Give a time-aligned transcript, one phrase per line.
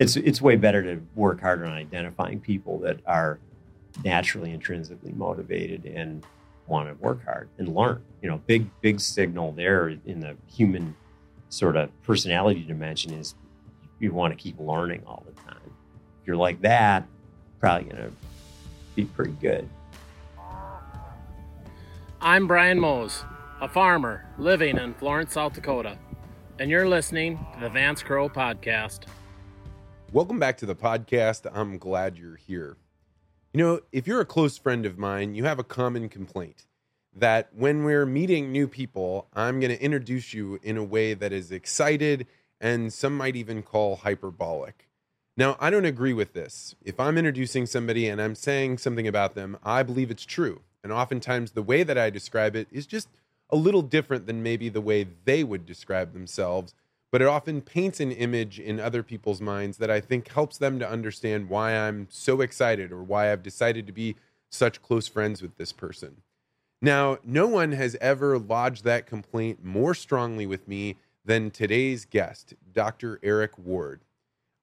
[0.00, 3.38] it's it's way better to work harder on identifying people that are
[4.02, 6.24] naturally intrinsically motivated and
[6.66, 8.02] want to work hard and learn.
[8.22, 10.96] You know, big big signal there in the human
[11.50, 13.34] sort of personality dimension is
[13.98, 15.60] you want to keep learning all the time.
[16.22, 17.06] If you're like that,
[17.60, 18.12] probably going to
[18.94, 19.68] be pretty good.
[22.22, 23.24] I'm Brian Mose,
[23.60, 25.98] a farmer living in Florence, South Dakota,
[26.58, 29.00] and you're listening to the Vance Crowe Podcast.
[30.12, 31.48] Welcome back to the podcast.
[31.54, 32.76] I'm glad you're here.
[33.54, 36.66] You know, if you're a close friend of mine, you have a common complaint
[37.14, 41.32] that when we're meeting new people, I'm going to introduce you in a way that
[41.32, 42.26] is excited
[42.60, 44.88] and some might even call hyperbolic.
[45.36, 46.74] Now, I don't agree with this.
[46.82, 50.62] If I'm introducing somebody and I'm saying something about them, I believe it's true.
[50.82, 53.06] And oftentimes, the way that I describe it is just
[53.48, 56.74] a little different than maybe the way they would describe themselves,
[57.10, 60.78] but it often paints an image in other people's minds that I think helps them
[60.78, 64.16] to understand why I'm so excited or why I've decided to be
[64.50, 66.22] such close friends with this person.
[66.82, 72.54] Now, no one has ever lodged that complaint more strongly with me than today's guest,
[72.72, 73.20] Dr.
[73.22, 74.00] Eric Ward.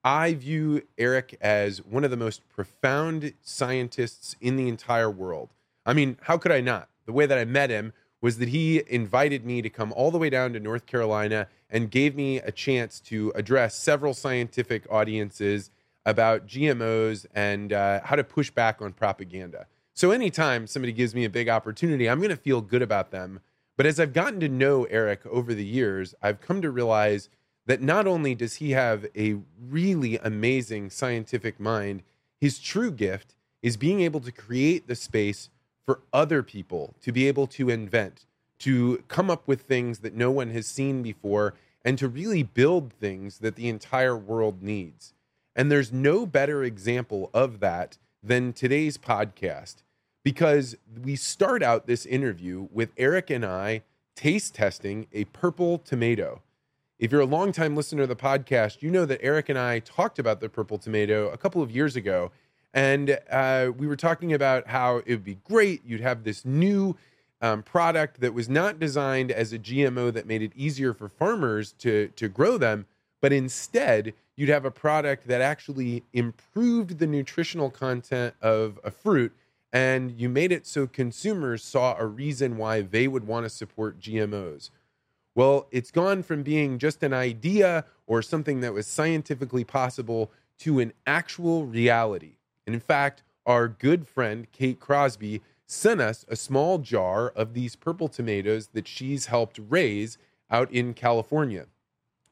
[0.02, 5.50] I view Eric as one of the most profound scientists in the entire world.
[5.84, 6.88] I mean, how could I not?
[7.06, 10.18] The way that I met him was that he invited me to come all the
[10.18, 15.70] way down to North Carolina and gave me a chance to address several scientific audiences
[16.04, 19.66] about GMOs and uh, how to push back on propaganda.
[19.94, 23.40] So, anytime somebody gives me a big opportunity, I'm going to feel good about them.
[23.76, 27.28] But as I've gotten to know Eric over the years, I've come to realize
[27.66, 32.02] that not only does he have a really amazing scientific mind,
[32.40, 35.50] his true gift is being able to create the space
[35.88, 38.26] for other people to be able to invent,
[38.58, 42.92] to come up with things that no one has seen before, and to really build
[42.92, 45.14] things that the entire world needs.
[45.56, 49.76] And there's no better example of that than today's podcast
[50.22, 53.80] because we start out this interview with Eric and I
[54.14, 56.42] taste testing a purple tomato.
[56.98, 60.18] If you're a longtime listener of the podcast, you know that Eric and I talked
[60.18, 62.30] about the purple tomato a couple of years ago
[62.74, 65.82] and uh, we were talking about how it would be great.
[65.84, 66.96] You'd have this new
[67.40, 71.72] um, product that was not designed as a GMO that made it easier for farmers
[71.78, 72.86] to, to grow them,
[73.20, 79.32] but instead, you'd have a product that actually improved the nutritional content of a fruit.
[79.72, 84.00] And you made it so consumers saw a reason why they would want to support
[84.00, 84.70] GMOs.
[85.34, 90.30] Well, it's gone from being just an idea or something that was scientifically possible
[90.60, 92.37] to an actual reality.
[92.68, 97.74] And in fact, our good friend Kate Crosby sent us a small jar of these
[97.74, 100.18] purple tomatoes that she's helped raise
[100.50, 101.64] out in California.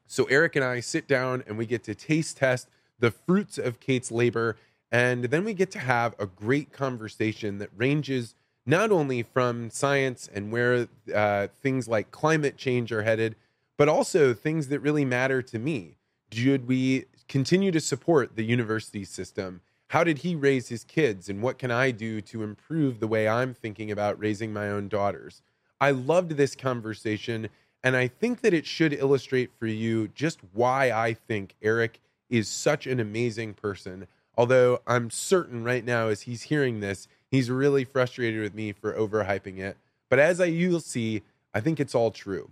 [0.05, 3.79] So Eric and I sit down and we get to taste test the fruits of
[3.79, 4.57] Kate's labor.
[4.91, 10.29] And then we get to have a great conversation that ranges not only from science
[10.31, 13.35] and where uh, things like climate change are headed,
[13.75, 15.97] but also things that really matter to me.
[16.31, 19.61] Should we continue to support the university system?
[19.87, 23.27] How did he raise his kids and what can I do to improve the way
[23.27, 25.41] I'm thinking about raising my own daughters?
[25.79, 27.49] I loved this conversation
[27.83, 31.99] and I think that it should illustrate for you just why I think Eric
[32.29, 34.07] is such an amazing person.
[34.37, 38.93] Although I'm certain right now, as he's hearing this, he's really frustrated with me for
[38.93, 39.77] overhyping it.
[40.09, 42.51] But as I you'll see, I think it's all true.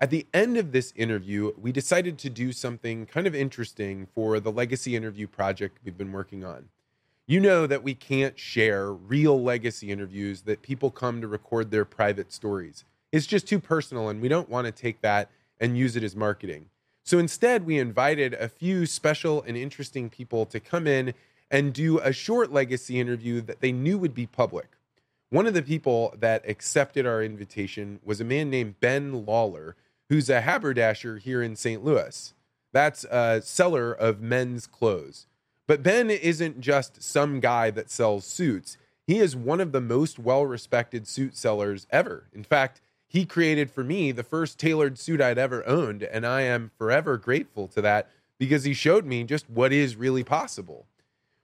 [0.00, 4.38] At the end of this interview, we decided to do something kind of interesting for
[4.38, 6.68] the legacy interview project we've been working on.
[7.26, 11.84] You know that we can't share real legacy interviews that people come to record their
[11.84, 12.84] private stories.
[13.10, 16.14] It's just too personal, and we don't want to take that and use it as
[16.14, 16.66] marketing.
[17.02, 21.12] So instead, we invited a few special and interesting people to come in
[21.50, 24.68] and do a short legacy interview that they knew would be public.
[25.30, 29.74] One of the people that accepted our invitation was a man named Ben Lawler,
[30.08, 31.84] who's a haberdasher here in St.
[31.84, 32.32] Louis.
[32.72, 35.26] That's a seller of men's clothes.
[35.66, 38.78] But Ben isn't just some guy that sells suits.
[39.06, 42.28] He is one of the most well respected suit sellers ever.
[42.32, 46.42] In fact, he created for me the first tailored suit I'd ever owned, and I
[46.42, 50.86] am forever grateful to that because he showed me just what is really possible.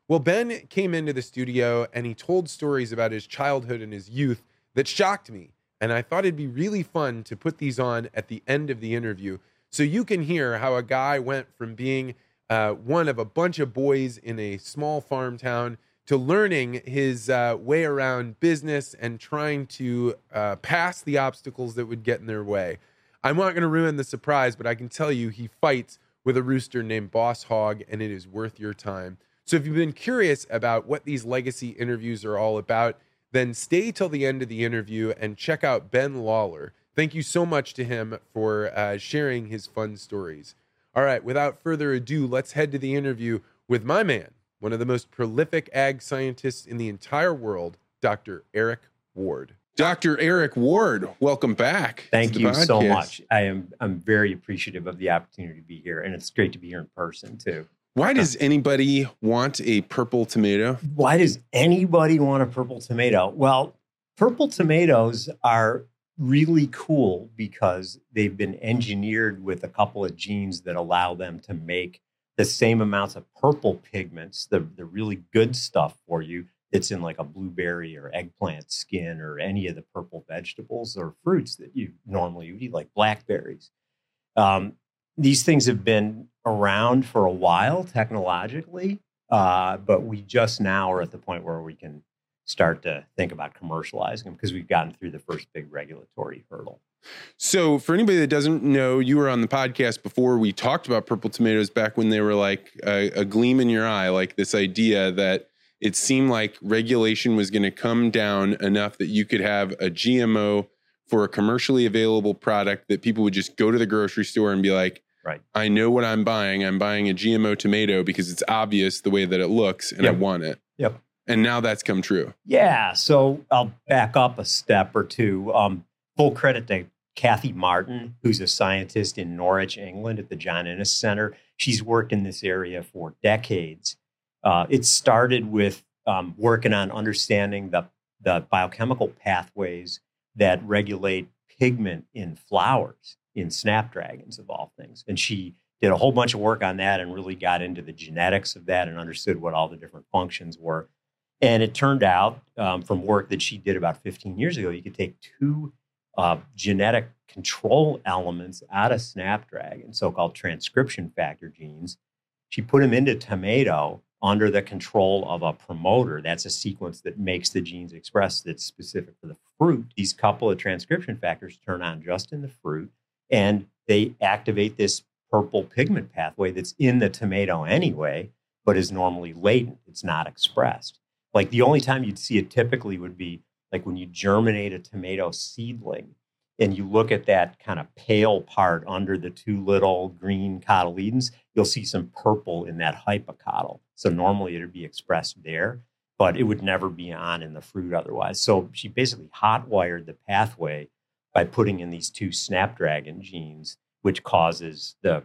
[0.06, 4.10] Well, Ben came into the studio and he told stories about his childhood and his
[4.10, 4.42] youth
[4.74, 8.28] that shocked me and I thought it'd be really fun to put these on at
[8.28, 9.38] the end of the interview
[9.70, 12.14] so you can hear how a guy went from being
[12.48, 17.28] uh, one of a bunch of boys in a small farm town to learning his
[17.28, 22.26] uh, way around business and trying to uh, pass the obstacles that would get in
[22.26, 22.78] their way.
[23.24, 26.36] I'm not going to ruin the surprise, but I can tell you he fights with
[26.36, 29.18] a rooster named Boss Hog, and it is worth your time.
[29.44, 32.98] So if you've been curious about what these legacy interviews are all about,
[33.34, 36.72] then stay till the end of the interview and check out Ben Lawler.
[36.94, 40.54] Thank you so much to him for uh, sharing his fun stories.
[40.94, 44.78] All right, without further ado, let's head to the interview with my man, one of
[44.78, 48.44] the most prolific ag scientists in the entire world, Dr.
[48.54, 48.82] Eric
[49.16, 49.56] Ward.
[49.74, 50.16] Dr.
[50.20, 52.06] Eric Ward, welcome back.
[52.12, 53.20] Thank you so much.
[53.32, 56.58] I am I'm very appreciative of the opportunity to be here, and it's great to
[56.60, 57.66] be here in person too.
[57.96, 60.74] Why does anybody want a purple tomato?
[60.96, 63.28] Why does anybody want a purple tomato?
[63.28, 63.76] Well,
[64.16, 65.84] purple tomatoes are
[66.18, 71.54] really cool because they've been engineered with a couple of genes that allow them to
[71.54, 72.00] make
[72.36, 77.00] the same amounts of purple pigments, the, the really good stuff for you that's in
[77.00, 81.70] like a blueberry or eggplant skin or any of the purple vegetables or fruits that
[81.76, 83.70] you normally would eat, like blackberries.
[84.34, 84.72] Um,
[85.16, 89.00] these things have been around for a while technologically,
[89.30, 92.02] uh, but we just now are at the point where we can
[92.44, 96.80] start to think about commercializing them because we've gotten through the first big regulatory hurdle.
[97.36, 101.06] So, for anybody that doesn't know, you were on the podcast before we talked about
[101.06, 104.54] purple tomatoes back when they were like a, a gleam in your eye, like this
[104.54, 105.48] idea that
[105.80, 109.90] it seemed like regulation was going to come down enough that you could have a
[109.90, 110.66] GMO
[111.06, 114.62] for a commercially available product that people would just go to the grocery store and
[114.62, 115.40] be like, Right.
[115.54, 116.64] I know what I'm buying.
[116.64, 120.14] I'm buying a GMO tomato because it's obvious the way that it looks and yep.
[120.14, 120.60] I want it.
[120.76, 121.00] Yep.
[121.26, 122.34] And now that's come true.
[122.44, 122.92] Yeah.
[122.92, 125.52] So I'll back up a step or two.
[125.54, 125.86] Um,
[126.16, 126.84] full credit to
[127.16, 131.34] Cathie Martin, who's a scientist in Norwich, England at the John Innes Center.
[131.56, 133.96] She's worked in this area for decades.
[134.42, 137.86] Uh, it started with um, working on understanding the,
[138.20, 140.00] the biochemical pathways
[140.36, 141.28] that regulate
[141.58, 145.04] pigment in flowers in snapdragons of all things.
[145.08, 147.92] And she did a whole bunch of work on that and really got into the
[147.92, 150.88] genetics of that and understood what all the different functions were.
[151.40, 154.82] And it turned out um, from work that she did about 15 years ago, you
[154.82, 155.72] could take two
[156.16, 161.98] uh, genetic control elements out of snapdragon, so called transcription factor genes.
[162.50, 166.22] She put them into tomato under the control of a promoter.
[166.22, 169.86] That's a sequence that makes the genes express that's specific for the fruit.
[169.96, 172.90] These couple of transcription factors turn on just in the fruit
[173.34, 178.30] and they activate this purple pigment pathway that's in the tomato anyway,
[178.64, 179.78] but is normally latent.
[179.88, 181.00] It's not expressed.
[181.34, 183.42] Like the only time you'd see it typically would be
[183.72, 186.14] like when you germinate a tomato seedling
[186.60, 191.32] and you look at that kind of pale part under the two little green cotyledons,
[191.54, 193.80] you'll see some purple in that hypocotyl.
[193.96, 195.80] So normally it would be expressed there,
[196.16, 198.40] but it would never be on in the fruit otherwise.
[198.40, 200.88] So she basically hot wired the pathway
[201.34, 205.24] by putting in these two snapdragon genes, which causes the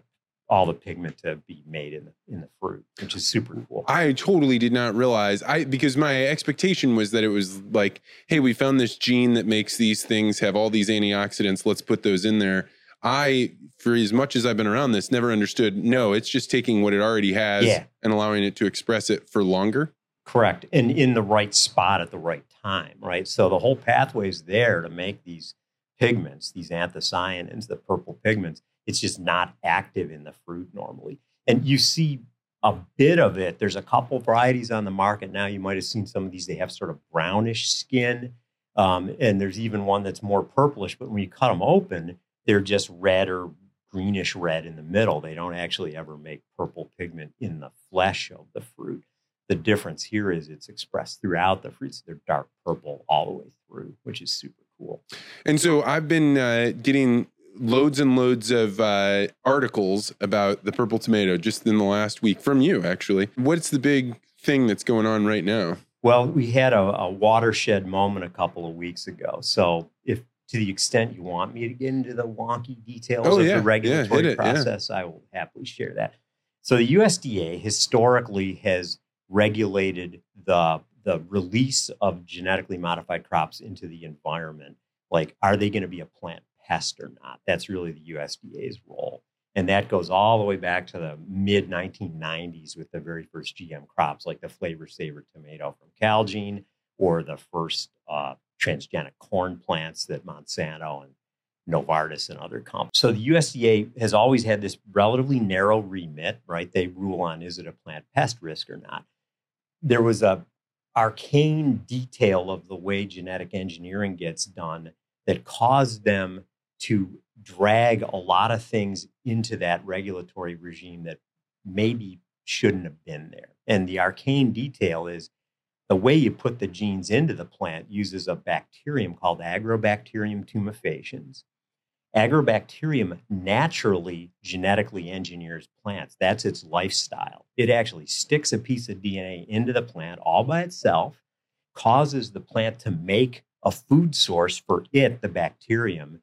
[0.49, 3.85] all the pigment to be made in the in the fruit, which is super cool.
[3.87, 8.39] I totally did not realize I because my expectation was that it was like, hey,
[8.39, 11.65] we found this gene that makes these things have all these antioxidants.
[11.65, 12.67] Let's put those in there.
[13.01, 15.77] I, for as much as I've been around this, never understood.
[15.77, 17.85] No, it's just taking what it already has yeah.
[18.03, 19.93] and allowing it to express it for longer.
[20.25, 22.97] Correct, and in the right spot at the right time.
[22.99, 25.55] Right, so the whole pathway is there to make these
[25.99, 31.19] pigments, these anthocyanins, the purple pigments, it's just not active in the fruit normally.
[31.45, 32.21] And you see
[32.63, 33.59] a bit of it.
[33.59, 35.45] There's a couple varieties on the market now.
[35.45, 36.45] You might have seen some of these.
[36.45, 38.33] They have sort of brownish skin.
[38.75, 42.61] Um, and there's even one that's more purplish, but when you cut them open, they're
[42.61, 43.51] just red or
[43.91, 45.19] greenish red in the middle.
[45.19, 49.03] They don't actually ever make purple pigment in the flesh of the fruit.
[49.49, 52.03] The difference here is it's expressed throughout the fruits.
[52.05, 55.03] They're dark purple all the way through, which is super cool.
[55.45, 57.27] And so I've been uh, getting
[57.59, 62.41] loads and loads of uh, articles about the purple tomato just in the last week
[62.41, 63.29] from you, actually.
[63.35, 65.77] What's the big thing that's going on right now?
[66.01, 69.39] Well, we had a, a watershed moment a couple of weeks ago.
[69.41, 73.39] So, if to the extent you want me to get into the wonky details oh,
[73.39, 74.97] of yeah, the regulatory yeah, it, process, yeah.
[74.97, 76.13] I will happily share that.
[76.61, 84.03] So, the USDA historically has regulated the the release of genetically modified crops into the
[84.03, 84.77] environment.
[85.11, 87.39] Like, are they going to be a plant pest or not?
[87.47, 89.23] That's really the USDA's role.
[89.55, 93.57] And that goes all the way back to the mid 1990s with the very first
[93.57, 96.63] GM crops, like the Flavr Savr tomato from Calgene
[96.97, 101.13] or the first uh, transgenic corn plants that Monsanto and
[101.69, 102.91] Novartis and other companies.
[102.95, 106.71] So the USDA has always had this relatively narrow remit, right?
[106.71, 109.05] They rule on is it a plant pest risk or not.
[109.81, 110.45] There was a
[110.95, 114.91] arcane detail of the way genetic engineering gets done
[115.27, 116.43] that caused them
[116.79, 121.19] to drag a lot of things into that regulatory regime that
[121.65, 123.49] maybe shouldn't have been there.
[123.67, 125.29] And the arcane detail is
[125.87, 131.43] the way you put the genes into the plant uses a bacterium called Agrobacterium tumefaciens.
[132.15, 136.15] Agrobacterium naturally genetically engineers plants.
[136.19, 137.45] That's its lifestyle.
[137.55, 141.21] It actually sticks a piece of DNA into the plant all by itself,
[141.75, 146.21] causes the plant to make a food source for it, the bacterium,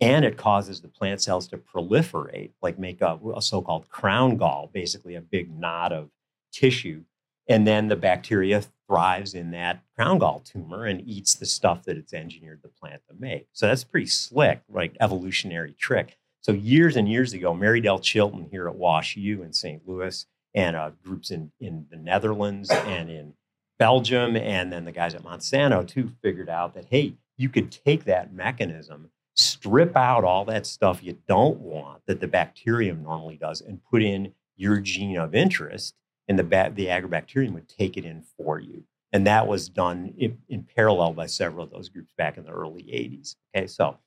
[0.00, 4.36] and it causes the plant cells to proliferate, like make a, a so called crown
[4.36, 6.10] gall, basically a big knot of
[6.52, 7.04] tissue.
[7.48, 11.96] And then the bacteria thrives in that crown gall tumor and eats the stuff that
[11.96, 13.46] it's engineered the plant to make.
[13.52, 16.18] So that's pretty slick, like evolutionary trick.
[16.40, 19.86] So years and years ago, Mary-Dell Chilton here at Wash U in St.
[19.86, 23.34] Louis and uh, groups in, in the Netherlands and in
[23.78, 28.04] Belgium, and then the guys at Monsanto too figured out that, hey, you could take
[28.04, 33.60] that mechanism strip out all that stuff you don't want that the bacterium normally does
[33.60, 35.94] and put in your gene of interest
[36.30, 36.50] and the, mm.
[36.50, 40.62] ba- the agrobacterium would take it in for you and that was done in, in,
[40.62, 43.98] parallel by several of those groups back in the early 80s okay so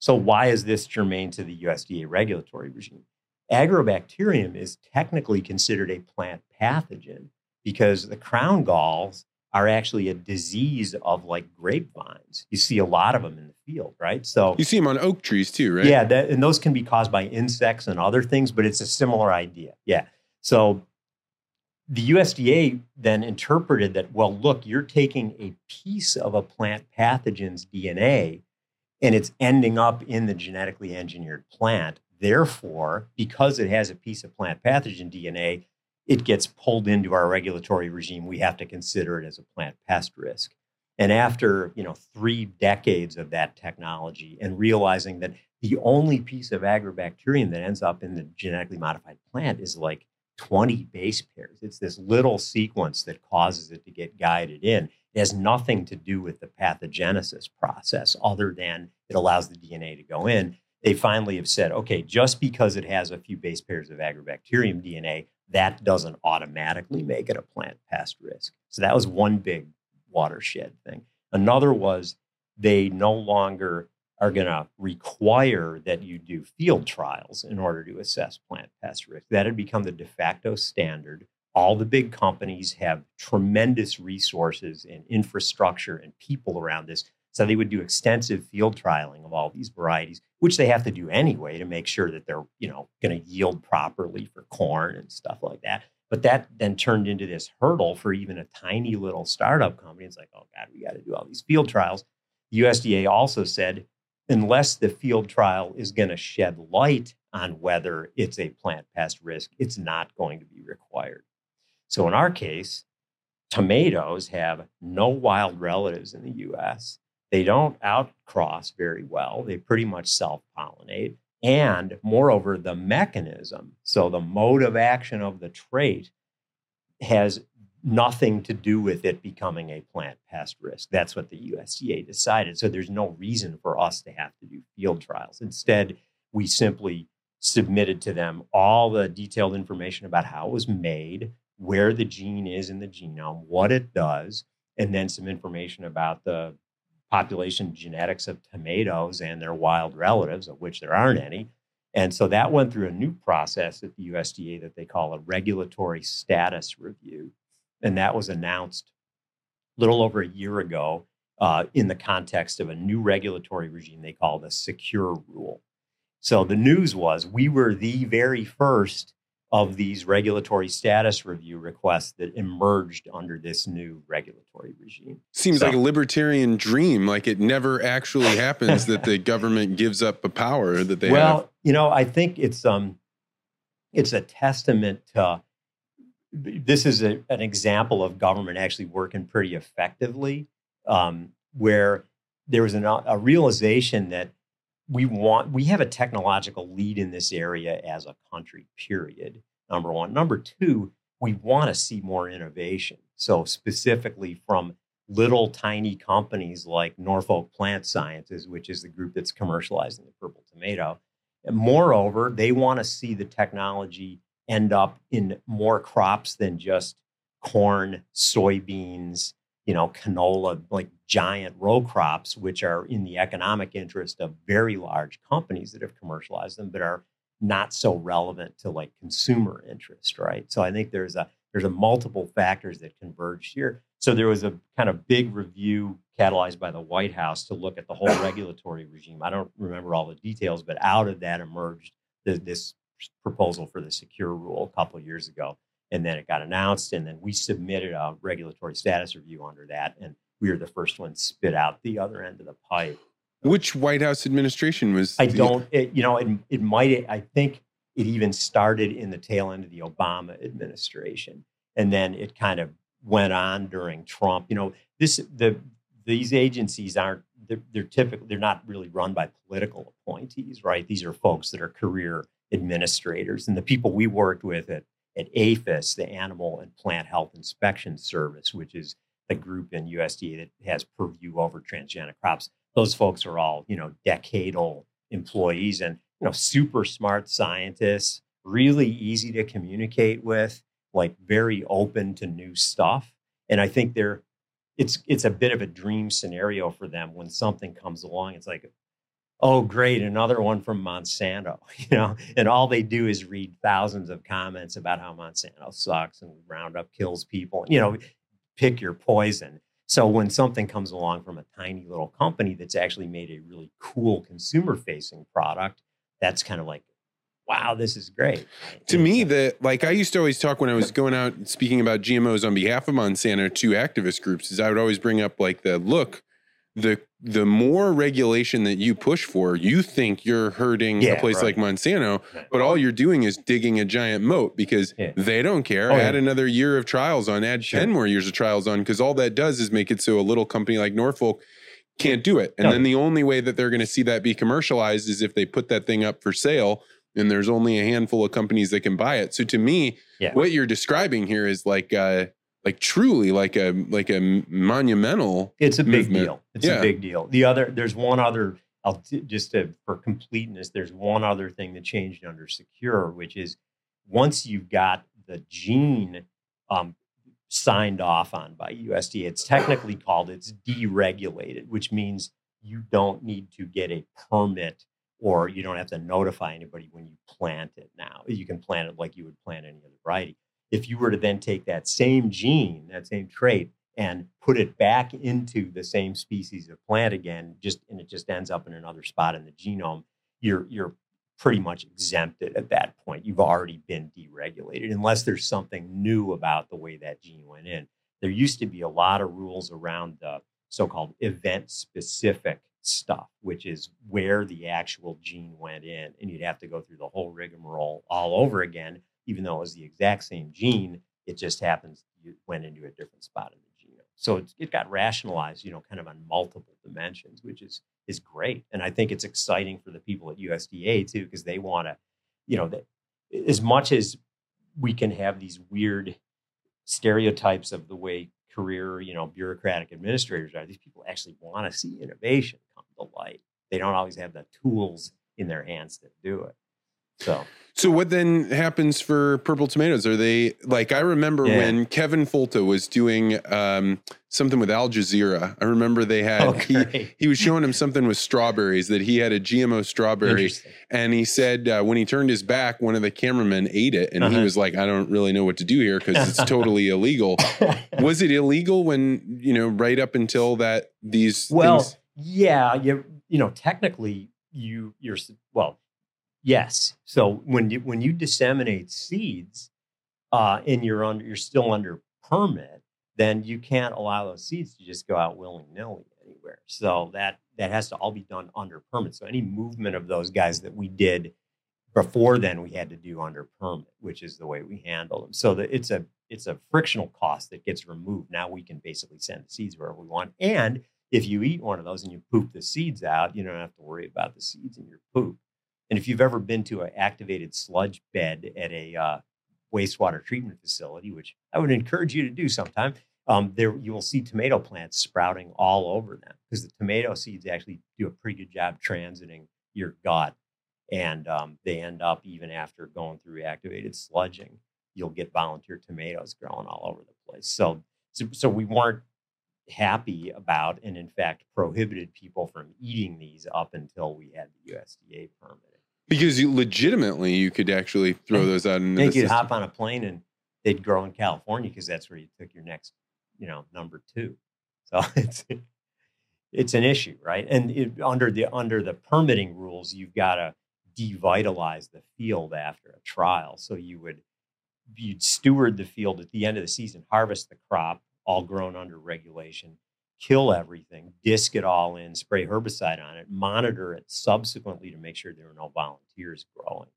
[0.00, 3.04] so why is this germane to the usda regulatory regime
[3.52, 7.28] agrobacterium is technically considered a plant pathogen
[7.64, 12.46] because the crown galls are actually a disease of like grapevines.
[12.50, 14.24] You see a lot of them in the field, right?
[14.26, 15.86] So you see them on oak trees too, right?
[15.86, 18.86] Yeah, that, and those can be caused by insects and other things, but it's a
[18.86, 19.72] similar idea.
[19.86, 20.06] Yeah.
[20.42, 20.82] So
[21.88, 27.66] the USDA then interpreted that, well, look, you're taking a piece of a plant pathogen's
[27.66, 28.42] DNA
[29.02, 32.00] and it's ending up in the genetically engineered plant.
[32.18, 35.64] Therefore, because it has a piece of plant pathogen DNA,
[36.06, 39.76] it gets pulled into our regulatory regime, we have to consider it as a plant
[39.86, 40.52] pest risk.
[40.98, 46.52] And after you know three decades of that technology, and realizing that the only piece
[46.52, 51.58] of agrobacterium that ends up in the genetically modified plant is like 20 base pairs.
[51.62, 54.88] It's this little sequence that causes it to get guided in.
[55.14, 59.96] It has nothing to do with the pathogenesis process, other than it allows the DNA
[59.96, 60.56] to go in.
[60.82, 64.84] They finally have said, okay, just because it has a few base pairs of agrobacterium
[64.84, 68.52] DNA, that doesn't automatically make it a plant pest risk.
[68.68, 69.66] So that was one big
[70.10, 71.02] watershed thing.
[71.32, 72.16] Another was
[72.56, 73.88] they no longer
[74.20, 79.08] are going to require that you do field trials in order to assess plant pest
[79.08, 79.26] risk.
[79.30, 81.26] That had become the de facto standard.
[81.54, 87.04] All the big companies have tremendous resources and infrastructure and people around this.
[87.32, 90.90] So they would do extensive field trialing of all these varieties, which they have to
[90.90, 94.96] do anyway to make sure that they're, you know, going to yield properly for corn
[94.96, 95.82] and stuff like that.
[96.08, 100.06] But that then turned into this hurdle for even a tiny little startup company.
[100.06, 102.04] It's like, oh God, we got to do all these field trials.
[102.52, 103.86] The USDA also said,
[104.28, 109.20] unless the field trial is going to shed light on whether it's a plant pest
[109.22, 111.24] risk, it's not going to be required.
[111.88, 112.84] So in our case,
[113.50, 116.98] tomatoes have no wild relatives in the US.
[117.30, 119.44] They don't outcross very well.
[119.46, 121.16] They pretty much self pollinate.
[121.42, 126.10] And moreover, the mechanism, so the mode of action of the trait,
[127.00, 127.42] has
[127.86, 130.88] nothing to do with it becoming a plant pest risk.
[130.90, 132.58] That's what the USDA decided.
[132.58, 135.40] So there's no reason for us to have to do field trials.
[135.40, 135.96] Instead,
[136.32, 137.06] we simply
[137.38, 142.48] submitted to them all the detailed information about how it was made, where the gene
[142.48, 144.44] is in the genome, what it does,
[144.76, 146.54] and then some information about the
[147.08, 151.48] population genetics of tomatoes and their wild relatives, of which there aren't any.
[151.94, 155.20] And so that went through a new process at the USDA that they call a
[155.20, 157.30] regulatory status review.
[157.82, 158.90] And that was announced
[159.76, 161.06] a little over a year ago
[161.40, 165.62] uh, in the context of a new regulatory regime they call the Secure Rule.
[166.20, 169.12] So the news was we were the very first
[169.52, 175.20] of these regulatory status review requests that emerged under this new regulatory regime.
[175.32, 177.06] Seems so, like a libertarian dream.
[177.06, 181.36] Like it never actually happens that the government gives up a power that they well,
[181.36, 181.48] have.
[181.62, 182.98] you know, I think it's um,
[183.92, 185.42] it's a testament to.
[186.38, 190.46] This is a, an example of government actually working pretty effectively,
[190.86, 192.04] um, where
[192.46, 194.32] there was an, a realization that
[194.88, 199.92] we want we have a technological lead in this area as a country period number
[199.92, 200.12] one.
[200.12, 202.98] Number two we want to see more innovation.
[203.16, 204.76] So specifically from
[205.08, 210.44] little tiny companies like norfolk plant sciences which is the group that's commercializing the purple
[210.52, 211.00] tomato.
[211.44, 217.00] And moreover they want to see the technology end up in more crops than just
[217.42, 219.34] corn soybeans
[219.66, 224.76] you know, canola, like giant row crops, which are in the economic interest of very
[224.76, 227.04] large companies that have commercialized them, but are
[227.40, 230.50] not so relevant to like consumer interest, right?
[230.50, 233.82] So I think there's a there's a multiple factors that converge here.
[233.98, 237.76] So there was a kind of big review catalyzed by the White House to look
[237.78, 239.22] at the whole regulatory regime.
[239.22, 241.92] I don't remember all the details, but out of that emerged
[242.24, 242.74] the, this
[243.22, 245.56] proposal for the secure rule a couple of years ago
[245.90, 249.94] and then it got announced and then we submitted a regulatory status review under that
[250.00, 252.98] and we were the first one spit out the other end of the pipe.
[253.42, 257.62] Which white house administration was i don't it, you know it, it might i think
[257.94, 261.44] it even started in the tail end of the obama administration
[261.76, 262.70] and then it kind of
[263.04, 264.46] went on during trump.
[264.48, 265.56] You know this the
[266.04, 270.86] these agencies aren't they're, they're typically they're not really run by political appointees right?
[270.86, 274.84] These are folks that are career administrators and the people we worked with at
[275.16, 278.96] at APHIS, the Animal and Plant Health Inspection Service, which is
[279.30, 282.50] a group in USDA that has purview over transgenic crops.
[282.74, 288.88] Those folks are all, you know, decadal employees and, you know, super smart scientists, really
[288.88, 290.62] easy to communicate with,
[290.92, 293.10] like very open to new stuff.
[293.48, 294.22] And I think they're,
[294.76, 298.34] it's it's a bit of a dream scenario for them when something comes along.
[298.34, 298.70] It's like,
[299.40, 304.10] oh great another one from monsanto you know and all they do is read thousands
[304.10, 307.96] of comments about how monsanto sucks and roundup kills people you know
[308.56, 309.60] pick your poison.
[309.88, 313.70] So when something comes along from a tiny little company that's actually made a really
[313.78, 315.82] cool consumer facing product
[316.20, 316.82] that's kind of like
[317.46, 318.46] wow this is great.
[318.88, 321.80] To me the like i used to always talk when i was going out speaking
[321.80, 325.38] about gmos on behalf of monsanto to activist groups is i would always bring up
[325.38, 326.22] like the look
[326.74, 331.36] the the more regulation that you push for, you think you're hurting yeah, a place
[331.36, 331.44] right.
[331.44, 335.10] like Monsanto, but all you're doing is digging a giant moat because yeah.
[335.16, 335.90] they don't care.
[335.90, 336.20] Oh, add yeah.
[336.20, 337.80] another year of trials on, add sure.
[337.80, 340.22] 10 more years of trials on, because all that does is make it so a
[340.22, 341.42] little company like Norfolk
[341.98, 342.54] can't do it.
[342.58, 342.72] And no.
[342.72, 345.44] then the only way that they're going to see that be commercialized is if they
[345.44, 346.84] put that thing up for sale
[347.16, 349.34] and there's only a handful of companies that can buy it.
[349.34, 349.98] So to me,
[350.34, 352.26] what you're describing here is like, uh,
[352.66, 356.24] like truly like a like a monumental it's a big movement.
[356.24, 356.74] deal it's yeah.
[356.74, 360.92] a big deal the other there's one other i'll t- just to, for completeness there's
[360.92, 363.56] one other thing that changed under secure which is
[364.08, 366.24] once you've got the gene
[366.68, 366.96] um,
[367.48, 373.48] signed off on by usda it's technically called it's deregulated which means you don't need
[373.52, 374.84] to get a permit
[375.20, 378.88] or you don't have to notify anybody when you plant it now you can plant
[378.88, 380.36] it like you would plant any other variety
[380.70, 384.76] if you were to then take that same gene, that same trait, and put it
[384.76, 388.74] back into the same species of plant again, just and it just ends up in
[388.74, 390.04] another spot in the genome,
[390.40, 390.94] you're you're
[391.38, 393.24] pretty much exempted at that point.
[393.24, 397.86] You've already been deregulated, unless there's something new about the way that gene went in.
[398.22, 400.38] There used to be a lot of rules around the
[400.70, 406.66] so-called event-specific stuff, which is where the actual gene went in, and you'd have to
[406.66, 410.50] go through the whole rigmarole all over again even though it was the exact same
[410.52, 414.04] gene, it just happens you went into a different spot in the genome.
[414.16, 418.20] So it, it got rationalized, you know, kind of on multiple dimensions, which is is
[418.20, 418.64] great.
[418.70, 421.96] And I think it's exciting for the people at USDA too, because they want to,
[422.46, 422.86] you know, that
[423.46, 424.16] as much as
[424.78, 426.16] we can have these weird
[426.84, 431.76] stereotypes of the way career, you know, bureaucratic administrators are, these people actually want to
[431.76, 433.40] see innovation come to light.
[433.70, 436.54] They don't always have the tools in their hands to do it.
[437.20, 437.44] So
[437.76, 440.06] so what then happens for purple tomatoes?
[440.06, 441.58] Are they like I remember yeah.
[441.58, 444.00] when Kevin Folta was doing um,
[444.30, 445.56] something with Al Jazeera.
[445.60, 446.84] I remember they had okay.
[446.90, 450.50] he, he was showing him something with strawberries that he had a GMO strawberry,
[450.90, 454.08] and he said uh, when he turned his back, one of the cameramen ate it,
[454.14, 454.38] and uh-huh.
[454.38, 457.36] he was like, "I don't really know what to do here because it's totally illegal."
[458.00, 461.50] was it illegal when you know right up until that these?
[461.50, 465.18] Well, things- yeah, you you know technically you you're
[465.52, 465.78] well
[466.46, 466.94] Yes.
[467.04, 469.72] So when you when you disseminate seeds,
[470.30, 472.82] uh, and you're under you're still under permit,
[473.16, 476.60] then you can't allow those seeds to just go out willy nilly anywhere.
[476.66, 479.16] So that that has to all be done under permit.
[479.16, 481.32] So any movement of those guys that we did
[481.92, 485.32] before then, we had to do under permit, which is the way we handle them.
[485.32, 488.30] So that it's a it's a frictional cost that gets removed.
[488.30, 490.30] Now we can basically send the seeds wherever we want.
[490.38, 493.58] And if you eat one of those and you poop the seeds out, you don't
[493.58, 495.38] have to worry about the seeds in your poop.
[495.90, 499.18] And if you've ever been to an activated sludge bed at a uh,
[499.74, 502.94] wastewater treatment facility, which I would encourage you to do sometime,
[503.28, 507.46] um, there you will see tomato plants sprouting all over them because the tomato seeds
[507.46, 510.34] actually do a pretty good job transiting your gut,
[510.92, 514.52] and um, they end up even after going through activated sludging,
[514.94, 517.48] you'll get volunteer tomatoes growing all over the place.
[517.48, 519.02] So, so, so we weren't
[519.68, 524.72] happy about and in fact prohibited people from eating these up until we had the
[524.72, 525.75] USDA permit.
[526.08, 529.36] Because you legitimately you could actually throw And those out into They the could system.
[529.36, 530.22] hop on a plane and
[530.64, 532.92] they'd grow in California because that's where you took your next,
[533.38, 534.36] you know, number two.
[534.88, 535.44] So it's
[536.52, 537.44] it's an issue, right?
[537.50, 540.54] And it, under the under the permitting rules, you've got to
[540.96, 543.56] devitalize the field after a trial.
[543.58, 544.20] So you would
[544.94, 548.76] you'd steward the field at the end of the season, harvest the crop, all grown
[548.76, 549.76] under regulation,
[550.20, 555.16] kill everything, disc it all in, spray herbicide on it, monitor it subsequently to make
[555.16, 556.88] sure there are no volunteers growing.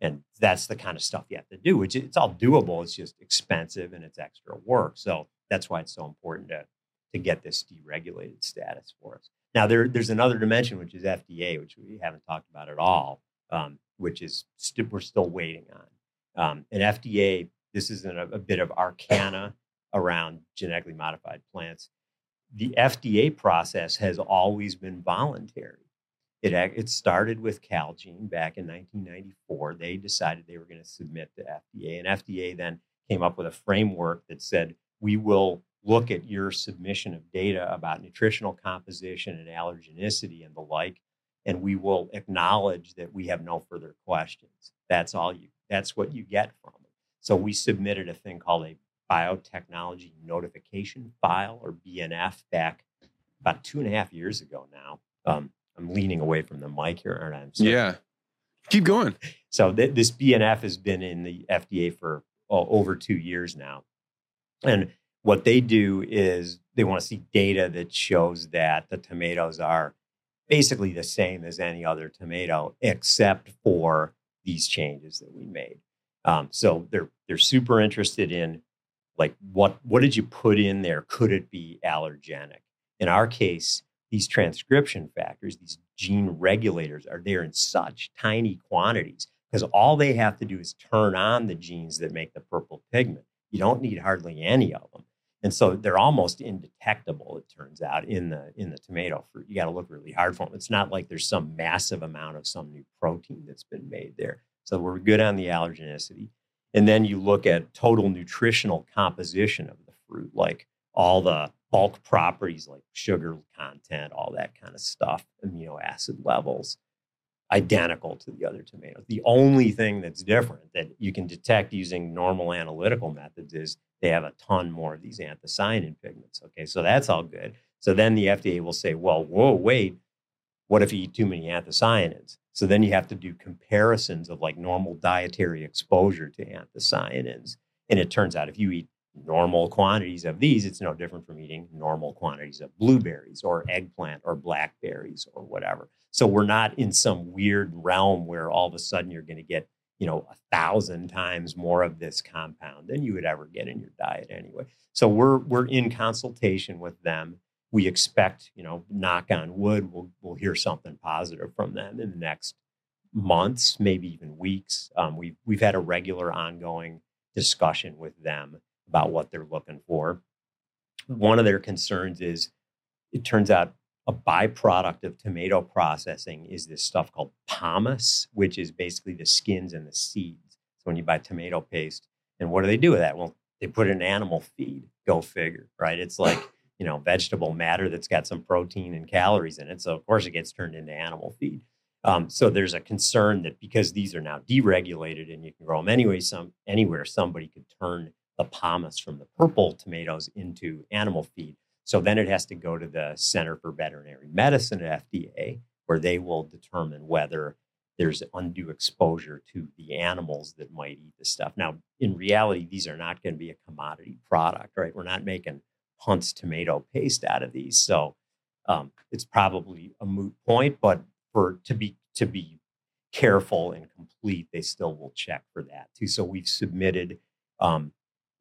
[0.00, 2.82] And that's the kind of stuff you have to do, which it's all doable.
[2.82, 4.92] It's just expensive and it's extra work.
[4.96, 6.66] So that's why it's so important to,
[7.12, 9.30] to get this deregulated status for us.
[9.54, 13.22] Now, there, there's another dimension, which is FDA, which we haven't talked about at all,
[13.50, 16.50] um, which is st- we're still waiting on.
[16.50, 19.54] Um, and FDA, this is an, a bit of arcana
[19.94, 21.88] around genetically modified plants.
[22.56, 25.78] The FDA process has always been voluntary.
[26.42, 29.74] It, it started with Calgene back in 1994.
[29.74, 33.46] They decided they were going to submit to FDA, and FDA then came up with
[33.46, 39.38] a framework that said we will look at your submission of data about nutritional composition
[39.38, 41.00] and allergenicity and the like,
[41.46, 44.72] and we will acknowledge that we have no further questions.
[44.88, 45.48] That's all you.
[45.68, 46.90] That's what you get from it.
[47.20, 48.76] So we submitted a thing called a
[49.10, 52.84] biotechnology notification file or BNF back
[53.40, 55.00] about two and a half years ago now.
[55.26, 57.40] Um, I'm leaning away from the mic here, aren't I?
[57.40, 57.70] I'm sorry.
[57.70, 57.94] Yeah.
[58.70, 59.14] Keep going.
[59.50, 63.84] So th- this BNF has been in the FDA for oh, over two years now,
[64.62, 64.90] and
[65.22, 69.94] what they do is they want to see data that shows that the tomatoes are
[70.48, 74.14] basically the same as any other tomato, except for
[74.44, 75.78] these changes that we made.
[76.24, 78.62] Um, so they're they're super interested in
[79.18, 81.04] like what what did you put in there?
[81.08, 82.60] Could it be allergenic?
[83.00, 89.28] In our case, these transcription factors, these gene regulators, are there in such tiny quantities
[89.50, 92.82] because all they have to do is turn on the genes that make the purple
[92.92, 93.24] pigment.
[93.50, 95.04] You don't need hardly any of them.
[95.44, 99.46] And so they're almost indetectable, it turns out, in the in the tomato fruit.
[99.46, 100.54] You got to look really hard for them.
[100.54, 104.42] It's not like there's some massive amount of some new protein that's been made there.
[104.64, 106.30] So we're good on the allergenicity.
[106.74, 112.02] And then you look at total nutritional composition of the fruit, like all the bulk
[112.02, 116.78] properties like sugar content, all that kind of stuff, amino acid levels,
[117.52, 119.04] identical to the other tomatoes.
[119.08, 124.08] The only thing that's different that you can detect using normal analytical methods is they
[124.08, 126.42] have a ton more of these anthocyanin pigments.
[126.44, 127.54] Okay, so that's all good.
[127.78, 129.96] So then the FDA will say, well, whoa, wait,
[130.68, 132.38] what if you eat too many anthocyanins?
[132.54, 137.56] So then you have to do comparisons of like normal dietary exposure to anthocyanins.
[137.90, 138.88] And it turns out if you eat
[139.26, 144.22] normal quantities of these, it's no different from eating normal quantities of blueberries or eggplant
[144.24, 145.90] or blackberries or whatever.
[146.12, 149.42] So we're not in some weird realm where all of a sudden you're going to
[149.42, 153.66] get, you know, a thousand times more of this compound than you would ever get
[153.66, 154.64] in your diet anyway.
[154.92, 157.38] So we're we're in consultation with them.
[157.74, 162.12] We expect, you know, knock on wood, we'll we'll hear something positive from them in
[162.12, 162.54] the next
[163.12, 164.92] months, maybe even weeks.
[164.96, 167.00] Um, we've we've had a regular ongoing
[167.34, 170.22] discussion with them about what they're looking for.
[171.08, 172.50] One of their concerns is
[173.10, 173.74] it turns out
[174.06, 179.72] a byproduct of tomato processing is this stuff called pomace, which is basically the skins
[179.72, 180.58] and the seeds.
[180.78, 182.06] So when you buy tomato paste,
[182.38, 183.16] and what do they do with that?
[183.16, 184.84] Well, they put it in animal feed.
[185.06, 185.98] Go figure, right?
[185.98, 186.38] It's like
[186.78, 189.80] you know vegetable matter that's got some protein and calories in it.
[189.80, 191.62] So of course it gets turned into animal feed.
[192.04, 195.78] Um, so there's a concern that because these are now deregulated and you can grow
[195.78, 201.22] them anyway, some anywhere, somebody could turn the pomace from the purple tomatoes into animal
[201.22, 201.56] feed.
[201.84, 205.98] So then it has to go to the Center for Veterinary Medicine at FDA, where
[205.98, 207.56] they will determine whether
[207.98, 211.52] there's undue exposure to the animals that might eat the stuff.
[211.56, 214.94] Now, in reality, these are not going to be a commodity product, right?
[214.94, 215.60] We're not making
[216.06, 218.16] Hunt's tomato paste out of these, so
[218.66, 220.78] um, it's probably a moot point.
[220.80, 222.60] But for to be to be
[223.12, 226.06] careful and complete, they still will check for that too.
[226.06, 227.18] So we've submitted
[227.60, 227.92] um,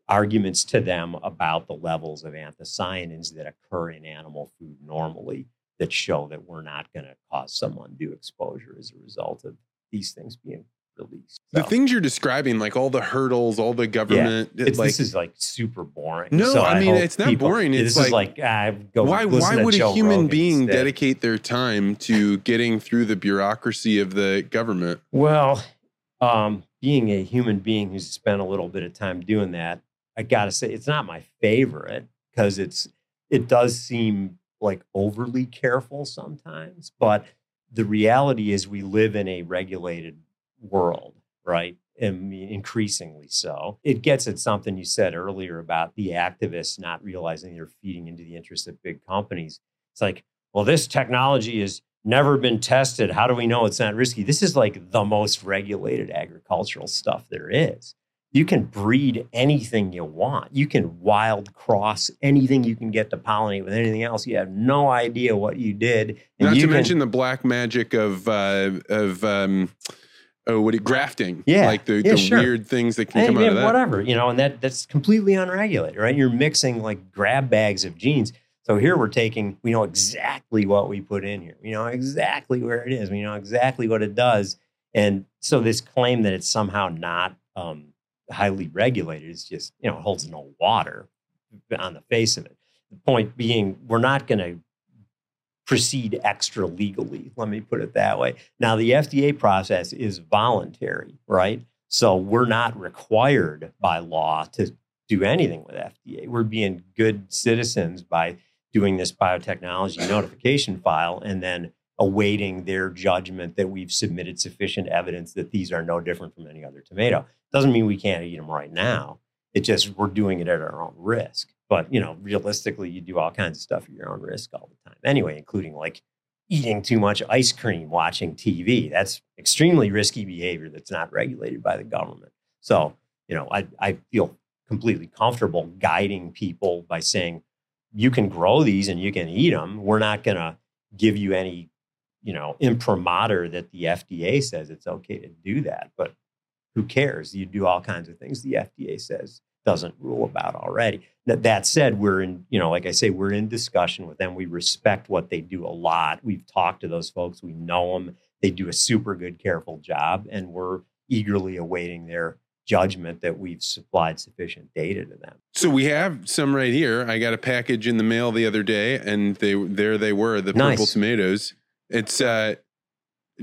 [0.08, 5.48] arguments to them about the levels of anthocyanins that occur in animal food normally
[5.80, 9.56] that show that we're not going to cause some undue exposure as a result of
[9.92, 10.66] these things being
[10.98, 11.40] released.
[11.52, 15.16] The things you're describing, like all the hurdles, all the government, it's, like this is
[15.16, 16.30] like super boring.
[16.32, 17.72] No, So I mean, hope it's not boring.
[17.72, 20.74] this It's is like ah, go why why would a human Rogan being instead.
[20.78, 25.02] dedicate their time to getting through the bureaucracy of the government?
[25.12, 25.64] Well,
[26.22, 29.82] um, being a human being who's spent a little bit of time doing that,
[30.18, 32.88] I got to say it's not my favorite because it's
[33.30, 37.26] it does seem like overly careful sometimes, but
[37.72, 40.18] the reality is we live in a regulated
[40.64, 41.76] world, right?
[42.00, 43.80] And increasingly so.
[43.84, 48.24] It gets at something you said earlier about the activists not realizing they're feeding into
[48.24, 49.60] the interests of big companies.
[49.94, 50.24] It's like,
[50.54, 53.12] well, this technology has never been tested.
[53.12, 54.24] How do we know it's not risky?
[54.24, 57.96] This is like the most regulated agricultural stuff there is
[58.34, 60.54] you can breed anything you want.
[60.54, 64.26] You can wild cross anything you can get to pollinate with anything else.
[64.26, 66.20] You have no idea what you did.
[66.40, 69.70] And Not to can, mention the black magic of uh, of um,
[70.48, 71.44] oh, what it grafting?
[71.46, 72.40] Yeah, like the, yeah, the sure.
[72.40, 73.66] weird things that can and, come out of that.
[73.66, 76.16] Whatever you know, and that that's completely unregulated, right?
[76.16, 78.34] You're mixing like grab bags of genes.
[78.64, 81.58] So here we're taking, we know exactly what we put in here.
[81.62, 83.10] We know exactly where it is.
[83.10, 84.58] We know exactly what it does.
[84.94, 87.88] And so this claim that it's somehow not um,
[88.32, 91.08] highly regulated is just you know holds no water
[91.78, 92.58] on the face of it.
[92.92, 94.60] The point being, we're not going to
[95.66, 97.32] proceed extra legally.
[97.36, 98.36] Let me put it that way.
[98.60, 101.66] Now, the FDA process is voluntary, right?
[101.88, 104.74] So we're not required by law to
[105.08, 106.28] do anything with FDA.
[106.28, 108.38] We're being good citizens by
[108.72, 115.34] doing this biotechnology notification file and then awaiting their judgment that we've submitted sufficient evidence
[115.34, 117.26] that these are no different from any other tomato.
[117.52, 119.20] Doesn't mean we can't eat them right now.
[119.54, 121.50] It just we're doing it at our own risk.
[121.70, 124.70] But you know, realistically, you do all kinds of stuff at your own risk all
[124.70, 125.00] the time.
[125.04, 126.02] Anyway, including like
[126.50, 128.90] eating too much ice cream, watching TV.
[128.92, 132.32] That's extremely risky behavior that's not regulated by the government.
[132.62, 132.96] So,
[133.28, 134.38] you know, I, I feel
[134.68, 137.42] completely comfortable guiding people by saying,
[137.94, 139.84] you can grow these and you can eat them.
[139.84, 140.58] We're not going to
[140.98, 141.70] give you any,
[142.24, 145.92] you know, imprimatur that the FDA says it's okay to do that.
[145.98, 146.14] But
[146.76, 147.36] who cares?
[147.36, 151.02] You do all kinds of things the FDA says doesn't rule about already.
[151.26, 154.36] That said, we're in, you know, like I say, we're in discussion with them.
[154.36, 156.20] We respect what they do a lot.
[156.22, 157.42] We've talked to those folks.
[157.42, 158.18] We know them.
[158.42, 163.64] They do a super good, careful job, and we're eagerly awaiting their judgment that we've
[163.64, 165.36] supplied sufficient data to them.
[165.54, 167.06] So we have some right here.
[167.10, 170.42] I got a package in the mail the other day, and they there they were,
[170.42, 170.74] the nice.
[170.74, 171.54] purple tomatoes.
[171.90, 172.56] It's uh,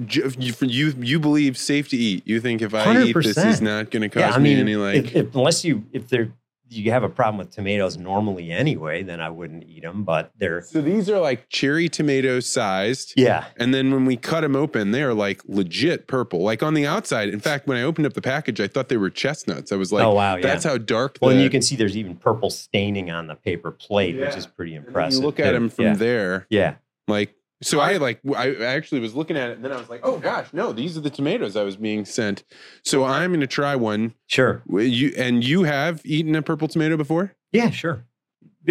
[0.08, 2.26] you, you you believe safe to eat.
[2.26, 3.06] You think if I 100%.
[3.06, 5.34] eat this is not going to cause yeah, I mean, me any like if, if,
[5.34, 6.32] unless you if they're
[6.72, 10.04] you have a problem with tomatoes normally anyway, then I wouldn't eat them.
[10.04, 13.14] But they're so these are like cherry tomato sized.
[13.16, 13.46] Yeah.
[13.56, 16.42] And then when we cut them open, they're like legit purple.
[16.42, 17.28] Like on the outside.
[17.28, 19.72] In fact, when I opened up the package, I thought they were chestnuts.
[19.72, 20.42] I was like, oh wow, yeah.
[20.42, 21.18] that's how dark.
[21.20, 24.26] Well, the, and you can see there's even purple staining on the paper plate, yeah.
[24.26, 25.20] which is pretty impressive.
[25.20, 25.94] you look at them from yeah.
[25.94, 26.46] there.
[26.50, 26.74] Yeah.
[27.08, 30.01] Like so I like I actually was looking at it and then I was like,
[30.03, 32.42] oh gosh, no, these are the tomatoes I was being sent.
[32.85, 34.14] So I'm going to try one.
[34.27, 34.62] Sure.
[34.68, 37.35] You and you have eaten a purple tomato before?
[37.53, 38.05] Yeah, sure.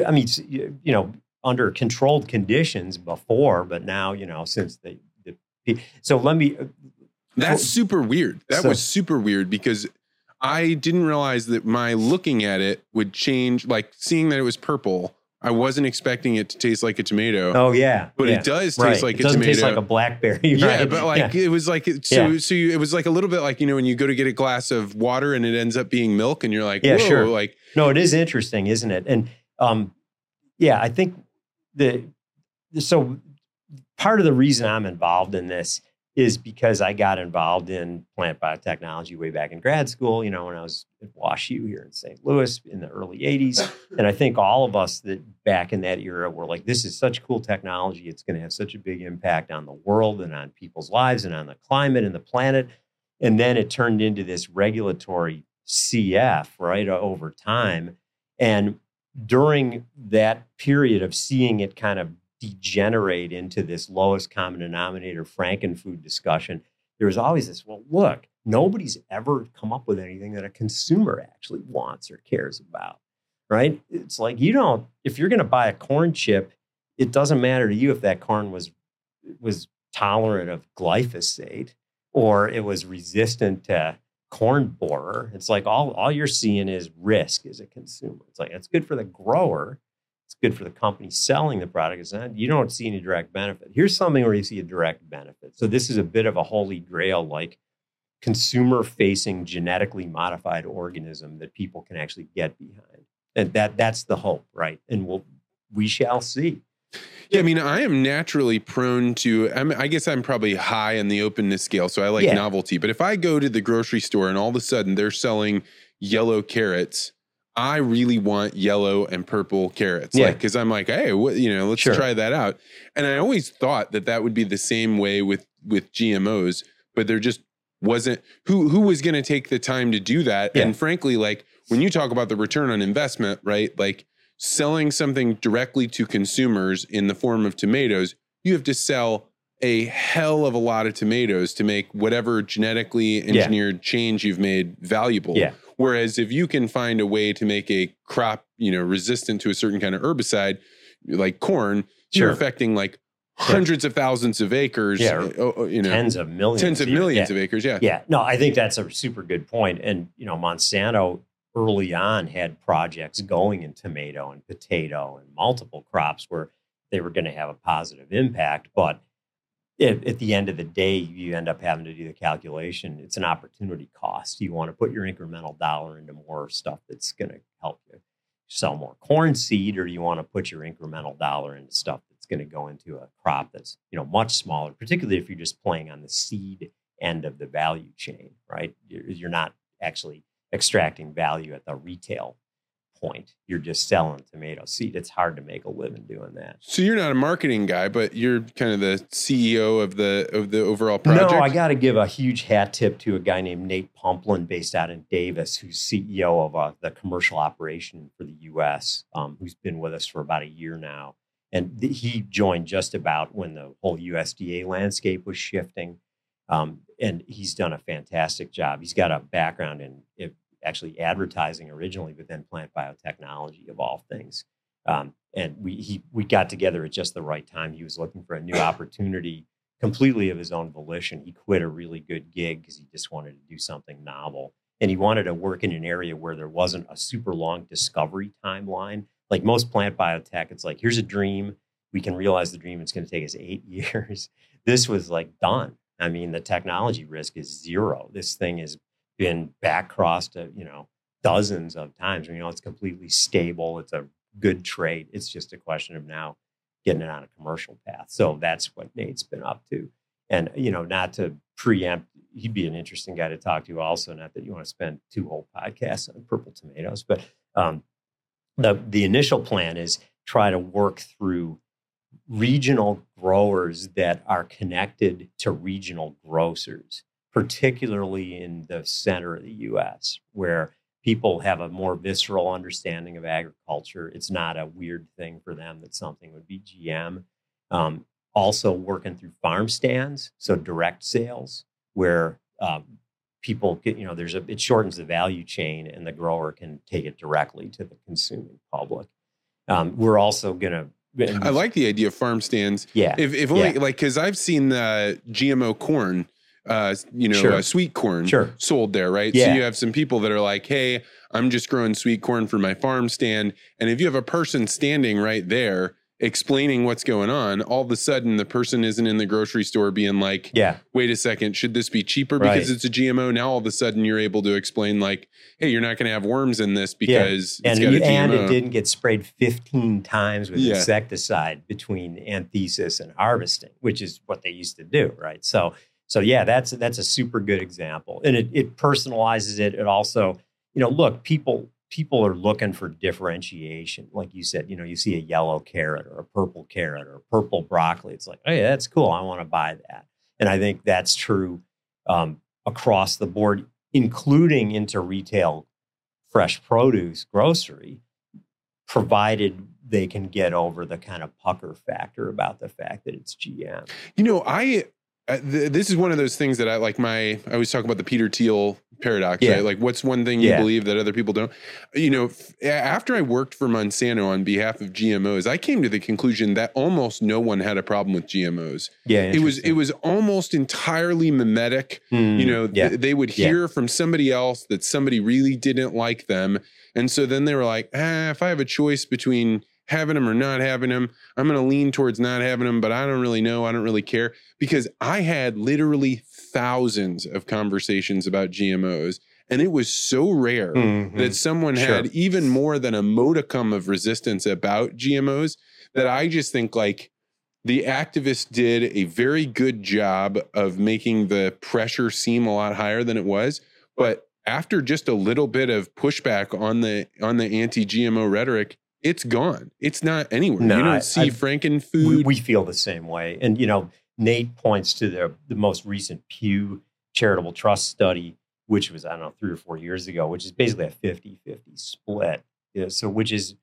[0.06, 5.80] I mean, you know, under controlled conditions before, but now you know since the, the
[6.02, 6.58] so let me.
[6.58, 6.65] Uh,
[7.38, 8.41] That's super weird.
[8.49, 9.88] That so, was super weird because
[10.41, 13.67] I didn't realize that my looking at it would change.
[13.67, 17.54] Like seeing that it was purple I wasn't expecting it to taste like a tomato.
[17.56, 18.39] Oh yeah, but yeah.
[18.39, 19.02] it does taste right.
[19.02, 19.54] like it a doesn't tomato.
[19.54, 20.39] Taste like a blackberry.
[20.43, 20.60] Right?
[20.60, 21.43] Yeah, but like yeah.
[21.43, 22.28] it was like so.
[22.28, 22.38] Yeah.
[22.39, 24.15] So you, it was like a little bit like you know when you go to
[24.15, 26.97] get a glass of water and it ends up being milk, and you're like, yeah,
[26.97, 27.25] sure.
[27.25, 29.06] Like no, it is interesting, isn't it?
[29.08, 29.93] And um,
[30.58, 31.15] yeah, I think
[31.73, 32.04] the
[32.80, 33.17] so
[33.97, 35.82] part of the reason I'm involved in this
[36.19, 40.47] is because I got involved in plant biotechnology way back in grad school, you know,
[40.47, 42.19] when I was at WashU here in St.
[42.25, 43.71] Louis in the early 80s.
[43.97, 46.97] And I think all of us that back in that era were like, this is
[46.97, 48.10] such cool technology.
[48.10, 51.23] It's going to have such a big impact on the world and on people's lives
[51.23, 52.67] and on the climate and the planet.
[53.21, 57.95] And then it turned into this regulatory CF, right, over time.
[58.38, 58.79] And
[59.25, 66.02] during that period of seeing it kind of degenerate into this lowest common denominator frankenfood
[66.02, 66.62] discussion,
[66.97, 71.25] there was always this, well, look, nobody's ever come up with anything that a consumer
[71.34, 72.99] actually wants or cares about.
[73.49, 73.82] Right?
[73.89, 76.54] It's like you don't, if you're going to buy a corn chip,
[76.99, 78.71] it doesn't matter to you if that corn was
[79.39, 81.73] was tolerant of glyphosate
[82.13, 83.97] or it was resistant to
[84.30, 85.32] corn borer.
[85.34, 88.25] It's like all, all you're seeing is risk as a consumer.
[88.28, 89.80] It's like it's good for the grower,
[90.29, 92.01] it's good for the company selling the product.
[92.01, 93.71] It's not, you don't see any direct benefit.
[93.73, 95.57] Here's something where you see a direct benefit.
[95.57, 97.57] So this is a bit of a holy grail, like
[98.21, 103.05] consumer facing genetically modified organism that people can actually get behind.
[103.35, 104.79] And that that's the hope, right?
[104.87, 105.25] And we'll
[105.73, 106.61] we shall see.
[107.31, 109.51] Yeah, I mean, I am naturally prone to.
[109.55, 112.33] I, mean, I guess I'm probably high on the openness scale, so I like yeah.
[112.35, 112.77] novelty.
[112.77, 115.63] But if I go to the grocery store and all of a sudden they're selling
[115.99, 117.13] yellow carrots,
[117.60, 120.15] I really want yellow and purple carrots.
[120.15, 120.28] Yeah.
[120.28, 121.93] Like, because I'm like, hey, what, you know, let's Sure.
[121.93, 122.60] try that out.
[122.95, 126.63] And I always thought that that would be the same way with with GMOs,
[126.95, 127.41] but there just
[127.82, 130.52] wasn't who who was going to take the time to do that.
[130.56, 130.63] Yeah.
[130.63, 133.78] And frankly, like when you talk about the return on investment, right?
[133.78, 134.06] Like
[134.38, 139.28] selling something directly to consumers in the form of tomatoes, you have to sell
[139.62, 144.78] a hell of a lot of tomatoes to make whatever genetically engineered change you've made
[144.80, 145.36] valuable.
[145.38, 145.52] Yeah.
[145.79, 149.49] Whereas if you can find a way to make a crop, you know, resistant to
[149.49, 150.57] a certain kind of herbicide,
[151.07, 152.99] like corn, you're affecting like
[153.39, 153.55] Sure.
[153.55, 154.99] hundreds of thousands of acres.
[154.99, 157.33] Yeah, uh, oh, you know, tens of millions, tens of millions Yeah.
[157.37, 157.63] of acres.
[157.63, 157.79] Yeah.
[157.81, 159.79] Yeah, no, I think that's a super good point.
[159.81, 161.21] And you know, Monsanto
[161.55, 166.49] early on had projects going in tomato and potato and multiple crops where
[166.91, 168.67] they were going to have a positive impact.
[168.75, 169.01] But
[169.79, 172.99] at, at the end of the day, you end up having to do the calculation.
[173.01, 174.41] It's an opportunity cost.
[174.41, 177.99] You want to put your incremental dollar into more stuff that's going to help you
[178.47, 182.25] sell more corn seed, or you want to put your incremental dollar into stuff that's
[182.25, 185.61] going to go into a crop that's you know much smaller, particularly if you're just
[185.63, 188.75] playing on the seed end of the value chain, right?
[188.87, 192.37] You're, you're not actually extracting value at the retail
[193.01, 193.33] point.
[193.47, 194.95] You're just selling tomato seed.
[194.95, 196.57] It's hard to make a living doing that.
[196.59, 200.51] So you're not a marketing guy, but you're kind of the CEO of the of
[200.51, 201.31] the overall project.
[201.31, 204.47] No, I got to give a huge hat tip to a guy named Nate Pumplin,
[204.47, 209.38] based out in Davis, who's CEO of uh, the commercial operation for the U.S., um,
[209.39, 211.15] who's been with us for about a year now.
[211.51, 215.97] And th- he joined just about when the whole USDA landscape was shifting.
[216.47, 218.79] Um, and he's done a fantastic job.
[218.81, 224.06] He's got a background in it, actually advertising originally, but then plant biotechnology of all
[224.10, 224.45] things.
[224.88, 227.74] Um, and we he we got together at just the right time.
[227.74, 229.45] He was looking for a new opportunity
[229.80, 231.22] completely of his own volition.
[231.24, 234.54] He quit a really good gig because he just wanted to do something novel.
[234.82, 238.32] And he wanted to work in an area where there wasn't a super long discovery
[238.43, 239.06] timeline.
[239.30, 241.56] Like most plant biotech, it's like, here's a dream.
[241.93, 242.82] We can realize the dream.
[242.82, 244.30] It's going to take us eight years.
[244.65, 245.76] This was like done.
[246.00, 248.10] I mean, the technology risk is zero.
[248.13, 248.78] This thing has
[249.19, 250.88] been back crossed, uh, you know,
[251.21, 252.27] dozens of times.
[252.27, 253.77] You know, it's completely stable.
[253.77, 254.05] It's a
[254.39, 255.10] good trade.
[255.12, 256.38] It's just a question of now
[256.86, 258.05] getting it on a commercial path.
[258.08, 259.89] So that's what Nate's been up to.
[260.29, 264.13] And, you know, not to preempt, he'd be an interesting guy to talk to also.
[264.13, 267.19] Not that you want to spend two whole podcasts on purple tomatoes, but
[267.55, 267.84] um,
[268.58, 271.60] the, the initial plan is try to work through
[272.29, 277.03] regional growers that are connected to regional grocers,
[277.43, 283.25] particularly in the center of the US, where people have a more visceral understanding of
[283.25, 284.10] agriculture.
[284.10, 287.23] It's not a weird thing for them that something would be GM.
[287.71, 292.84] Um, also, working through farm stands, so direct sales, where um,
[293.41, 296.80] people get, you know, there's a, it shortens the value chain and the grower can
[296.89, 299.08] take it directly to the consuming public.
[299.67, 300.88] Um, we're also going to,
[301.43, 302.86] I like the idea of farm stands.
[302.93, 303.80] yeah, If if only Yeah.
[303.80, 306.28] like because I've seen the GMO corn,
[306.69, 307.53] uh, you know, Sure.
[307.53, 308.53] uh, sweet corn Sure.
[308.58, 309.36] sold there, right?
[309.36, 312.58] So you have some people that are like, hey, I'm just growing sweet corn for
[312.60, 317.29] my farm stand, and if you have a person standing right there explaining what's going
[317.29, 320.75] on, all of a sudden the person isn't in the grocery store being like, yeah,
[320.93, 322.55] wait a second, should this be cheaper Right.
[322.55, 323.32] because it's a GMO?
[323.34, 325.29] Now all of a sudden you're able to explain like,
[325.60, 328.05] hey, you're not going to have worms in this because and it's got you- a
[328.05, 330.75] and it didn't get sprayed 15 times with Yeah.
[330.75, 335.45] insecticide between anthesis and harvesting, which is what they used to do, right?
[335.45, 335.73] So,
[336.10, 339.76] so yeah, that's that's a super good example, and it it personalizes it.
[339.76, 340.39] It also,
[340.74, 344.69] you know, look, people people are looking for differentiation, like you said.
[344.69, 348.15] You know, you see a yellow carrot or a purple carrot or purple broccoli.
[348.15, 349.12] It's like, hey, that's cool.
[349.12, 350.08] I want to buy that,
[350.39, 351.62] and I think that's true
[352.08, 355.67] um, across the board, including into retail
[356.32, 358.00] fresh produce grocery,
[358.88, 363.36] provided they can get over the kind of pucker factor about the fact that it's
[363.36, 363.88] GM.
[364.17, 364.86] You know, I
[365.37, 366.97] th- this is one of those things that I like.
[366.99, 369.53] My I always talk about the Peter Thiel paradox, Yeah.
[369.55, 369.63] right?
[369.63, 370.57] Like, what's one thing you Yeah.
[370.59, 371.49] believe that other people don't?
[371.95, 375.87] You know, f- after I worked for Monsanto on behalf of GMOs, I came to
[375.89, 378.89] the conclusion that almost no one had a problem with GMOs.
[379.05, 382.01] Yeah, It was it was almost entirely mimetic.
[382.09, 383.47] Hmm, You know, th- they would Yeah.
[383.47, 386.59] hear from somebody else that somebody really didn't like them,
[386.93, 390.27] and so then they were like, ah, if I have a choice between having them
[390.29, 393.19] or not having them, I'm going to lean towards not having them, but I don't
[393.21, 393.65] really know.
[393.65, 396.21] I don't really care because I had literally
[396.53, 399.19] thousands of conversations about GMOs,
[399.49, 401.17] and it was so rare Mhm.
[401.17, 401.87] that someone Sure.
[401.87, 405.57] had even more than a modicum of resistance about GMOs
[405.95, 407.09] that I just think like
[407.65, 413.03] the activists did a very good job of making the pressure seem a lot higher
[413.03, 413.59] than it was.
[413.97, 419.24] But after just a little bit of pushback on the on the anti-GMO rhetoric, it's
[419.24, 419.72] gone.
[419.80, 420.62] It's not anywhere.
[420.62, 422.08] No, you don't I- see I- frankenfood.
[422.08, 423.38] we, we feel the same way.
[423.41, 426.82] And you know, Nate points to the the most recent Pew
[427.14, 428.38] Charitable Trust study,
[428.68, 431.60] which was I don't know three or four years ago, which is basically a 50-50
[431.76, 432.43] split.
[432.74, 433.56] Yeah, so which is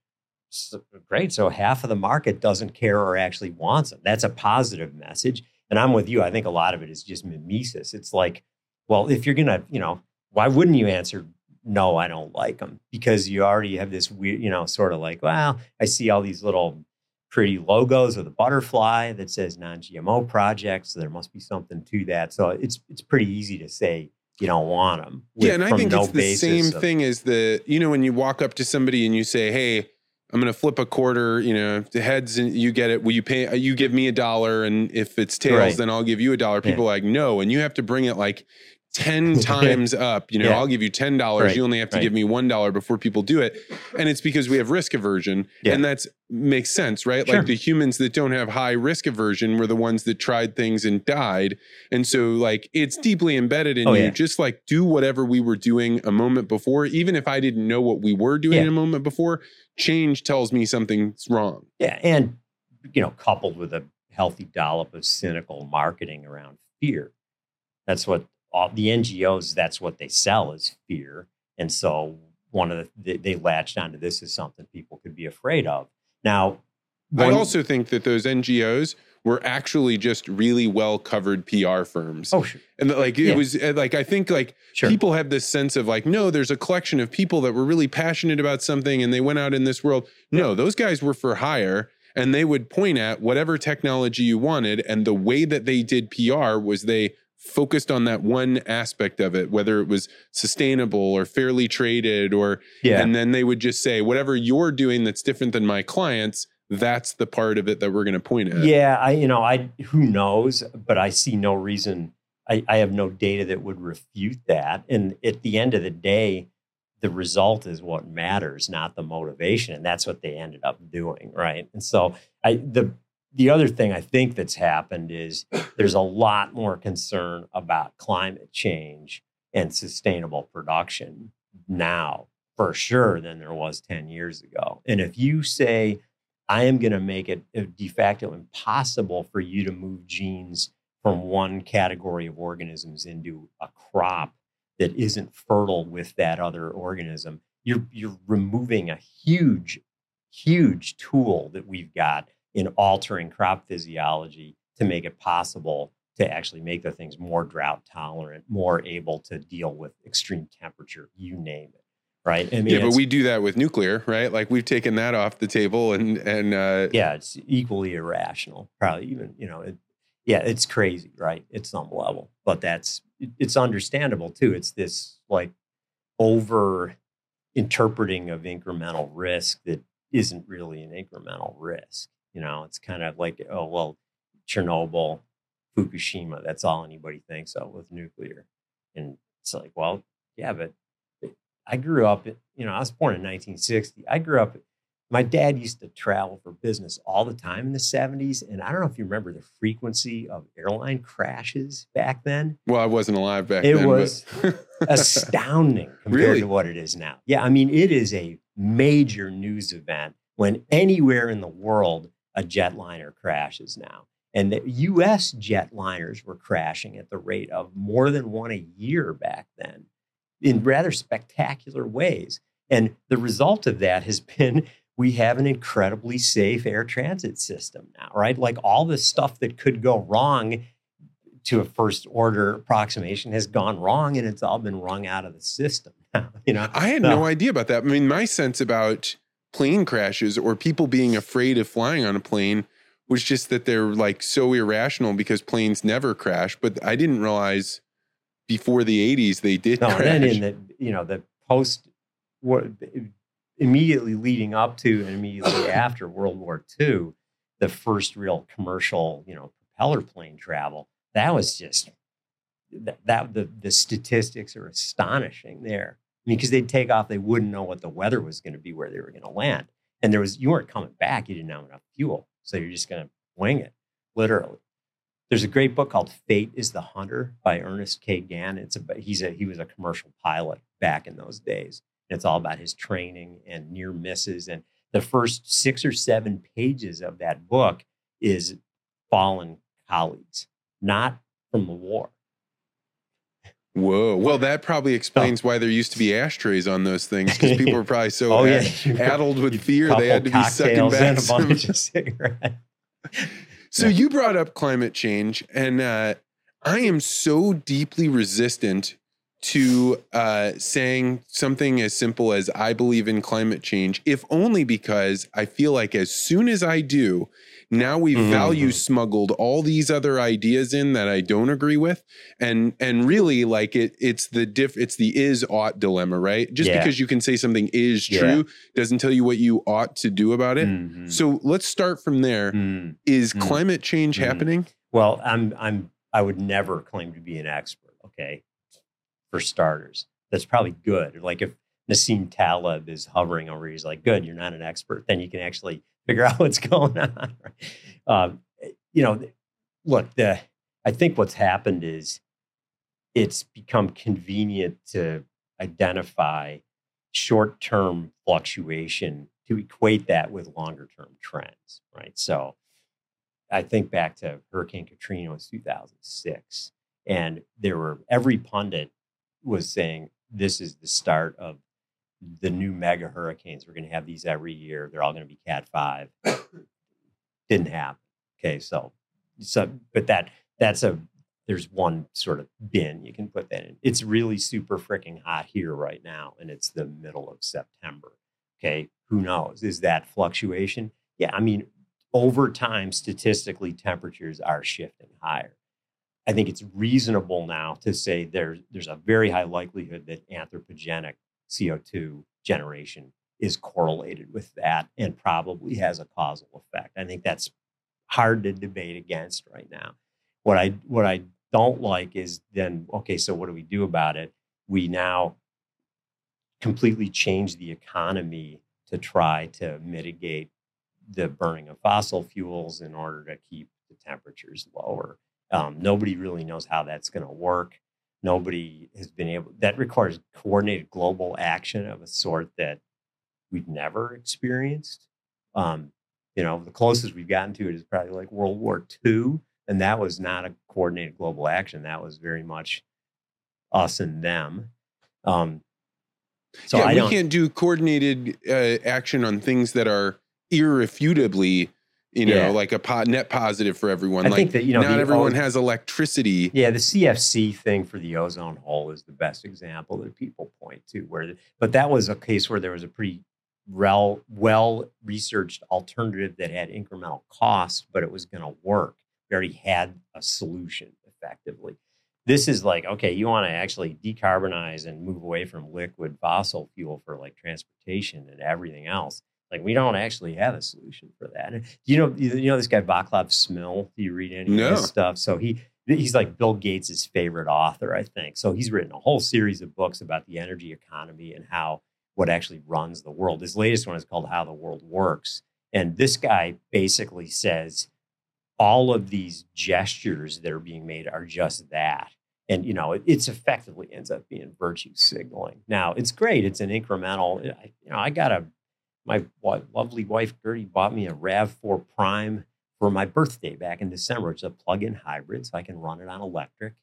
[0.53, 0.75] s-
[1.09, 1.33] great.
[1.33, 4.01] So half of the market doesn't care or actually wants them.
[4.03, 5.43] That's a positive message.
[5.71, 6.23] And I'm with you.
[6.23, 7.93] I think a lot of it is just mimesis.
[7.95, 8.43] It's like,
[8.89, 11.27] well, if you're gonna, you know, why wouldn't you answer
[11.67, 12.81] no, I don't like them?
[12.93, 16.23] Because you already have this weird, you know, sort of like, well, I see all
[16.23, 16.85] these little
[17.31, 22.05] pretty logos with a butterfly that says non-GMO project, so there must be something to
[22.07, 22.33] that.
[22.33, 24.11] So it's it's pretty easy to say
[24.41, 25.25] you don't want them.
[25.35, 28.41] yeah, and I think it's the same thing as the you know when you walk
[28.43, 29.79] up to somebody and you say, "Hey,
[30.33, 31.41] I'm going to flip a quarter.
[31.41, 33.03] You know, if the heads and you get it.
[33.03, 33.55] Will you pay?
[33.57, 35.77] You give me a dollar, and if it's tails, Right.
[35.77, 38.05] then I'll give you a dollar." People are like no, and you have to bring
[38.05, 38.47] it like
[38.97, 40.33] ten times up.
[40.33, 40.57] You know, Yeah.
[40.59, 41.47] I'll give you ten dollars.
[41.49, 42.03] Right, You only have to right.
[42.03, 43.57] give me one dollar before people do it,
[43.99, 45.75] and it's because we have risk aversion, Yeah.
[45.75, 47.25] and that's makes sense, right?
[47.27, 47.37] Sure.
[47.37, 50.85] Like the humans that don't have high risk aversion were the ones that tried things
[50.85, 51.57] and died,
[51.93, 54.05] and so like it's deeply embedded in Oh, you.
[54.05, 54.11] yeah.
[54.11, 57.81] Just like do whatever we were doing a moment before, even if I didn't know
[57.81, 59.41] what we were doing a moment before.
[59.79, 61.67] Change tells me something's wrong.
[61.79, 62.39] Yeah, and
[62.95, 67.13] you know, coupled with a healthy dollop of cynical marketing around fear.
[67.87, 69.55] That's what all the NGOs.
[69.55, 71.27] That's what they sell is fear,
[71.59, 72.17] and so
[72.51, 75.89] one of the they, they latched onto this as something people could be afraid of.
[76.25, 76.59] Now,
[77.19, 78.95] I also think that those NGOs
[79.25, 82.33] were actually just really well covered PR firms.
[82.33, 83.35] oh sure, And like it Yeah.
[83.35, 86.51] was uh, like I think like sure, people have this sense of like no there's
[86.51, 89.65] a collection of people that were really passionate about something and they went out in
[89.65, 90.09] this world.
[90.31, 94.81] No, those guys were for hire and they would point at whatever technology you wanted
[94.89, 99.35] and the way that they did PR was they focused on that one aspect of
[99.35, 103.83] it whether it was sustainable or fairly traded or yeah, and then they would just
[103.83, 107.93] say whatever you're doing that's different than my clients that's the part of it that
[107.93, 111.37] we're going to point at Yeah, I you know I who knows, but I see
[111.37, 112.13] no reason.
[112.49, 114.85] I, I have no data that would refute that.
[114.89, 116.49] And at the end of the day,
[117.01, 121.33] the result is what matters, not the motivation, and that's what they ended up doing,
[121.35, 121.69] right?
[121.73, 122.15] And so
[122.45, 122.93] I the
[123.37, 128.53] the other thing I think that's happened is there's a lot more concern about climate
[128.53, 129.23] change
[129.53, 131.33] and sustainable production
[131.69, 134.83] now for sure than there was 10 years ago.
[134.87, 136.01] And if you say
[136.49, 140.71] I am going to make it uh, de facto impossible for you to move genes
[141.03, 144.35] from one category of organisms into a crop
[144.79, 147.41] that isn't fertile with that other organism.
[147.65, 149.81] You're you're removing a huge,
[150.31, 156.63] huge tool that we've got in altering crop physiology to make it possible to actually
[156.63, 161.69] make the things more drought tolerant, more able to deal with extreme temperature, you name
[161.75, 161.83] it.
[162.25, 162.49] Right.
[162.53, 165.39] I mean, yeah but we do that with nuclear right like we've taken that off
[165.39, 168.69] the table and and uh yeah, it's equally irrational.
[168.81, 169.77] Probably even, you know, it,
[170.25, 171.45] yeah, it's crazy, right?
[171.55, 173.03] At some level, but that's
[173.39, 174.55] it's understandable too.
[174.55, 175.53] It's this like
[176.19, 176.97] over
[177.55, 182.09] interpreting of incremental risk that isn't really an incremental risk.
[182.37, 183.97] You know, it's kind of like, oh well,
[184.47, 185.21] Chernobyl,
[185.75, 186.45] Fukushima.
[186.45, 188.45] That's all anybody thinks of with nuclear,
[188.95, 190.05] and it's like, well,
[190.37, 190.75] yeah, but
[191.67, 192.27] I grew up.
[192.27, 194.05] You know, I was born in 1960.
[194.07, 194.59] I grew up
[195.09, 198.73] my dad used to travel for business all the time in the 70s and i
[198.73, 203.17] don't know if you remember the frequency of airline crashes back then well i wasn't
[203.17, 204.25] alive back It then It was
[204.89, 206.41] astounding compared Really?
[206.41, 210.65] to what it is now yeah i mean it is a major news event when
[210.73, 217.11] anywhere in the world a jetliner crashes now and the us jetliners were crashing at
[217.11, 219.87] the rate of more than one a year back then
[220.41, 224.67] in rather spectacular ways and the result of that has been
[224.99, 228.39] we have an incredibly safe air transit system now, right?
[228.39, 230.65] Like all the stuff that could go wrong
[231.45, 235.35] to a first order approximation has gone wrong and it's all been wrung out of
[235.35, 236.69] the system now, you know?
[236.73, 237.11] i had No.
[237.17, 239.17] no idea about that i mean my sense about
[239.57, 242.67] plane crashes or people being afraid of flying on a plane
[243.09, 247.81] was just that they're like so irrational because planes never crash but i didn't realize
[248.49, 251.89] before the 80s they did No, crash and then in the, you know, the post,
[252.41, 252.67] what
[253.59, 257.13] immediately leading up to and immediately after World War II,
[257.59, 261.91] the first real commercial, you know, propeller plane travel, that was just
[262.73, 265.99] that, that the the statistics are astonishing there.
[266.27, 268.91] Because they'd take off, they wouldn't know what the weather was going to be where
[268.91, 269.69] they were going to land,
[270.03, 272.89] and there was you weren't coming back, you didn't have enough fuel, so you're just
[272.89, 273.73] going to wing it,
[274.15, 274.59] literally.
[275.29, 278.21] There's a great book called "Fate Is the Hunter" by Ernest K.
[278.21, 278.59] Gann.
[278.59, 281.83] It's a he's a he was a commercial pilot back in those days.
[282.09, 284.47] And it's all about his training and near misses.
[284.47, 284.63] And
[284.93, 287.85] the first six or seven pages of that book
[288.21, 288.57] is
[289.11, 289.59] fallen
[289.89, 290.47] colleagues,
[290.81, 291.19] not
[291.51, 292.11] from the war.
[293.77, 294.17] Whoa.
[294.17, 297.75] Well, that probably explains why there used to be ashtrays on those things because people
[297.75, 298.61] were probably so Oh, yeah.
[298.99, 301.47] addled with fear they had to be sucking back some.
[301.49, 302.57] bunch of cigarettes.
[303.71, 306.15] So you brought up climate change, and uh,
[306.63, 308.97] I am so deeply resistant
[309.43, 315.29] to uh, saying something as simple as "I believe in climate change," if only because
[315.35, 317.29] I feel like as soon as I do,
[317.71, 318.31] now we've Mhm.
[318.31, 322.03] value smuggled all these other ideas in that I don't agree with,
[322.41, 326.53] and and really like it, it's the diff, it's the is ought dilemma, right?
[326.55, 326.79] Just Yeah.
[326.79, 328.21] because you can say something is Yeah.
[328.21, 330.69] true doesn't tell you what you ought to do about it.
[330.69, 331.11] Mhm.
[331.11, 332.53] So let's start from there.
[332.53, 332.97] Mm.
[333.07, 333.41] Is Mm.
[333.41, 334.25] climate change Mm.
[334.25, 334.67] happening?
[334.93, 338.43] Well, I'm I'm I would never claim to be an expert, okay?
[339.31, 340.07] For starters.
[340.31, 341.21] That's probably good.
[341.23, 341.55] Like if
[341.91, 345.29] Nassim Taleb is hovering over you, he's like, good, you're not an expert, then you
[345.31, 347.37] can actually figure out what's going on.
[348.07, 348.41] um,
[348.93, 349.21] you know,
[349.85, 350.41] look, the
[350.85, 352.21] I think what's happened is
[353.15, 355.25] it's become convenient to
[355.61, 356.59] identify
[357.13, 362.13] short-term fluctuation to equate that with longer-term trends, right?
[362.15, 362.57] So
[363.51, 366.73] I think back to Hurricane Katrina was 2006,
[367.07, 368.91] and there were every pundit
[369.43, 371.59] was saying this is the start of
[372.41, 373.67] the new mega hurricanes.
[373.67, 374.89] We're going to have these every year.
[374.91, 376.09] They're all going to be Cat five.
[377.49, 378.01] Didn't happen.
[378.39, 378.93] Okay, so
[379.39, 380.99] so but that that's a
[381.47, 383.77] there's one sort of bin you can put that in.
[383.83, 388.13] It's really super freaking hot here right now, and it's the middle of September.
[388.61, 389.63] Okay, who knows?
[389.63, 390.91] Is that fluctuation?
[391.19, 391.67] Yeah, I mean,
[392.13, 395.57] over time, statistically, temperatures are shifting higher.
[396.27, 401.15] I think it's reasonable now to say there's there's a very high likelihood that anthropogenic
[401.51, 406.97] CO2 generation is correlated with that and probably has a causal effect.
[406.97, 407.51] I think that's
[408.07, 409.93] hard to debate against right now.
[410.43, 411.23] What I what I
[411.53, 414.33] don't like is then okay, so what do we do about it?
[414.69, 415.37] We now
[416.61, 420.51] completely change the economy to try to mitigate
[421.09, 425.19] the burning of fossil fuels in order to keep the temperatures lower.
[425.51, 427.81] Um, nobody really knows how that's going to work.
[428.27, 429.53] Nobody has been able.
[429.61, 432.81] That requires coordinated global action of a sort that
[433.53, 435.07] we've never experienced.
[435.55, 435.93] Um,
[436.35, 439.81] you know, the closest we've gotten to it is probably like World War II, and
[439.81, 441.85] that was not a coordinated global action.
[441.85, 442.83] That was very much
[443.71, 444.71] us and them.
[445.23, 445.61] Um,
[446.67, 450.19] so yeah, we can't do coordinated uh, action on things that are
[450.51, 451.71] irrefutably,
[452.17, 452.49] you know, Yeah.
[452.49, 454.27] like a po- net positive for everyone.
[454.27, 456.51] I like think that you know not everyone has electricity.
[456.55, 460.83] Yeah, the CFC thing for the ozone hole is the best example that people point
[460.93, 461.03] to.
[461.03, 463.21] Where, but that was a case where there was a pretty
[463.71, 468.97] rel, well researched alternative that had incremental cost, but it was going to work.
[469.31, 471.77] We already had a solution effectively.
[472.27, 476.71] This is like okay, you want to actually decarbonize and move away from liquid fossil
[476.75, 479.23] fuel for like transportation and everything else.
[479.51, 481.53] Like we don't actually have a solution for that.
[481.53, 483.89] And you know, you you know this guy Vaclav Smil.
[483.97, 484.71] Do you read any No.
[484.73, 485.19] of his stuff?
[485.19, 488.37] So he he's like Bill Gates' favorite author, I think.
[488.37, 491.83] So he's written a whole series of books about the energy economy and how
[492.17, 493.41] what actually runs the world.
[493.41, 495.43] His latest one is called How the World Works.
[495.73, 497.89] And this guy basically says
[498.59, 502.11] all of these gestures that are being made are just that.
[502.49, 505.61] And you know, it, it's effectively ends up being virtue signaling.
[505.69, 506.45] Now, it's great.
[506.45, 507.41] It's an incremental.
[507.41, 508.47] I- You know, I got a
[509.07, 509.25] my
[509.73, 512.45] lovely wife Gertie bought me a Rav4 Prime
[512.79, 514.33] for my birthday back in December.
[514.33, 516.75] It's a plug-in hybrid, so I can run it on electric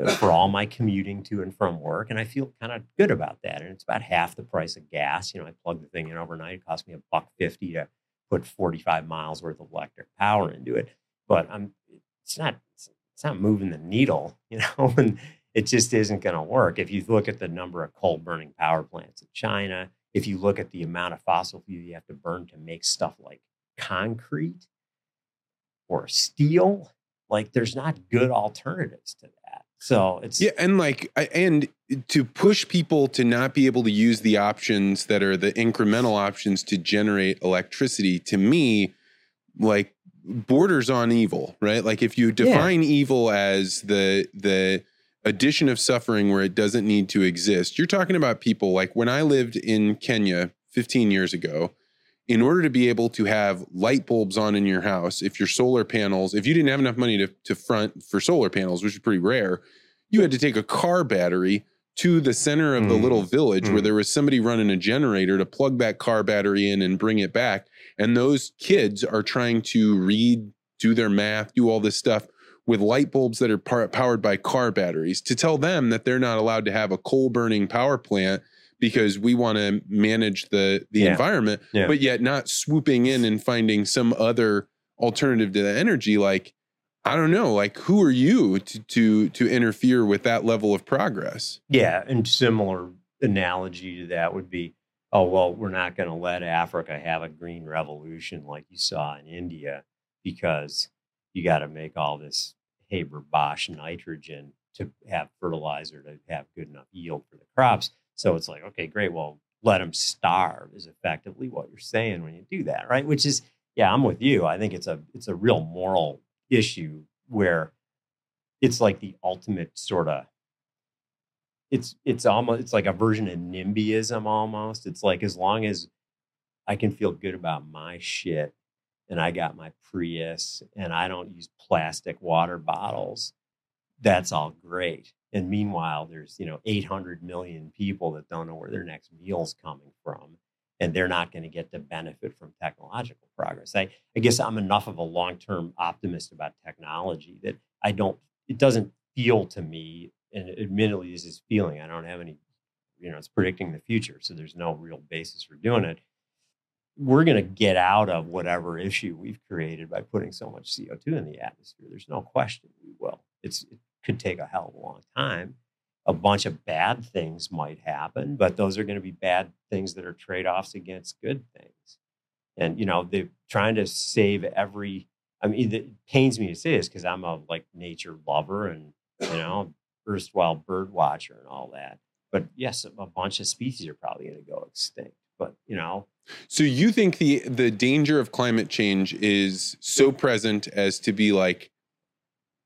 [0.00, 3.10] uh, for all my commuting to and from work, and I feel kind of good
[3.10, 3.62] about that.
[3.62, 5.34] And it's about half the price of gas.
[5.34, 6.54] You know, I plug the thing in overnight.
[6.54, 7.88] It cost me a buck fifty to
[8.30, 10.88] put forty-five miles worth of electric power into it,
[11.28, 11.72] but I'm
[12.22, 12.56] it's not
[13.14, 15.18] it's not moving the needle, you know, and
[15.54, 16.78] it just isn't going to work.
[16.78, 20.38] If you look at the number of coal burning power plants in China, if you
[20.38, 23.42] look at the amount of fossil fuel you have to burn to make stuff like
[23.76, 24.66] concrete
[25.88, 26.90] or steel,
[27.28, 29.66] like there's not good alternatives to that.
[29.78, 31.68] So it's Yeah, and like, and
[32.08, 36.16] to push people to not be able to use the options that are the incremental
[36.16, 38.94] options to generate electricity, to me,
[39.58, 39.94] like
[40.24, 41.84] borders on evil, right?
[41.84, 44.82] Like if you define evil as the the
[45.26, 49.08] addition of suffering where it doesn't need to exist, you're talking about people like when
[49.08, 51.72] I lived in Kenya 15 years ago.
[52.28, 55.46] In order to be able to have light bulbs on in your house, if your
[55.46, 58.94] solar panels, if you didn't have enough money to, to front for solar panels, which
[58.94, 59.60] is pretty rare,
[60.10, 61.64] you had to take a car battery,
[61.96, 63.02] to the center of the Mm.
[63.02, 63.84] little village where Mm.
[63.84, 67.32] there was somebody running a generator to plug that car battery in and bring it
[67.32, 67.68] back.
[67.98, 72.26] And those kids are trying to read, do their math, do all this stuff
[72.66, 76.18] with light bulbs that are par- powered by car batteries to tell them that they're
[76.18, 78.42] not allowed to have a coal burning power plant
[78.80, 81.10] because we want to manage the the Yeah.
[81.12, 81.86] environment Yeah.
[81.86, 86.52] but yet not swooping in and finding some other alternative to the energy like
[87.04, 90.84] i don't know like who are you to to to interfere with that level of
[90.84, 92.90] progress Yeah, and similar
[93.22, 94.74] analogy to that would be,
[95.12, 99.16] oh well, we're not going to let Africa have a green revolution like you saw
[99.18, 99.84] in India
[100.24, 100.88] because
[101.32, 102.54] you got to make all this
[102.88, 107.90] Haber Bosch nitrogen to have fertilizer to have good enough yield for the crops.
[108.14, 109.12] So it's like, okay, great.
[109.12, 113.04] Well, let them starve is effectively what you're saying when you do that, right?
[113.04, 113.42] Which is,
[113.74, 114.46] yeah, I'm with you.
[114.46, 116.20] I think it's a it's a real moral
[116.50, 117.72] issue where
[118.60, 120.26] it's like the ultimate sort of
[121.70, 124.86] it's it's almost it's like a version of NIMBYism almost.
[124.86, 125.88] It's like as long as
[126.66, 128.54] I can feel good about my shit
[129.08, 133.32] and I got my Prius and I don't use plastic water bottles,
[134.00, 135.12] that's all great.
[135.32, 139.54] And meanwhile, there's you know 800 million people that don't know where their next meal's
[139.62, 140.36] coming from,
[140.80, 143.74] and they're not going to get the benefit from technological progress.
[143.74, 148.18] I, I guess I'm enough of a long-term optimist about technology that I don't.
[148.48, 151.80] It doesn't feel to me, and admittedly, this is feeling.
[151.80, 152.38] I don't have any.
[152.98, 155.98] You know, it's predicting the future, so there's no real basis for doing it
[156.98, 161.06] we're going to get out of whatever issue we've created by putting so much CO2
[161.08, 161.86] in the atmosphere.
[161.90, 163.22] There's no question we will.
[163.42, 165.56] It's, it could take a hell of a long time.
[166.06, 169.94] A bunch of bad things might happen, but those are going to be bad things
[169.94, 171.98] that are trade offs against good things.
[172.56, 175.08] And, you know, they're trying to save every,
[175.42, 178.92] I mean, it pains me to say this because I'm a like nature lover and,
[179.20, 179.74] you know,
[180.08, 181.98] erstwhile bird watcher and all that.
[182.32, 185.16] But yes, a bunch of species are probably going to go extinct.
[185.38, 186.06] But, you know,
[186.48, 191.32] so you think the the danger of climate change is so present as to be
[191.32, 191.70] like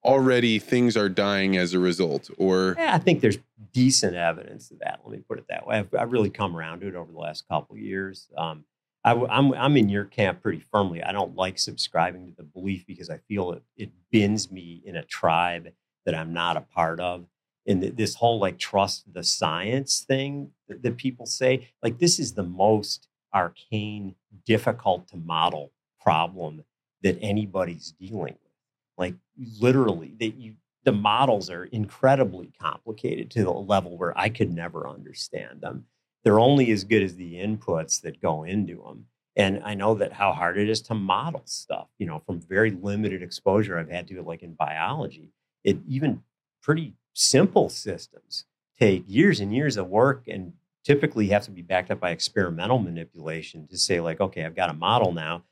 [0.05, 3.39] already things are dying as a result or Yeah, I think there's
[3.73, 5.01] decent evidence of that.
[5.05, 5.79] Let me put it that way.
[5.79, 8.29] I've, I've really come around to it over the last couple of years.
[8.37, 8.65] Um,
[9.05, 11.03] I, am I'm, I'm in your camp pretty firmly.
[11.03, 14.97] I don't like subscribing to the belief because I feel it it bins me in
[14.97, 15.69] a tribe
[16.07, 17.27] that I'm not a part of.
[17.71, 22.19] And th- this whole like trust the science thing that, that people say, like this
[22.19, 26.65] is the most arcane, difficult to model problem
[27.03, 28.53] that anybody's dealing with.
[28.99, 29.15] Like
[29.61, 30.55] literally, that you
[30.85, 35.85] the models are incredibly complicated to the level where I could never understand them.
[36.25, 39.05] They're only as good as the inputs that go into them.
[39.37, 42.71] And I know that how hard it is to model stuff, you know, from very
[42.71, 45.33] limited exposure I've had to, like in biology.
[45.65, 46.23] It even
[46.63, 48.47] pretty simple systems
[48.79, 50.55] take years and years of work and
[50.85, 54.71] typically have to be backed up by experimental manipulation to say, like, okay, I've got
[54.71, 55.43] a model now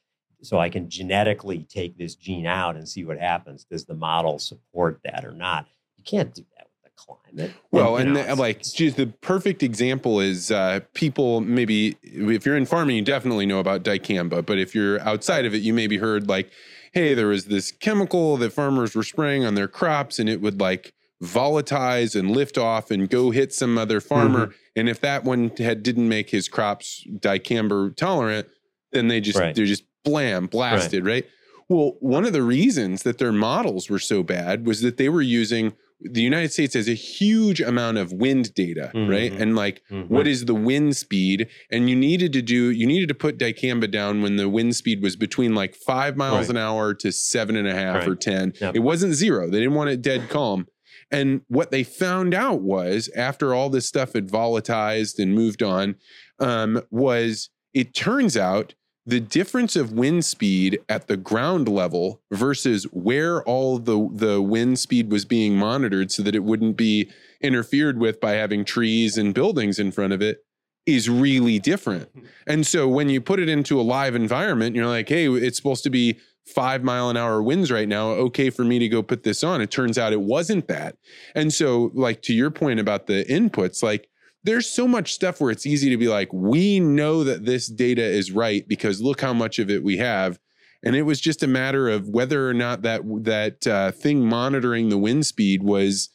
[0.41, 3.65] so I can genetically take this gene out and see what happens.
[3.65, 5.67] Does the model support that or not?
[5.97, 7.53] You can't do that with the climate.
[7.71, 12.57] Well, you and the, like, geez, the perfect example is uh, people maybe if you're
[12.57, 14.47] in farming, you definitely know about dicamba.
[14.47, 16.51] But if you're outside of it, you maybe heard like,
[16.93, 20.61] hey, there was this chemical that farmers were spraying on their crops, and it would
[20.61, 24.47] like volatilize and lift off and go hit some other farmer.
[24.47, 24.53] Mm-hmm.
[24.77, 28.49] And if that one had didn't make his crops dicamba tolerant,
[28.93, 29.55] then they just Right.
[29.55, 31.25] they're just blam blasted, right?
[31.69, 35.23] Well, one of the reasons that their models were so bad was that they were
[35.23, 39.33] using the United States has a huge amount of wind data, right?
[39.33, 39.41] Mhm.
[39.41, 40.09] And like, Mhm.
[40.09, 41.49] what is the wind speed?
[41.73, 45.03] And you needed to do, you needed to put dicamba down when the wind speed
[45.03, 46.51] was between like five miles Right.
[46.51, 48.09] an hour to seven and a half Right.
[48.09, 48.53] or 10.
[48.61, 48.77] Yep.
[48.77, 49.51] It wasn't zero.
[49.51, 50.69] They didn't want it dead calm.
[51.11, 55.97] And what they found out was after all this stuff had volatilized and moved on,
[56.39, 58.75] um, was it turns out
[59.07, 64.79] the difference of wind speed at the ground level versus where all the the wind
[64.79, 69.33] speed was being monitored so that it wouldn't be interfered with by having trees and
[69.33, 70.45] buildings in front of it
[70.85, 72.09] is really different.
[72.47, 75.85] And so when you put it into a live environment, you're like, hey, it's supposed
[75.85, 76.19] to be
[76.55, 78.11] five mile an hour winds right now.
[78.11, 79.61] Okay, for me to go put this on.
[79.61, 80.97] It turns out it wasn't that.
[81.35, 84.09] And so, like to your point about the inputs, like
[84.45, 88.03] there's so much stuff where it's easy to be like, we know that this data
[88.03, 90.39] is right because look how much of it we have.
[90.83, 94.89] And it was just a matter of whether or not that that uh, thing monitoring
[94.89, 96.11] the wind speed was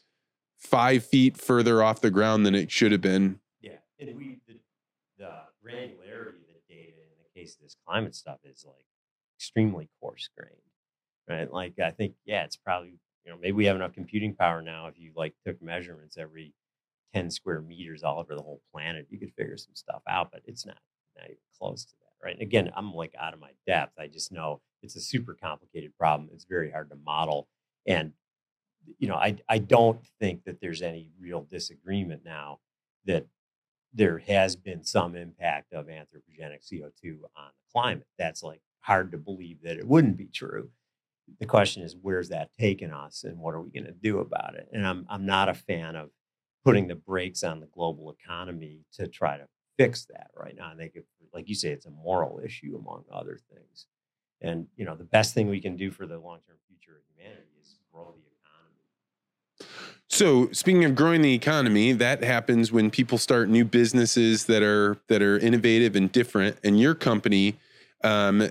[0.57, 3.39] five feet further off the ground than it should have been.
[3.61, 4.53] Yeah, and we the,
[5.17, 5.31] the
[5.63, 8.82] granularity of the data in the case of this climate stuff is like
[9.43, 10.55] extremely coarse grained,
[11.27, 11.51] right?
[11.51, 14.87] Like I think yeah, it's probably you know maybe we have enough computing power now
[14.87, 16.53] if you like took measurements every
[17.13, 20.41] 10 square meters all over the whole planet, you could figure some stuff out, but
[20.45, 20.77] it's not,
[21.17, 22.25] not even close to that.
[22.25, 22.33] Right.
[22.33, 23.99] And again, I'm like out of my depth.
[23.99, 26.29] I just know it's a super complicated problem.
[26.33, 27.47] It's very hard to model.
[27.85, 28.13] And,
[28.97, 32.59] you know, I, I don't think that there's any real disagreement now
[33.05, 33.27] that
[33.93, 38.07] there has been some impact of anthropogenic CO2 on the climate.
[38.17, 40.69] That's like hard to believe that it wouldn't be true.
[41.39, 44.55] The question is, where's that taken us and what are we going to do about
[44.55, 44.67] it?
[44.73, 46.09] And I'm, I'm not a fan of
[46.65, 50.69] putting the brakes on the global economy to try to fix that right now.
[50.71, 50.97] I think,
[51.33, 53.87] like you say, it's a moral issue among other things.
[54.41, 57.03] And, you know, the best thing we can do for the long term future of
[57.15, 60.03] humanity is grow the economy.
[60.09, 64.97] so, speaking of growing the economy, that happens when people start new businesses that are
[65.07, 66.57] that are innovative and different.
[66.65, 67.55] And your company
[68.03, 68.49] um,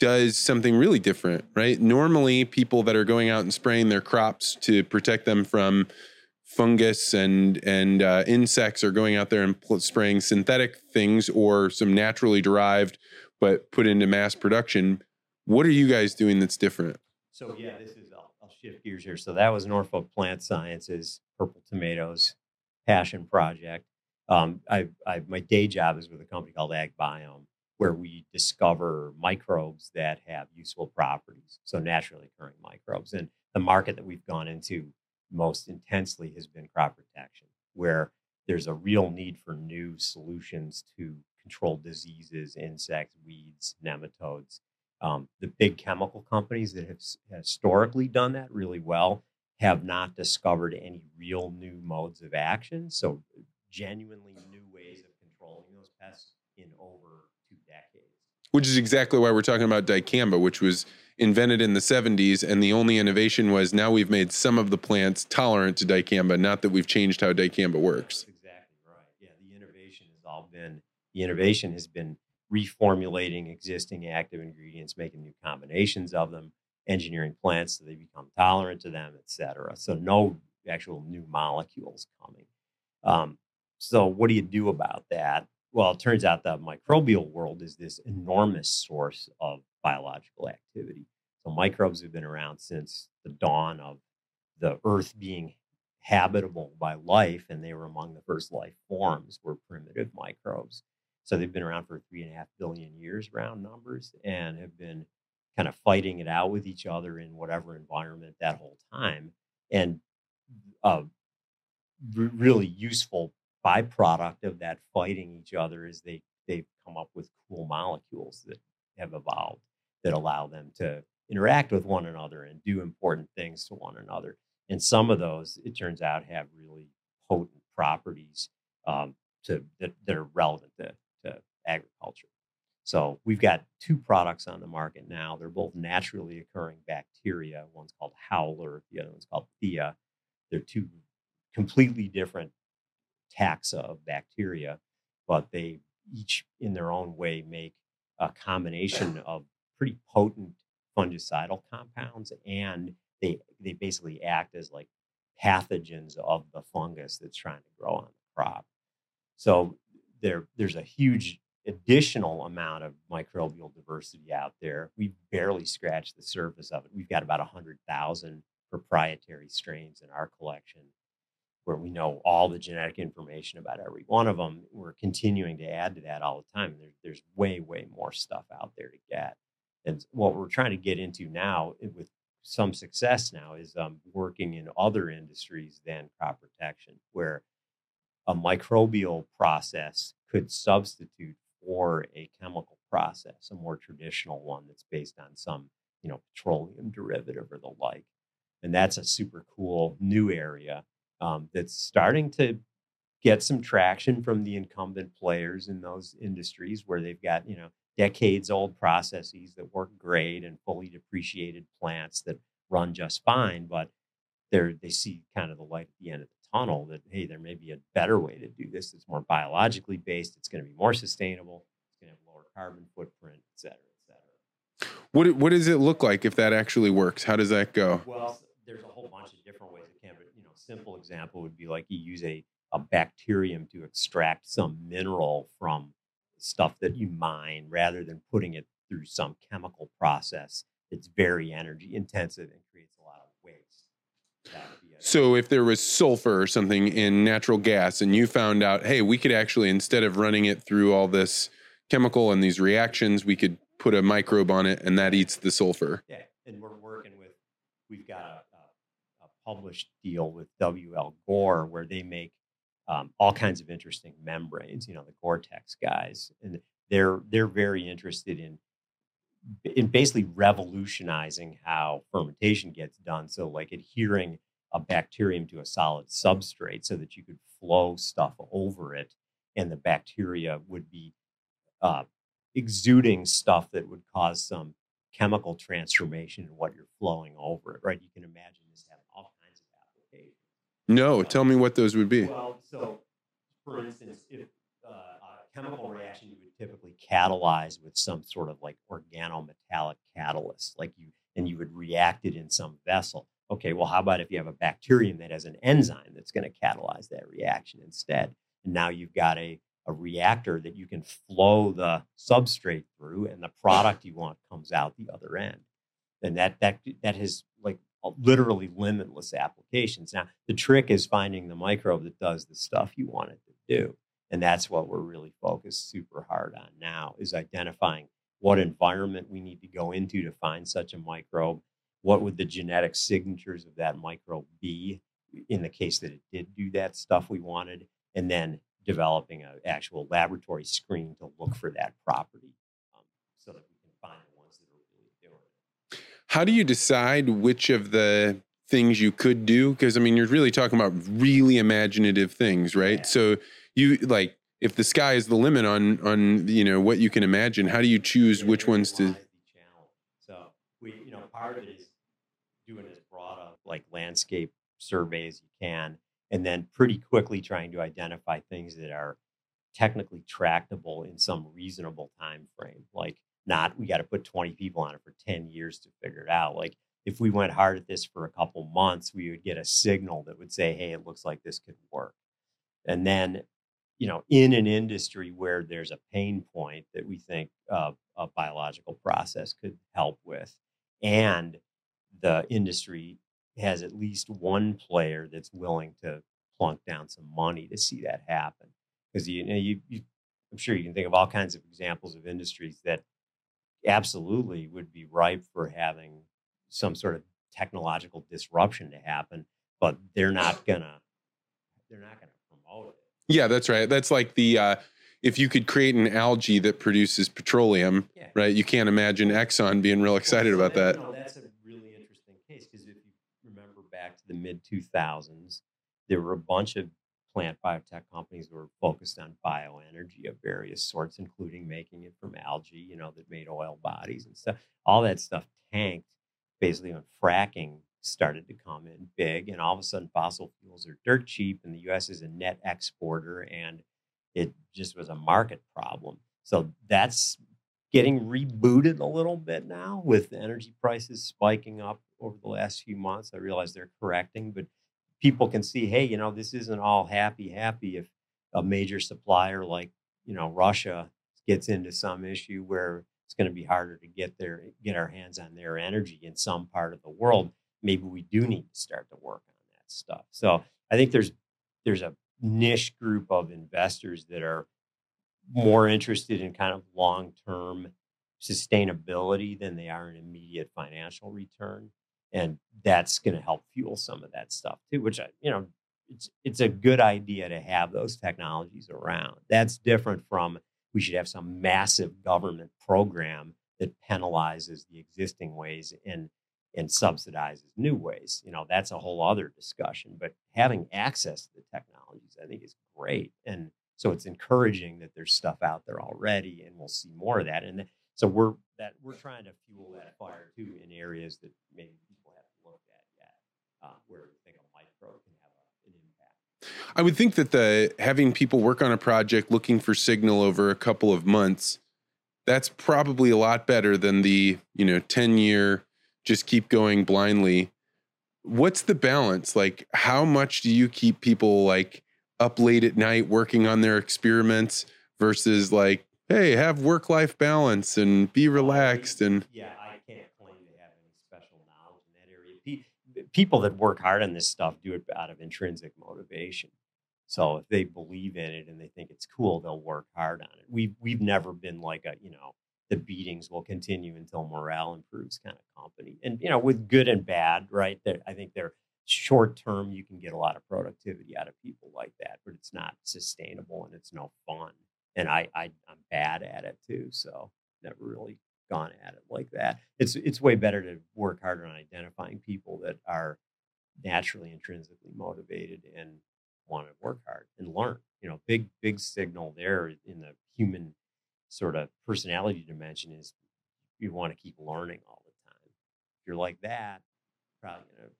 [0.00, 1.80] does something really different, right?
[1.80, 5.86] Normally, people that are going out and spraying their crops to protect them from
[6.44, 11.94] fungus and and uh, insects are going out there and spraying synthetic things or some
[11.94, 12.98] naturally derived
[13.40, 15.02] but put into mass production.
[15.44, 16.96] What are you guys doing that's different?
[17.30, 19.16] So yeah, this is I'll shift gears here.
[19.16, 22.34] So that was Norfolk Plant Sciences, Purple Tomatoes,
[22.86, 23.84] passion project.
[24.28, 27.44] Um, I, I, my day job is with a company called AgBiome,
[27.78, 33.12] where we discover microbes that have useful properties, so naturally occurring microbes.
[33.14, 34.92] And the market that we've gone into
[35.32, 38.10] most intensely has been crop protection, where
[38.46, 44.60] there's a real need for new solutions to control diseases, insects, weeds, nematodes.
[45.00, 46.98] Um, the big chemical companies that have
[47.30, 49.22] historically done that really well
[49.60, 52.90] have not discovered any real new modes of action.
[52.90, 53.22] So,
[53.70, 57.28] genuinely new ways of controlling those pests in over.
[58.52, 60.86] Which is exactly why we're talking about dicamba, which was
[61.18, 62.48] invented in the 70s.
[62.48, 66.38] And the only innovation was now we've made some of the plants tolerant to dicamba,
[66.38, 68.24] not that we've changed how dicamba works.
[68.24, 69.04] That's exactly right.
[69.20, 70.80] Yeah, the innovation has all been,
[71.14, 72.16] the innovation has been
[72.52, 76.52] reformulating existing active ingredients, making new combinations of them,
[76.86, 79.76] engineering plants so they become tolerant to them, et cetera.
[79.76, 82.46] So no actual new molecules coming.
[83.04, 83.38] Um,
[83.78, 85.46] so what do you do about that?
[85.78, 91.06] Well, it turns out the microbial world is this enormous source of biological activity.
[91.44, 93.98] So microbes have been around since the dawn of
[94.58, 95.54] the earth being
[96.00, 100.82] habitable by life, and they were among the first life forms were primitive microbes.
[101.22, 104.76] So they've been around for three and a half billion years, round numbers, and have
[104.76, 105.06] been
[105.56, 109.30] kind of fighting it out with each other in whatever environment that whole time.
[109.70, 110.00] And
[110.82, 111.02] uh,
[112.16, 113.32] really useful
[113.68, 118.58] byproduct of that fighting each other is they they've come up with cool molecules that
[118.98, 119.60] have evolved
[120.04, 124.36] that allow them to interact with one another and do important things to one another.
[124.70, 126.88] And some of those, it turns out, have really
[127.28, 128.48] potent properties
[128.86, 129.14] um,
[129.44, 130.92] to that, that are relevant to
[131.68, 132.28] agriculture.
[132.84, 135.36] So we've got two products on the market now.
[135.36, 137.66] They're both naturally occurring bacteria.
[137.74, 139.94] One's called Howler, the other one's called Theia.
[140.50, 140.88] They're two
[141.54, 142.50] completely different
[143.36, 144.78] taxa of bacteria,
[145.26, 145.80] but they
[146.14, 147.74] each, in their own way, make
[148.18, 149.44] a combination of
[149.76, 150.54] pretty potent
[150.96, 154.88] fungicidal compounds, and they they basically act as like
[155.42, 158.66] pathogens of the fungus that's trying to grow on the crop.
[159.36, 159.76] So
[160.20, 164.90] there, there's a huge additional amount of microbial diversity out there.
[164.96, 166.90] We've barely scratched the surface of it.
[166.94, 170.82] We've got about 100,000 proprietary strains in our collection
[171.68, 174.62] where we know all the genetic information about every one of them.
[174.72, 176.76] We're continuing to add to that all the time.
[176.78, 179.36] There's, there's way, way more stuff out there to get.
[179.84, 182.08] And what we're trying to get into now eh, with
[182.42, 187.42] some success now is um, working in other industries than crop protection, where
[188.26, 195.18] a microbial process could substitute for a chemical process, a more traditional one that's based
[195.18, 195.68] on some,
[196.02, 198.06] you know, petroleum derivative or the like.
[198.62, 200.84] And that's a super cool new area
[201.20, 202.58] um, that's starting to
[203.22, 207.68] get some traction from the incumbent players in those industries where they've got, you know,
[207.96, 212.38] decades old processes that work great and fully depreciated plants that
[212.70, 213.90] run just fine, but
[214.50, 217.26] they're they see kind of the light at the end of the tunnel that hey
[217.26, 220.62] there may be a better way to do this it's more biologically based it's going
[220.64, 224.14] to be more sustainable it's going to have lower carbon footprint et cetera et
[224.80, 224.96] cetera.
[225.12, 227.24] What, what does it look like if that actually works?
[227.24, 228.00] How does that go?
[228.06, 231.42] Well there's a whole bunch of different ways it can but you know simple example
[231.42, 235.92] would be like you use a, a bacterium to extract some mineral from
[236.36, 241.94] stuff that you mine rather than putting it through some chemical process that's very energy
[241.94, 243.88] intensive and creates a lot of waste
[244.52, 248.26] that would be So if there was sulfur or something in natural gas and you
[248.26, 251.50] found out, hey, we could actually instead of running it through all this
[251.90, 255.50] chemical and these reactions, we could put a microbe on it and that eats the
[255.50, 256.02] sulfur.
[256.08, 257.28] Yeah, and we're working with.
[257.90, 258.42] We've got a
[259.48, 262.32] published deal with WL Gore where they make
[262.88, 264.88] um, all kinds of interesting membranes.
[264.88, 268.58] You know, the Gore-Tex guys, and they're they're very interested in
[269.64, 273.28] in basically revolutionizing how fermentation gets done.
[273.28, 274.38] So, like adhering
[274.72, 279.14] a bacterium to a solid substrate so that you could flow stuff over it,
[279.56, 281.14] and the bacteria would be
[281.82, 282.04] uh,
[282.54, 284.74] exuding stuff that would cause some
[285.16, 287.80] chemical transformation in what you're flowing over it.
[287.82, 288.00] Right?
[288.02, 290.34] You can imagine this having all kinds of applications.
[290.88, 292.24] No, tell me what those would be.
[292.24, 293.00] Well, so
[293.64, 294.48] for instance, if
[294.86, 300.78] uh, a chemical reaction you would typically catalyze with some sort of like organometallic catalyst,
[300.78, 303.26] like you, and you would react it in some vessel.
[303.50, 306.44] Okay, well, how about if you have a bacterium that has an enzyme that's going
[306.44, 308.34] to catalyze that reaction instead?
[308.64, 313.42] And now you've got a, a reactor that you can flow the substrate through, and
[313.42, 315.60] the product you want comes out the other end.
[316.22, 320.12] And that that that has like literally limitless applications.
[320.12, 323.76] Now, the trick is finding the microbe that does the stuff you want it to
[323.76, 323.96] do.
[324.30, 328.08] And that's what we're really focused super hard on now is identifying
[328.40, 331.60] what environment we need to go into to find such a microbe.
[332.02, 335.00] What would the genetic signatures of that microbe be
[335.48, 337.86] in the case that it did do that stuff we wanted?
[338.14, 342.54] And then developing an actual laboratory screen to look for that property
[342.94, 343.02] um,
[343.38, 345.42] so that we can find the ones that are really doing
[345.92, 345.98] it.
[346.28, 349.70] How do you decide which of the things you could do?
[349.70, 352.98] Because I mean, you're really talking about really imaginative things, right?
[352.98, 353.04] Yeah.
[353.04, 353.36] So
[353.74, 357.22] you like if the sky is the limit on on you know what you can
[357.22, 359.16] imagine, how do you choose which ones to?
[360.20, 360.52] So
[360.82, 361.88] we, you know, part of it is
[362.66, 365.96] doing as broad of like landscape survey as you can,
[366.30, 369.16] and then pretty quickly trying to identify things that are
[369.74, 372.84] technically tractable in some reasonable time frame.
[372.92, 373.16] Like
[373.48, 376.30] not we got to put 20 people on it for 10 years to figure it
[376.30, 376.54] out.
[376.54, 379.64] Like if we went hard at this for a couple months, we would get a
[379.64, 382.14] signal that would say, "Hey, it looks like this could work."
[382.86, 383.42] And then
[383.98, 388.28] you know, in an industry where there's a pain point that we think uh, a
[388.28, 390.54] biological process could help with,
[391.02, 391.56] and
[392.22, 393.18] the industry
[393.56, 396.22] has at least one player that's willing to
[396.58, 398.68] plunk down some money to see that happen.
[399.12, 400.02] Because you know, you, you,
[400.52, 403.02] I'm sure you can think of all kinds of examples of industries that
[403.86, 406.22] absolutely would be ripe for having
[406.68, 407.22] some sort of
[407.52, 409.46] technological disruption to happen,
[409.80, 411.00] but they're not gonna,
[411.90, 413.34] they're not gonna promote it.
[413.34, 413.88] Yeah, that's right.
[413.88, 414.76] That's like the uh,
[415.22, 418.28] if you could create an algae that produces petroleum, Yeah.
[418.34, 418.54] right?
[418.54, 420.96] You can't imagine Exxon being real excited Well, about that.
[421.16, 425.62] That's a really interesting case because if you remember back to the mid 2000s,
[426.08, 426.88] there were a bunch of
[427.38, 432.84] plant biotech companies were focused on bioenergy of various sorts, including making it from algae,
[432.88, 434.56] you know, that made oil bodies and stuff.
[434.84, 436.08] All that stuff tanked
[436.60, 440.88] basically when fracking started to come in big, and all of a sudden fossil fuels
[440.88, 442.08] are dirt cheap, and the U.S.
[442.08, 443.82] is a net exporter, and
[444.34, 446.18] it just was a market problem.
[446.42, 447.38] So that's
[447.92, 452.96] getting rebooted a little bit now with energy prices spiking up over the last few
[452.96, 453.30] months.
[453.32, 454.66] I realize they're correcting, but
[455.20, 458.08] people can see, hey, you know, this isn't all happy, happy if
[458.54, 459.90] a major supplier like,
[460.24, 461.10] you know, Russia
[461.46, 465.08] gets into some issue where it's going to be harder to get their get our
[465.08, 467.52] hands on their energy in some part of the world.
[467.82, 470.24] Maybe we do need to start to work on that stuff.
[470.30, 471.32] So I think there's
[471.84, 474.66] there's a niche group of investors that are
[475.50, 477.88] more interested in kind of long term
[478.40, 481.90] sustainability than they are in immediate financial return.
[482.32, 485.66] And that's going to help fuel some of that stuff too, which I, you know,
[486.08, 489.36] it's it's a good idea to have those technologies around.
[489.48, 490.58] That's different from
[490.94, 496.30] we should have some massive government program that penalizes the existing ways and
[496.76, 498.42] and subsidizes new ways.
[498.44, 500.16] You know, that's a whole other discussion.
[500.18, 503.32] But having access to the technologies, I think, is great.
[503.46, 507.46] And so it's encouraging that there's stuff out there already, and we'll see more of
[507.46, 507.64] that.
[507.64, 511.98] And so we're that we're trying to fuel that fire too in areas that maybe
[512.08, 513.34] people haven't looked at yet,
[513.82, 516.96] uh, where we think a micro can have a, an impact.
[516.96, 520.70] I would think that the having people work on a project looking for signal over
[520.70, 521.78] a couple of months,
[522.46, 525.84] that's probably a lot better than the, you know, 10 year
[526.28, 527.70] just keep going blindly.
[528.42, 529.56] What's the balance?
[529.56, 532.02] Like how much do you keep people like
[532.38, 534.84] up late at night working on their experiments
[535.18, 540.54] versus like, hey, have work life balance and be relaxed and yeah, I can't claim
[540.54, 542.54] to have any special knowledge in that area.
[542.64, 546.70] Pe- people that work hard on this stuff do it out of intrinsic motivation.
[547.28, 550.48] So if they believe in it and they think it's cool, they'll work hard on
[550.58, 550.64] it.
[550.68, 552.56] We've we've never been like a you know
[552.90, 556.18] the beatings will continue until morale improves kind of company.
[556.24, 558.00] And you know with good and bad, right?
[558.26, 558.72] I think they're
[559.04, 562.54] short term you can get a lot of productivity out of people like that, but
[562.54, 564.72] it's not sustainable and it's no fun.
[565.14, 567.52] And I, I I'm bad at it too, so
[567.84, 568.36] never really
[568.70, 569.78] gone at it like that.
[569.98, 573.38] It's it's way better to work harder on identifying people that are
[574.04, 576.10] naturally intrinsically motivated and
[576.66, 577.98] want to work hard and learn.
[578.22, 580.94] You know, big big signal there in the human
[581.48, 583.32] sort of personality dimension is
[583.98, 585.60] you want to keep learning all the time.
[586.20, 587.00] If you're like that,
[587.60, 588.10] probably gonna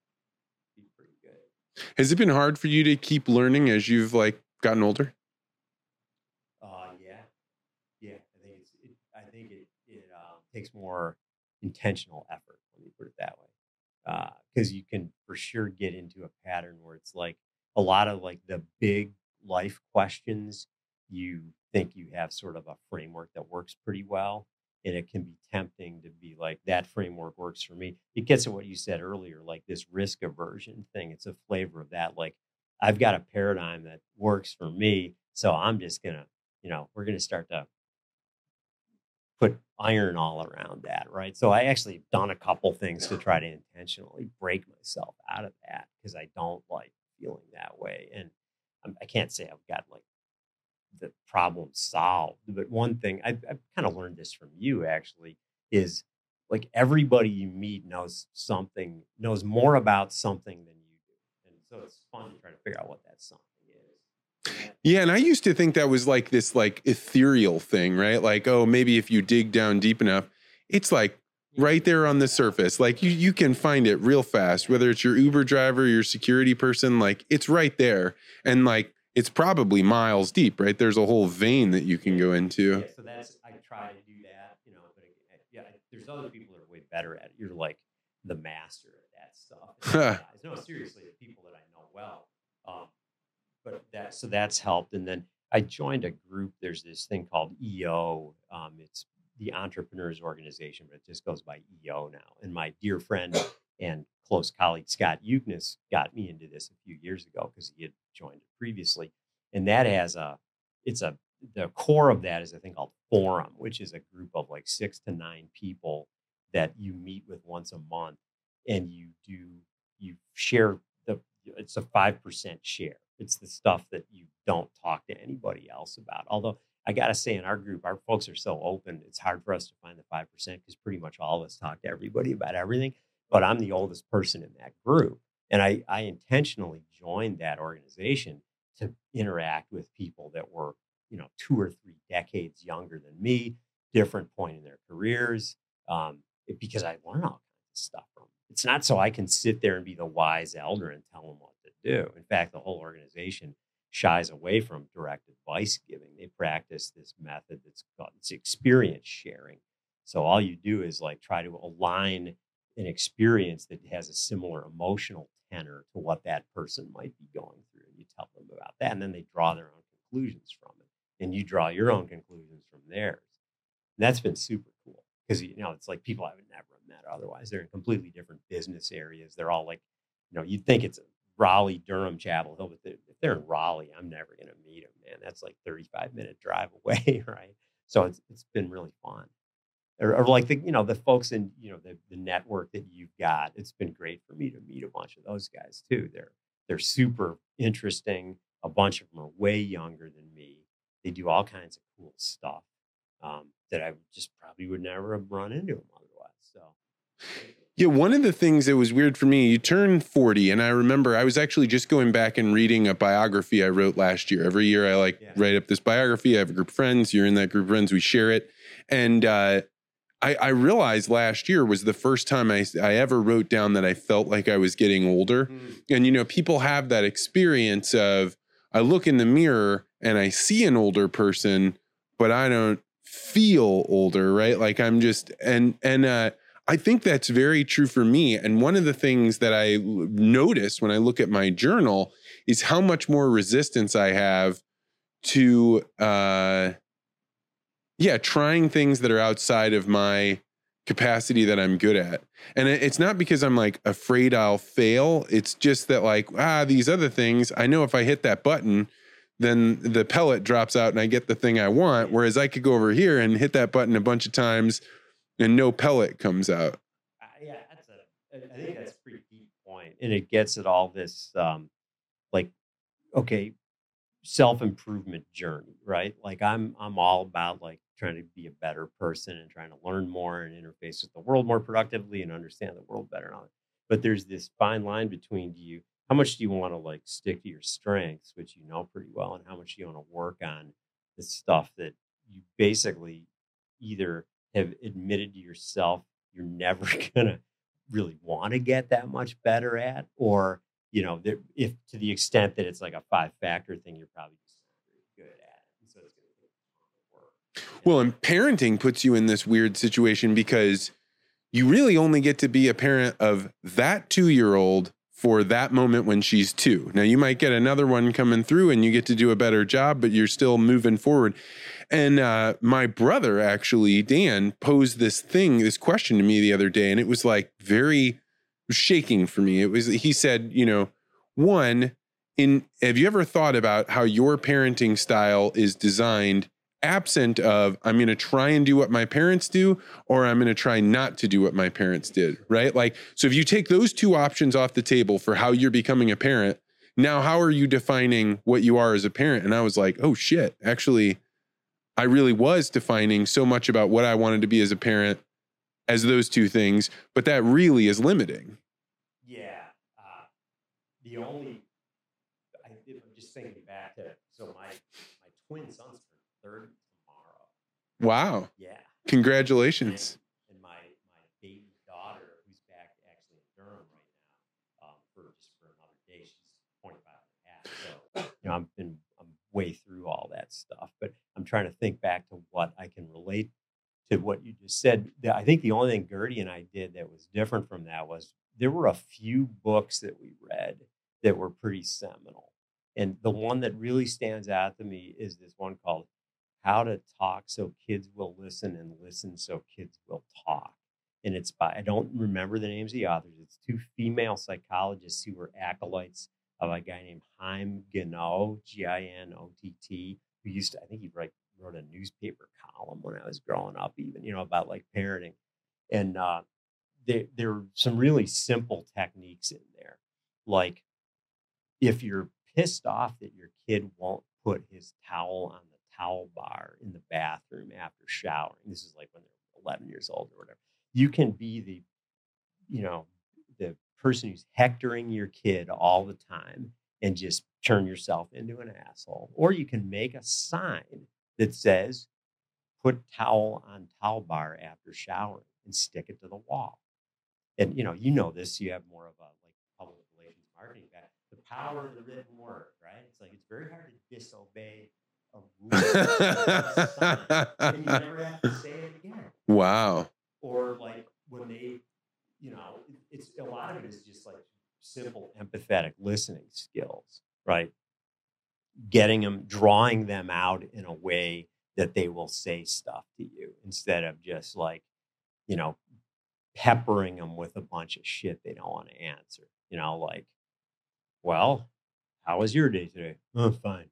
[0.76, 1.84] be pretty good.
[1.96, 5.14] Has it been hard for you to keep learning as you've like gotten older?
[6.62, 7.22] Uh, yeah,
[8.00, 8.14] yeah.
[8.14, 8.70] I think it's.
[8.82, 11.16] It, I think it it uh, takes more
[11.62, 12.58] intentional effort.
[12.76, 16.48] Let me put it that way, because uh, you can for sure get into a
[16.48, 17.36] pattern where it's like
[17.76, 19.12] a lot of like the big
[19.46, 20.66] life questions.
[21.10, 21.40] You
[21.72, 24.46] think you have sort of a framework that works pretty well,
[24.84, 27.96] and it can be tempting to be like that framework works for me.
[28.14, 31.10] It gets at what you said earlier, like this risk aversion thing.
[31.10, 32.16] It's a flavor of that.
[32.16, 32.36] Like
[32.80, 36.26] I've got a paradigm that works for me, so I'm just gonna,
[36.62, 37.66] you know, we're gonna start to
[39.40, 41.36] put iron all around that, right?
[41.36, 45.52] So I actually done a couple things to try to intentionally break myself out of
[45.68, 48.30] that because I don't like feeling that way, and
[48.84, 50.02] I'm, I can not say I've got like
[51.00, 52.38] the problem solved.
[52.48, 55.36] But one thing I've, I've kind of learned this from you actually
[55.70, 56.04] is
[56.50, 61.14] like everybody you meet knows something, knows more about something than you do.
[61.46, 63.44] And so it's fun to try to figure out what that something.
[64.82, 68.22] Yeah, and I used to think that was like this like ethereal thing, right?
[68.22, 70.28] Like, oh, maybe if you dig down deep enough,
[70.68, 71.18] it's like
[71.56, 72.80] right there on the surface.
[72.80, 76.54] Like you you can find it real fast, whether it's your Uber driver, your security
[76.54, 78.14] person, like it's right there.
[78.44, 80.78] And like it's probably miles deep, right?
[80.78, 82.80] There's a whole vein that you can go into.
[82.80, 84.80] Yeah, so that's I try to do that, you know.
[84.94, 87.32] But uh, yeah, there's other people that are way better at it.
[87.36, 87.78] You're like
[88.24, 90.22] the master at that stuff.
[90.44, 92.28] no, seriously, the people that I know well.
[92.66, 92.86] Um,
[93.70, 94.94] but that so that's helped.
[94.94, 96.52] And then I joined a group.
[96.60, 98.34] There's this thing called EO.
[98.52, 99.06] Um, it's
[99.38, 102.18] the Entrepreneurs Organization, but it just goes by EO now.
[102.42, 103.36] And my dear friend
[103.80, 107.82] and close colleague Scott Uknes got me into this a few years ago because he
[107.82, 109.12] had joined it previously,
[109.52, 110.38] and that has a
[110.84, 111.16] it's a
[111.54, 114.66] the core of that is a thing called forum, which is a group of like
[114.66, 116.08] six to nine people
[116.52, 118.18] that you meet with once a month,
[118.68, 119.46] and you do
[119.98, 122.96] you share the it's a five percent share.
[123.18, 126.24] It's the stuff that you don't talk to anybody else about.
[126.28, 129.02] Although I got to say, in our group, our folks are so open.
[129.06, 131.56] It's hard for us to find the five percent because pretty much all of us
[131.56, 132.94] talk to everybody about everything
[133.30, 135.20] but I'm the oldest person in that group.
[135.50, 138.42] And I, I intentionally joined that organization
[138.78, 140.74] to interact with people that were,
[141.10, 143.56] you know, two or three decades younger than me,
[143.94, 145.56] different point in their careers,
[145.88, 146.18] um,
[146.60, 148.30] because I learn all kinds of stuff from them.
[148.50, 151.36] It's not so I can sit there and be the wise elder and tell them
[151.38, 151.52] what
[151.84, 152.10] do.
[152.16, 153.54] In fact, the whole organization
[153.90, 156.08] shies away from direct advice giving.
[156.18, 159.58] They practice this method that's called it's experience sharing.
[160.04, 162.34] So all you do is like try to align
[162.76, 167.60] an experience that has a similar emotional tenor to what that person might be going
[167.72, 167.84] through.
[167.88, 171.24] And you tell them about that, and then they draw their own conclusions from it.
[171.24, 173.18] And you draw your own conclusions from theirs.
[173.98, 176.88] And that's been super cool because, you know, it's like people I would never have
[176.88, 177.50] met otherwise.
[177.50, 179.34] They're in completely different business areas.
[179.34, 179.80] They're all like,
[180.30, 181.02] you know, you'd think it's a
[181.38, 184.92] Raleigh, Durham, Chapel Hill, but if they're in Raleigh, I'm never going to meet them,
[185.06, 185.18] man.
[185.22, 187.54] That's like 35 minute drive away, right?
[187.86, 189.26] So it's, it's been really fun.
[190.00, 192.84] Or, or, like the you know the folks in you know the, the network that
[192.92, 196.08] you've got it's been great for me to meet a bunch of those guys too.
[196.12, 196.30] They're
[196.68, 198.36] they're super interesting.
[198.62, 200.58] A bunch of them are way younger than me.
[201.02, 202.62] They do all kinds of cool stuff
[203.22, 206.60] um, that i just probably would never have run into them otherwise so
[207.78, 210.68] yeah, one of the things that was weird for me, you turn 40, and I
[210.70, 214.44] remember I was actually just going back and reading a biography I wrote last year.
[214.44, 215.30] Every year I like yeah.
[215.36, 216.34] write up this biography.
[216.34, 217.14] I have a group of friends.
[217.14, 217.92] You're in that group of friends.
[217.92, 218.50] We share it.
[218.88, 219.62] And uh,
[220.20, 223.84] I, I, realized last year was the first time I, I ever wrote down that
[223.84, 225.46] I felt like I was getting older.
[225.46, 225.82] Mm.
[225.88, 228.36] And, you know, people have that experience of
[228.72, 231.78] I look in the mirror and I see an older person,
[232.18, 234.58] but I don't feel older, right?
[234.58, 236.30] Like I'm just, and, and, uh,
[236.68, 238.36] I think that's very true for me.
[238.36, 242.12] And one of the things that I notice when I look at my journal
[242.46, 244.60] is how much more resistance I have
[245.24, 246.72] to, uh,
[247.96, 250.40] yeah, trying things that are outside of my
[250.86, 252.22] capacity that I'm good at.
[252.54, 255.26] And it's not because I'm like afraid I'll fail.
[255.30, 258.88] It's just that like, ah, these other things, I know if I hit that button,
[259.38, 262.12] then the pellet drops out and I get the thing I want.
[262.12, 264.82] Whereas I could go over here and hit that button a bunch of times
[265.38, 266.74] and no pellet comes out.
[267.22, 267.94] Uh, yeah, that's a.
[268.34, 271.70] I think that's a pretty deep point, and it gets at all this, um,
[272.32, 272.50] like,
[273.14, 273.52] okay,
[274.24, 276.14] self improvement journey, right?
[276.22, 279.76] Like, I'm I'm all about like trying to be a better person and trying to
[279.84, 283.34] learn more and interface with the world more productively and understand the world better.
[283.88, 287.02] But there's this fine line between do you how much do you want to like
[287.04, 289.98] stick to your strengths, which you know pretty well, and how much do you want
[289.98, 290.72] to work on
[291.16, 291.92] the stuff that
[292.32, 293.26] you basically
[293.80, 294.24] either
[294.54, 296.02] have admitted to yourself
[296.38, 297.40] you're never gonna
[297.90, 302.10] really want to get that much better at, or you know, that if to the
[302.10, 304.56] extent that it's like a five factor thing, you're probably just
[305.16, 305.92] good at it.
[305.92, 307.84] So it's gonna work.
[307.84, 310.92] Well, and parenting puts you in this weird situation because
[311.52, 315.72] you really only get to be a parent of that two year old for that
[315.72, 316.92] moment when she's two.
[316.94, 319.64] Now, you might get another one coming through and you get to do a better
[319.64, 321.34] job, but you're still moving forward.
[321.90, 326.70] And uh, my brother, actually, Dan, posed this thing, this question to me the other
[326.70, 328.20] day, and it was like very
[328.70, 329.60] shaking for me.
[329.60, 330.88] It was, he said, you know,
[331.34, 331.96] one,
[332.36, 336.48] in have you ever thought about how your parenting style is designed
[336.82, 340.48] absent of I'm going to try and do what my parents do or I'm going
[340.48, 342.74] to try not to do what my parents did, right?
[342.74, 346.10] Like so if you take those two options off the table for how you're becoming
[346.10, 346.58] a parent,
[346.96, 349.44] now how are you defining what you are as a parent?
[349.44, 351.18] And I was like, "Oh shit, actually
[351.96, 355.20] I really was defining so much about what I wanted to be as a parent
[355.88, 358.58] as those two things, but that really is limiting."
[359.26, 359.60] Yeah.
[359.98, 360.26] Uh,
[361.02, 361.62] the only
[362.64, 362.76] I, am
[363.16, 365.87] just thinking back to so my my twin tomorrow.
[368.00, 368.48] Wow.
[368.58, 368.76] Yeah.
[369.08, 370.18] Congratulations.
[370.48, 370.78] And, and, my
[371.14, 375.98] my baby daughter, who's back actually in Durham right now, um, for just for another
[376.06, 376.24] day.
[376.24, 376.36] She's
[376.82, 377.64] 25 and a half.
[377.82, 381.72] So you know, I've been I'm way through all that stuff, but I'm trying to
[381.72, 383.50] think back to what I can relate
[384.10, 385.10] to what you just said.
[385.30, 388.32] I think the only thing Gertie and I did that was different from that was
[388.58, 390.78] there were a few books that we read
[391.22, 392.52] that were pretty seminal.
[392.96, 396.06] And the one that really stands out to me is this one called
[396.68, 400.74] how to talk so kids will listen and listen so kids will talk.
[401.24, 403.32] And it's by, I don't remember the names of the authors.
[403.40, 406.28] It's two female psychologists who were acolytes
[406.60, 410.78] of a guy named Haim Ginott, G I N O T T, who used to,
[410.82, 414.32] I think he write, wrote a newspaper column when I was growing up, even, you
[414.34, 415.32] know, about like parenting.
[415.90, 416.42] And uh,
[417.06, 419.96] there, there are some really simple techniques in there.
[420.46, 420.82] Like
[421.80, 426.76] if you're pissed off that your kid won't put his towel on the towel bar
[426.82, 428.56] in the bathroom after showering.
[428.66, 430.58] This is like when they're 11 years old or whatever.
[430.94, 431.82] You can be the,
[432.70, 433.06] you know,
[433.58, 436.72] the person who's hectoring your kid all the time
[437.02, 439.30] and just turn yourself into an asshole.
[439.34, 441.06] Or you can make a sign
[441.38, 442.06] that says,
[442.82, 446.78] put towel on towel bar after showering and stick it to the wall.
[447.58, 450.84] And you know, you know this, you have more of a like public relations marketing
[450.92, 451.00] guy.
[451.30, 453.02] The power of the written word, right?
[453.06, 454.90] It's like it's very hard to disobey
[455.34, 456.08] a rule
[457.70, 459.30] and you never have to say it again.
[459.46, 460.08] Wow.
[460.42, 461.80] Or like when they,
[462.40, 464.36] you know, it's a lot of it is just like
[464.80, 467.72] simple empathetic listening skills, right?
[468.90, 473.52] Getting them, drawing them out in a way that they will say stuff to you
[473.64, 474.82] instead of just like,
[475.48, 475.76] you know,
[476.56, 479.44] peppering them with a bunch of shit they don't want to answer.
[479.70, 480.26] You know, like,
[481.22, 481.68] well,
[482.24, 483.16] how was your day today?
[483.34, 483.90] Oh, fine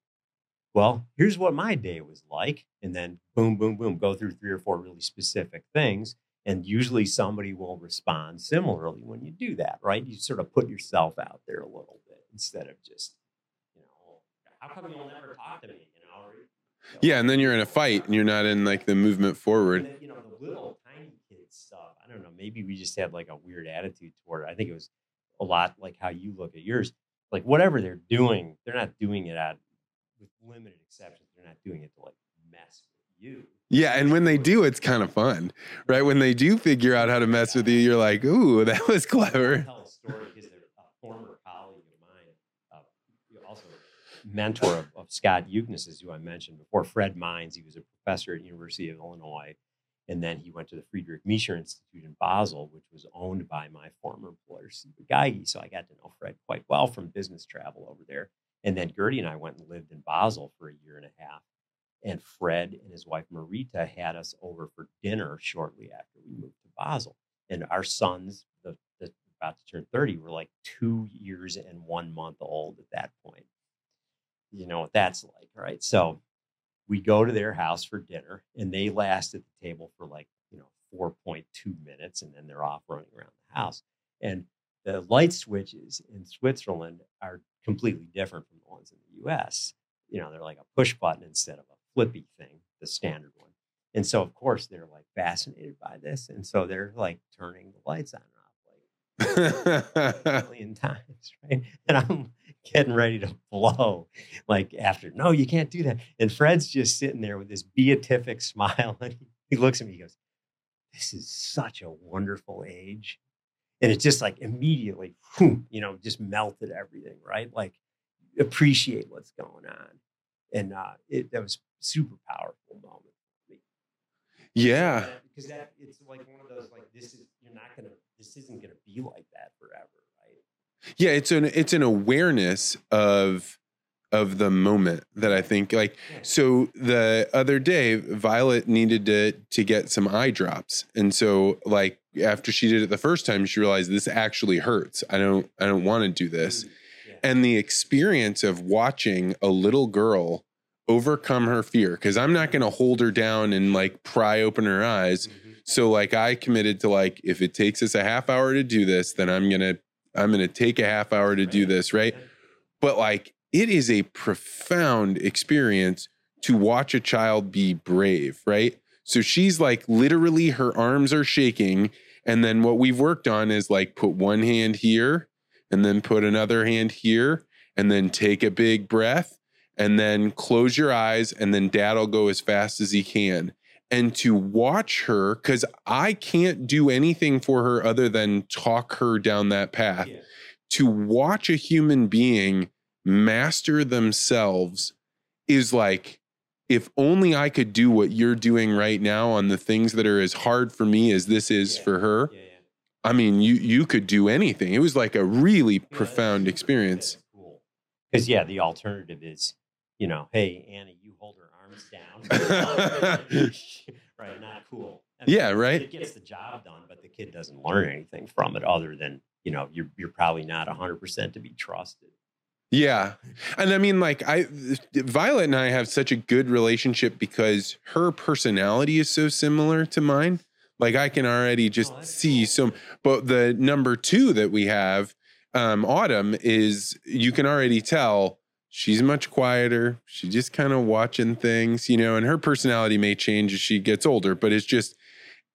[0.76, 2.66] well, here's what my day was like.
[2.82, 6.16] And then boom, boom, boom, go through three or four really specific things.
[6.44, 10.04] And usually somebody will respond similarly when you do that, right?
[10.04, 13.14] You sort of put yourself out there a little bit instead of just,
[13.74, 14.18] you know, oh,
[14.58, 15.88] how come you'll never talk to me?
[15.94, 16.40] You know, or, you
[16.92, 19.38] know yeah, and then you're in a fight and you're not in like the movement
[19.38, 19.86] forward.
[19.86, 21.96] Then, you know, the little tiny kid stuff.
[22.04, 22.28] I don't know.
[22.36, 24.52] Maybe we just had like a weird attitude toward it.
[24.52, 24.90] I think it was
[25.40, 26.92] a lot like how you look at yours.
[27.32, 29.56] Like whatever they're doing, they're not doing it out
[30.20, 32.14] with limited exceptions, they're not doing it to like
[32.50, 33.44] mess with you.
[33.68, 35.52] Yeah, and when they do, it's kind of fun,
[35.88, 36.02] right?
[36.02, 39.06] When they do figure out how to mess with you, you're like, "Ooh, that was
[39.06, 42.34] clever." tell a story because a former colleague of mine,
[42.72, 43.64] uh, also
[44.24, 47.56] mentor of, of Scott Uknes, who I mentioned before, Fred Meins.
[47.56, 49.56] He was a professor at University of Illinois,
[50.08, 53.68] and then he went to the Friedrich Miescher Institute in Basel, which was owned by
[53.68, 55.48] my former employer, Steve Geige.
[55.48, 58.30] So I got to know Fred quite well from business travel over there.
[58.64, 61.22] And then Gertie and I went and lived in Basel for a year and a
[61.22, 61.42] half.
[62.04, 66.54] And Fred and his wife Marita had us over for dinner shortly after we moved
[66.62, 67.16] to Basel.
[67.48, 72.14] And our sons, the, the about to turn 30, were like two years and one
[72.14, 73.46] month old at that point.
[74.52, 75.82] You know what that's like, right?
[75.82, 76.20] So
[76.88, 80.28] we go to their house for dinner and they last at the table for like,
[80.50, 80.68] you know,
[81.26, 81.44] 4.2
[81.84, 83.82] minutes and then they're off running around the house.
[84.20, 84.44] And
[84.84, 89.74] the light switches in Switzerland are completely different from the ones in the US.
[90.08, 93.50] You know, they're like a push button instead of a flippy thing, the standard one.
[93.92, 96.28] And so, of course, they're like fascinated by this.
[96.28, 101.62] And so they're like turning the lights on and off like a million times, right?
[101.88, 102.30] And I'm
[102.72, 104.06] getting ready to blow
[104.48, 105.98] like after, no, you can't do that.
[106.20, 108.96] And Fred's just sitting there with this beatific smile.
[109.00, 109.16] And
[109.50, 110.16] he looks at me, he goes,
[110.92, 113.18] This is such a wonderful age.
[113.82, 117.50] And it just like immediately, whoom, you know, just melted everything, right?
[117.54, 117.74] Like
[118.38, 119.88] appreciate what's going on.
[120.52, 123.02] And uh, it, that was super powerful moment.
[123.46, 123.58] for me.
[124.54, 125.06] yeah.
[125.34, 127.88] Because that it's like one of those like this is you're not gonna
[128.18, 129.88] this isn't gonna be like that forever,
[130.22, 130.94] right?
[130.96, 133.58] Yeah, it's an it's an awareness of
[134.12, 139.64] of the moment that I think like so the other day Violet needed to to
[139.64, 140.86] get some eye drops.
[140.94, 145.02] And so like after she did it the first time she realized this actually hurts.
[145.10, 146.64] I don't I don't want to do this.
[147.08, 147.14] Yeah.
[147.22, 150.44] And the experience of watching a little girl
[150.88, 154.64] overcome her fear cuz I'm not going to hold her down and like pry open
[154.64, 155.26] her eyes.
[155.26, 155.56] Mhm.
[155.64, 158.84] So like I committed to like if it takes us a half hour to do
[158.84, 159.78] this then I'm going to
[160.14, 162.14] I'm going to take a half hour to do this, right?
[162.80, 166.08] But like it is a profound experience
[166.42, 168.78] to watch a child be brave, right?
[169.04, 171.90] So she's like literally her arms are shaking.
[172.26, 175.28] And then what we've worked on is like put one hand here
[175.70, 177.46] and then put another hand here
[177.76, 179.38] and then take a big breath
[179.76, 183.52] and then close your eyes and then dad'll go as fast as he can.
[183.90, 189.18] And to watch her, because I can't do anything for her other than talk her
[189.20, 190.20] down that path Yeah.
[190.70, 192.70] to watch a human being
[193.04, 194.92] master themselves
[195.46, 196.18] is like
[196.68, 200.20] if only I could do what you're doing right now on the things that are
[200.20, 201.82] as hard for me as this is Yeah.
[201.84, 202.30] for her.
[202.32, 202.42] Yeah, yeah.
[203.04, 204.74] I mean, you you could do anything.
[204.74, 207.12] It was like a really profound experience.
[207.14, 207.62] that's Cool.
[208.10, 209.54] Because yeah, the alternative is,
[209.98, 212.22] you know, hey Annie, you hold her arms down.
[214.18, 215.02] right, not cool.
[215.20, 215.82] I Yeah, right?
[215.82, 219.20] It gets the job done, but the kid doesn't learn anything from it other than
[219.44, 222.08] you know you're you're probably not hundred percent to be trusted.
[222.70, 223.14] Yeah.
[223.56, 224.46] And I mean, like, I,
[224.94, 230.00] Violet and I have such a good relationship because her personality is so similar to
[230.00, 230.40] mine.
[230.78, 232.46] Like, I can already just Oh, see cool.
[232.46, 232.72] some,
[233.02, 235.14] but the number two that we have,
[235.54, 240.00] um, Autumn, is you can already tell she's much quieter.
[240.04, 243.78] She's just kind of watching things, you know, and her personality may change as she
[243.78, 244.96] gets older, but it's just,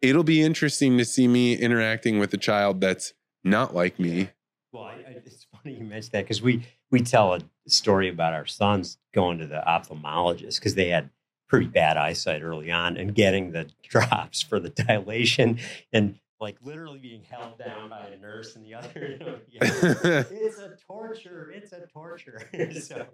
[0.02, 3.14] it'll be interesting to see me interacting with a child that's
[3.44, 4.30] not like me.
[4.72, 5.22] Well, I, I,
[5.64, 9.48] funny you mentioned that because we we tell a story about our sons going to
[9.48, 11.10] the ophthalmologist because they had
[11.48, 15.60] pretty bad eyesight early on and getting the drops for the dilation
[15.92, 19.20] and like literally being held down by a nurse and the other.
[19.52, 21.52] yeah, it's a torture.
[21.54, 22.42] It's a torture.
[22.82, 23.06] so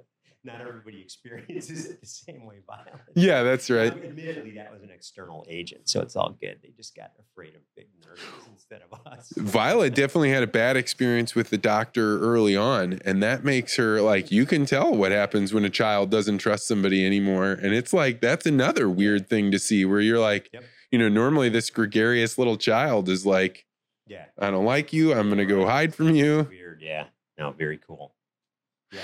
[0.44, 3.02] not everybody experiences it the same way Violet.
[3.16, 3.96] yeah, that's right.
[3.96, 6.60] Now, admittedly, that was an external agent, so it's all good.
[6.64, 9.34] They just got afraid of big nurses instead of us.
[9.38, 14.02] Violet definitely had a bad experience with the doctor early on, and that makes her
[14.02, 17.52] like you can tell what happens when a child doesn't trust somebody anymore.
[17.52, 20.64] And it's like that's another weird thing to see where you're like, Yep.
[20.92, 23.66] you know, normally this gregarious little child is like,
[24.06, 24.26] Yeah.
[24.40, 26.48] I don't like you, I'm gonna go hide from you.
[26.50, 27.08] Weird, yeah.
[27.38, 28.16] No, very cool.
[28.94, 29.00] Yeah.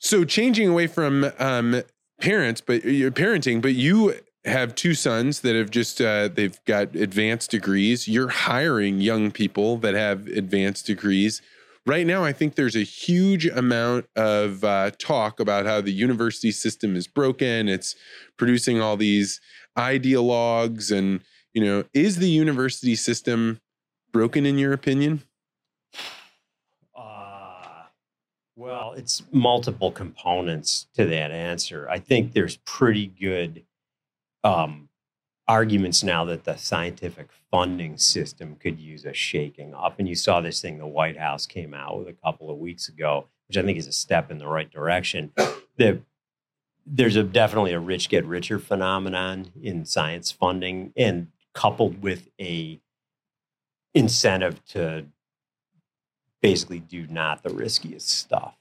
[0.00, 1.82] So changing away from um,
[2.20, 4.14] parents, but you're parenting, but you
[4.46, 8.08] have two sons that have just uh, they've got advanced degrees.
[8.08, 11.42] You're hiring young people that have advanced degrees.
[11.86, 16.50] Right now, I think there's a huge amount of uh, talk about how the university
[16.50, 17.68] system is broken.
[17.68, 17.94] It's
[18.38, 19.38] producing all these
[19.76, 21.20] ideologues, and
[21.52, 23.60] you know, is the university system
[24.12, 25.22] broken in your opinion?
[26.96, 27.84] Uh,
[28.60, 31.88] well, it's multiple components to that answer.
[31.88, 33.64] I think there's pretty good
[34.44, 34.90] um,
[35.48, 39.98] arguments now that the scientific funding system could use a shaking up.
[39.98, 42.86] And you saw this thing the White House came out with a couple of weeks
[42.86, 45.32] ago, which I think is a step in the right direction.
[45.78, 46.02] The,
[46.84, 52.78] there's a definitely a rich get richer phenomenon in science funding, and coupled with a
[53.94, 55.06] incentive to
[56.42, 58.56] basically do not the riskiest stuff,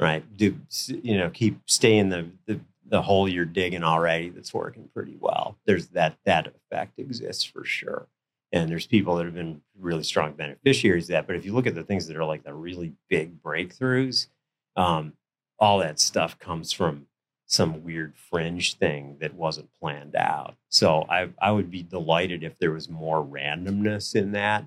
[0.00, 0.24] right?
[0.36, 0.56] Do
[0.88, 5.16] you know keep stay in the the, the hole you're digging already that's working pretty
[5.20, 5.58] well.
[5.66, 8.08] There's that that effect exists for sure.
[8.52, 11.26] and there's people that have been really strong beneficiaries of that.
[11.26, 14.28] But if you look at the things that are like the really big breakthroughs,
[14.76, 15.14] um,
[15.58, 17.06] all that stuff comes from
[17.46, 20.56] some weird fringe thing that wasn't planned out.
[20.70, 24.66] So I I would be delighted if there was more randomness in that.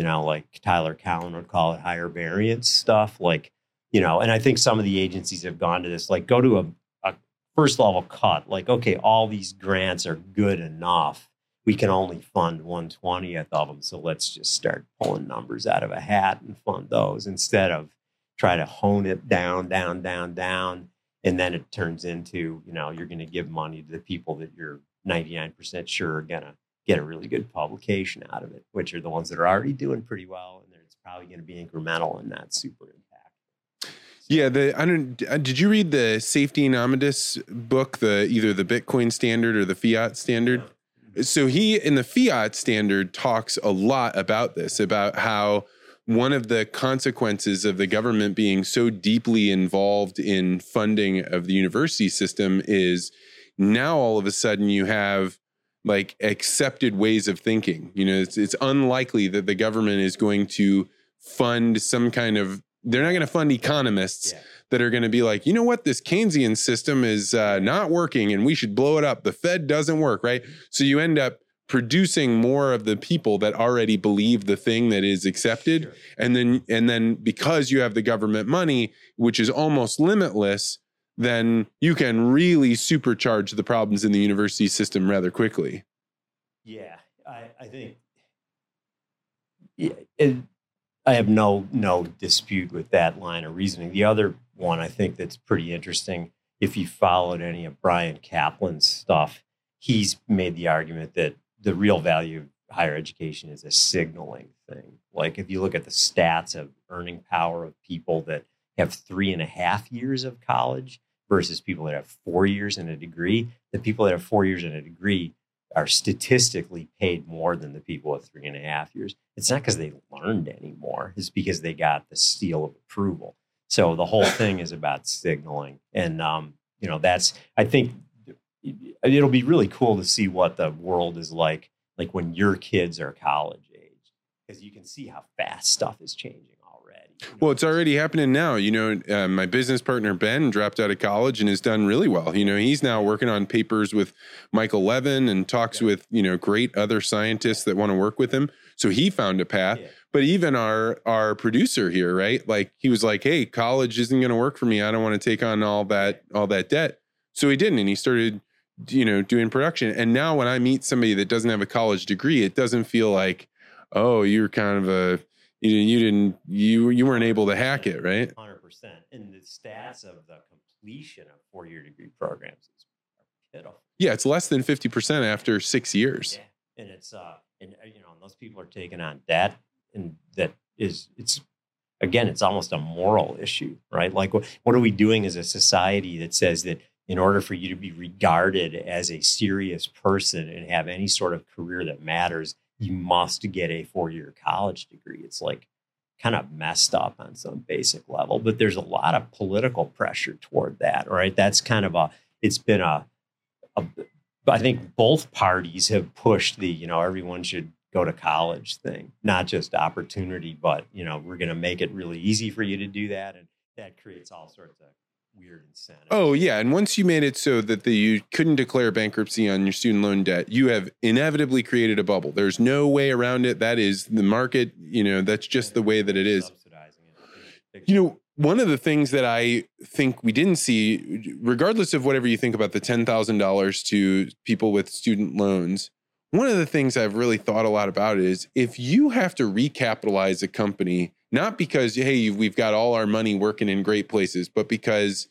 [0.00, 3.20] You know, like Tyler Cowen would call it higher variance stuff.
[3.20, 3.52] Like,
[3.92, 6.40] you know, and I think some of the agencies have gone to this, like go
[6.40, 6.66] to a,
[7.04, 7.14] a
[7.54, 11.28] first level cut, like, okay, all these grants are good enough.
[11.66, 13.82] We can only fund 120th of them.
[13.82, 17.90] So let's just start pulling numbers out of a hat and fund those instead of
[18.38, 20.88] try to hone it down, down, down, down
[21.24, 24.36] and then it turns into you know you're going to give money to the people
[24.36, 26.54] that you're 99% sure are going to
[26.86, 29.72] get a really good publication out of it which are the ones that are already
[29.72, 33.96] doing pretty well and it's probably going to be incremental and not super impact.
[34.28, 38.64] Yeah the i don't uh, did you read the Saifedean Ammous book the either the
[38.64, 40.62] bitcoin standard or the fiat standard?
[41.22, 45.64] So he in the fiat standard talks a lot about this about how
[46.06, 51.52] one of the consequences of the government being so deeply involved in funding of the
[51.52, 53.12] university system is
[53.58, 55.38] now all of a sudden you have
[55.84, 57.90] like accepted ways of thinking.
[57.94, 60.88] You know, it's, it's unlikely that the government is going to
[61.18, 64.32] fund some kind of, they're not going to fund economists.
[64.32, 64.40] Yeah.
[64.70, 67.90] That are going to be like, you know what, this Keynesian system is uh, not
[67.90, 69.24] working and we should blow it up.
[69.24, 70.42] The Fed doesn't work, right?
[70.70, 71.40] So you end up
[71.70, 75.92] producing more of the people that already believe the thing that is accepted sure.
[76.18, 80.78] and then and then because you have the government money which is almost limitless
[81.16, 85.84] then you can really supercharge the problems in the university system rather quickly
[86.64, 86.96] yeah
[87.26, 87.96] i, I think
[89.76, 90.36] it,
[91.06, 95.16] i have no no dispute with that line of reasoning the other one i think
[95.16, 99.42] that's pretty interesting if you followed any of Bryan Caplan's stuff
[99.80, 104.98] he's made the argument that the real value of higher education is a signaling thing.
[105.12, 108.44] Like if you look at the stats of earning power of people that
[108.80, 112.88] have three and a half years of college versus people that have four years and
[112.90, 115.34] a degree, the people that have four years and a degree
[115.76, 119.14] are statistically paid more than the people with three and a half years.
[119.36, 123.36] It's not because they learned anymore, it's because they got the seal of approval.
[123.68, 125.78] So the whole thing is about signaling.
[125.92, 127.92] And, um, you know, that's, I think
[129.02, 133.00] it'll be really cool to see what the world is like like when your kids
[133.00, 134.14] are college age
[134.46, 136.59] because you can see how fast stuff is changing already you know?
[137.38, 138.56] Well it's already happening now.
[138.56, 142.08] You know uh, my business partner ben dropped out of college and has done really
[142.08, 142.36] well.
[142.36, 144.12] You know he's now working on papers with
[144.52, 145.86] michael levin and talks yeah.
[145.86, 148.50] with you know great other scientists that want to work with him.
[148.76, 149.78] So he found a path.
[149.80, 149.88] Yeah.
[150.12, 154.30] but even our our producer here right like he was like hey college isn't going
[154.30, 154.82] to work for me.
[154.82, 157.00] I don't want to take on all that all that debt.
[157.32, 158.40] So he didn't and he started
[158.88, 159.94] you know doing production.
[159.94, 163.10] And now when i meet somebody that doesn't have a college degree it doesn't feel
[163.10, 163.48] like
[163.92, 165.20] oh you're kind of a
[165.60, 168.34] you, you didn't you you weren't able to hack it right?
[168.34, 168.56] 100%
[169.12, 172.86] and the stats of the completion of four-year degree programs is
[173.52, 173.80] pitiful.
[173.98, 176.38] Yeah it's less than 50% after six years.
[176.38, 176.82] Yeah.
[176.84, 179.56] and it's uh and uh, you know those people are taking on debt
[179.94, 181.40] and that is it's
[182.00, 184.12] again it's almost a moral issue right?
[184.14, 187.54] Like what, what are we doing as a society that says that in order for
[187.54, 192.00] you to be regarded as a serious person and have any sort of career that
[192.00, 195.20] matters, you must get a four year college degree.
[195.22, 195.66] It's like
[196.20, 200.34] kind of messed up on some basic level, but there's a lot of political pressure
[200.40, 201.34] toward that, right?
[201.34, 202.10] That's kind of a,
[202.42, 203.06] it's been a,
[203.76, 203.84] a
[204.48, 209.12] I think both parties have pushed the, you know, everyone should go to college thing,
[209.22, 212.76] not just opportunity, but, you know, we're going to make it really easy for you
[212.78, 213.36] to do that.
[213.36, 213.46] And
[213.76, 214.86] that creates all sorts of
[215.36, 216.06] weird incentive.
[216.10, 219.64] Oh yeah, and once you made it so that the, you couldn't declare bankruptcy on
[219.64, 222.32] your student loan debt, you have inevitably created a bubble.
[222.32, 223.58] There's no way around it.
[223.58, 224.72] That is the market.
[224.78, 226.50] You know, that's just the way that it is.
[227.86, 232.26] You know, one of the things that I think we didn't see, regardless of whatever
[232.26, 235.90] you think about the ten thousand dollars to people with student loans.
[236.32, 239.52] One of the things I've really thought a lot about is if you have to
[239.52, 244.48] recapitalize a company not because hey we've got all our money working in great places
[244.48, 245.28] but because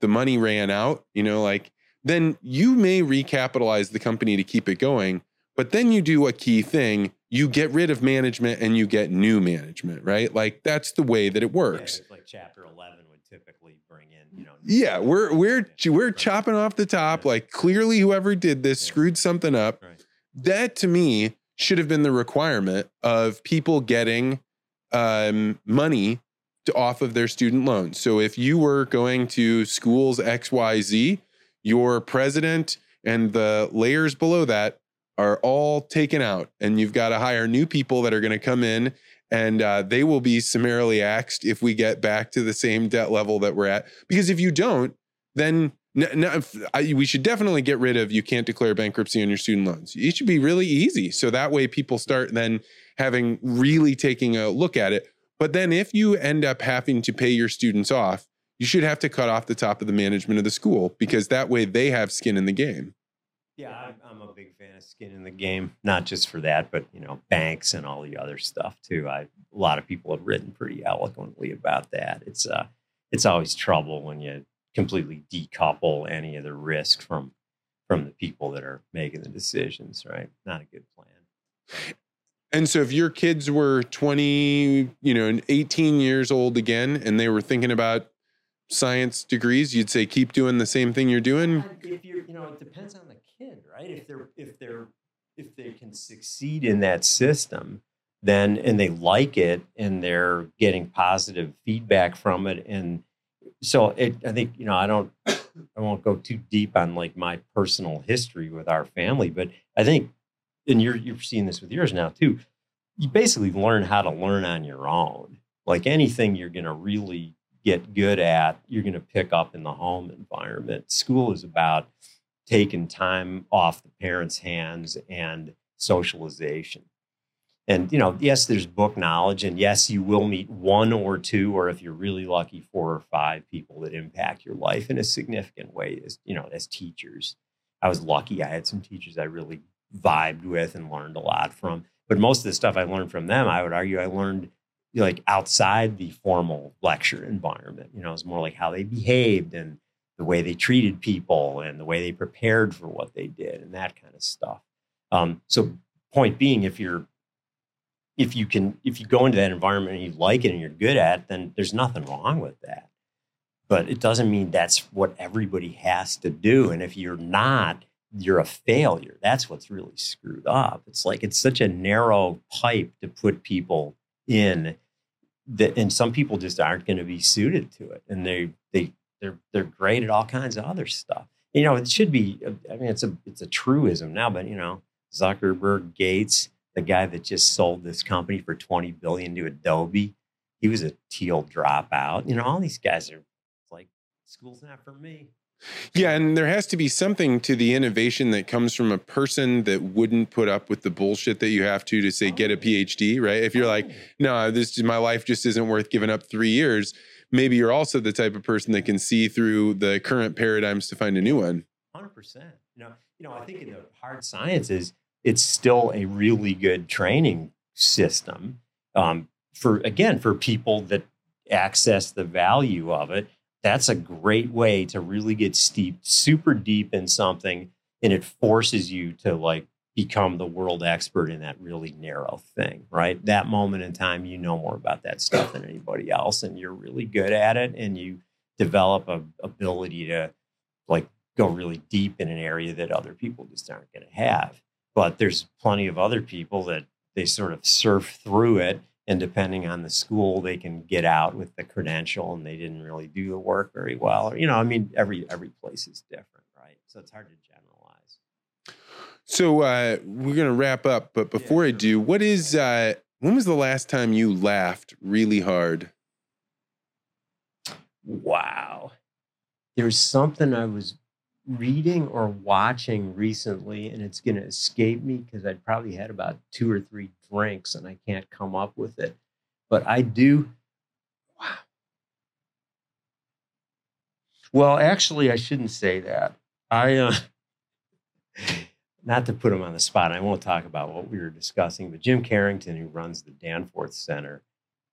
[0.00, 1.70] the money ran out you know like
[2.04, 5.22] then you may recapitalize the company to keep it going
[5.56, 9.10] but then you do a key thing you get rid of management and you get
[9.10, 13.24] new management right like that's the way that it works yeah, like chapter 11 would
[13.28, 17.28] typically bring in you know yeah we're we're we're chopping off the top yeah.
[17.28, 18.88] like clearly whoever did this yeah.
[18.88, 20.04] screwed something up right.
[20.34, 24.40] that to me should have been the requirement of people getting
[24.92, 26.20] um, money
[26.66, 27.98] to, off of their student loans.
[27.98, 31.18] So if you were going to schools XYZ,
[31.62, 34.78] your president and the layers below that
[35.18, 38.38] are all taken out, and you've got to hire new people that are going to
[38.38, 38.92] come in
[39.30, 43.10] and uh, they will be summarily axed if we get back to the same debt
[43.10, 43.86] level that we're at.
[44.08, 44.94] Because if you don't,
[45.34, 45.72] then
[46.74, 49.94] I, we should definitely get rid of you can't declare bankruptcy on your student loans.
[49.96, 51.10] It should be really easy.
[51.10, 52.60] So that way people start then
[52.98, 55.08] having really taking a look at it.
[55.38, 58.26] But then if you end up having to pay your students off,
[58.58, 61.28] you should have to cut off the top of the management of the school because
[61.28, 62.94] that way they have skin in the game.
[63.56, 66.84] Yeah, I'm, a big fan of skin in the game, not just for that, but
[66.92, 69.08] you know, banks and all the other stuff too.
[69.08, 72.22] I a lot of people have written pretty eloquently about that.
[72.26, 72.66] It's uh,
[73.12, 74.44] it's always trouble when you
[74.74, 77.32] completely decouple any of the risk from
[77.88, 80.04] from the people that are making the decisions.
[80.04, 80.28] Right?
[80.44, 81.94] Not a good plan.
[82.52, 87.28] And so if your kids were 20, you know, 18 years old again, and they
[87.28, 88.10] were thinking about
[88.70, 91.64] science degrees, you'd say keep doing the same thing you're doing.
[91.82, 93.90] If you're, you know, it depends on the kid, right?
[93.90, 94.88] If they're if they're
[95.36, 97.82] if they can succeed in that system,
[98.22, 103.02] then and they like it and they're getting positive feedback from it, and
[103.62, 107.16] so it, I think you know I don't I won't go too deep on like
[107.16, 110.10] my personal history with our family, but I think
[110.68, 112.38] and you're you're seeing this with yours now too.
[112.96, 115.38] You basically learn how to learn on your own.
[115.66, 117.34] Like anything you're going to really
[117.64, 120.90] get good at, you're going to pick up in the home environment.
[120.90, 121.88] School is about
[122.46, 126.84] taking time off the parents' hands and socialization.
[127.68, 131.56] And, you know, yes, there's book knowledge, and yes, you will meet one or two,
[131.58, 135.04] or if you're really lucky, four or five people that impact your life in a
[135.04, 137.34] significant way as, you know, as teachers.
[137.82, 139.62] I was lucky I had some teachers I really
[139.96, 141.84] vibed with and learned a lot from.
[142.08, 144.50] But most of the stuff I learned from them, I would argue I learned
[144.94, 147.90] like outside the formal lecture environment.
[147.94, 149.78] You know, it's more like how they behaved and
[150.18, 153.74] the way they treated people and the way they prepared for what they did and
[153.74, 154.60] that kind of stuff.
[155.12, 155.76] Um, so,
[156.12, 157.06] point being, if you're
[158.16, 160.70] if you can if you go into that environment and you like it and you're
[160.70, 162.88] good at it, then there's nothing wrong with that.
[163.68, 166.70] But it doesn't mean that's what everybody has to do.
[166.70, 167.84] And if you're not,
[168.16, 169.18] you're a failure.
[169.22, 170.82] That's what's really screwed up.
[170.86, 173.96] It's like it's such a narrow pipe to put people
[174.26, 174.76] in
[175.48, 178.02] that and some people just aren't going to be suited to it.
[178.08, 181.26] And they they they're they're great at all kinds of other stuff.
[181.52, 184.56] You know, it should be I mean it's a it's a truism now, but you
[184.56, 190.14] know, Zuckerberg, Gates, the guy that just sold this company for 20 billion to Adobe,
[190.60, 192.28] he was a Thiel dropout.
[192.28, 193.22] You know, all these guys are
[193.70, 193.88] like
[194.26, 195.28] school's not for me.
[195.94, 199.64] Yeah, and there has to be something to the innovation that comes from a person
[199.64, 202.56] that wouldn't put up with the bullshit that you have to to say get a
[202.56, 203.42] PhD, right?
[203.42, 206.94] If you're like, no, this my life just isn't worth giving up 3 years,
[207.32, 210.96] maybe you're also the type of person that can see through the current paradigms to
[210.96, 211.64] find a new one.
[211.96, 212.36] 100%.
[212.76, 214.92] You know, you know, I think in the hard sciences
[215.24, 218.60] it's still a really good training system
[218.94, 221.02] um, for again for people that
[221.50, 223.28] access the value of it
[223.66, 227.70] that's a great way to really get steeped super deep in something
[228.00, 229.66] and it forces you to like
[229.96, 233.24] become the world expert in that really narrow thing right?
[233.26, 236.72] That moment in time you know more about that stuff than anybody else and you're
[236.72, 238.20] really good at it and you
[238.56, 240.32] develop a ability to
[240.86, 244.62] like go really deep in an area that other people just aren't going to have.
[244.94, 246.84] But there's plenty of other people that
[247.16, 251.34] they sort of surf through it and depending on the school they can get out
[251.34, 254.32] with the credential and they didn't really do the work very well.
[254.32, 256.78] Or you know i mean every every place is different right?
[256.86, 258.18] So it's hard to generalize.
[259.24, 262.94] So uh, we're going to wrap up but before yeah, i do what is uh,
[263.20, 265.90] when was the last time you laughed really hard?
[268.04, 268.92] Wow.
[269.76, 270.94] There's something i was
[271.46, 276.38] reading or watching recently, and it's going to escape me because I'd probably had about
[276.52, 279.16] two or three drinks and I can't come up with it.
[279.68, 280.48] But I do.
[281.40, 281.56] Wow.
[284.52, 286.34] Well, actually, I shouldn't say that.
[286.70, 287.14] I, uh,
[289.04, 291.90] not to put him on the spot, I won't talk about what we were discussing,
[291.90, 294.42] but Jim Carrington, who runs the Danforth Center,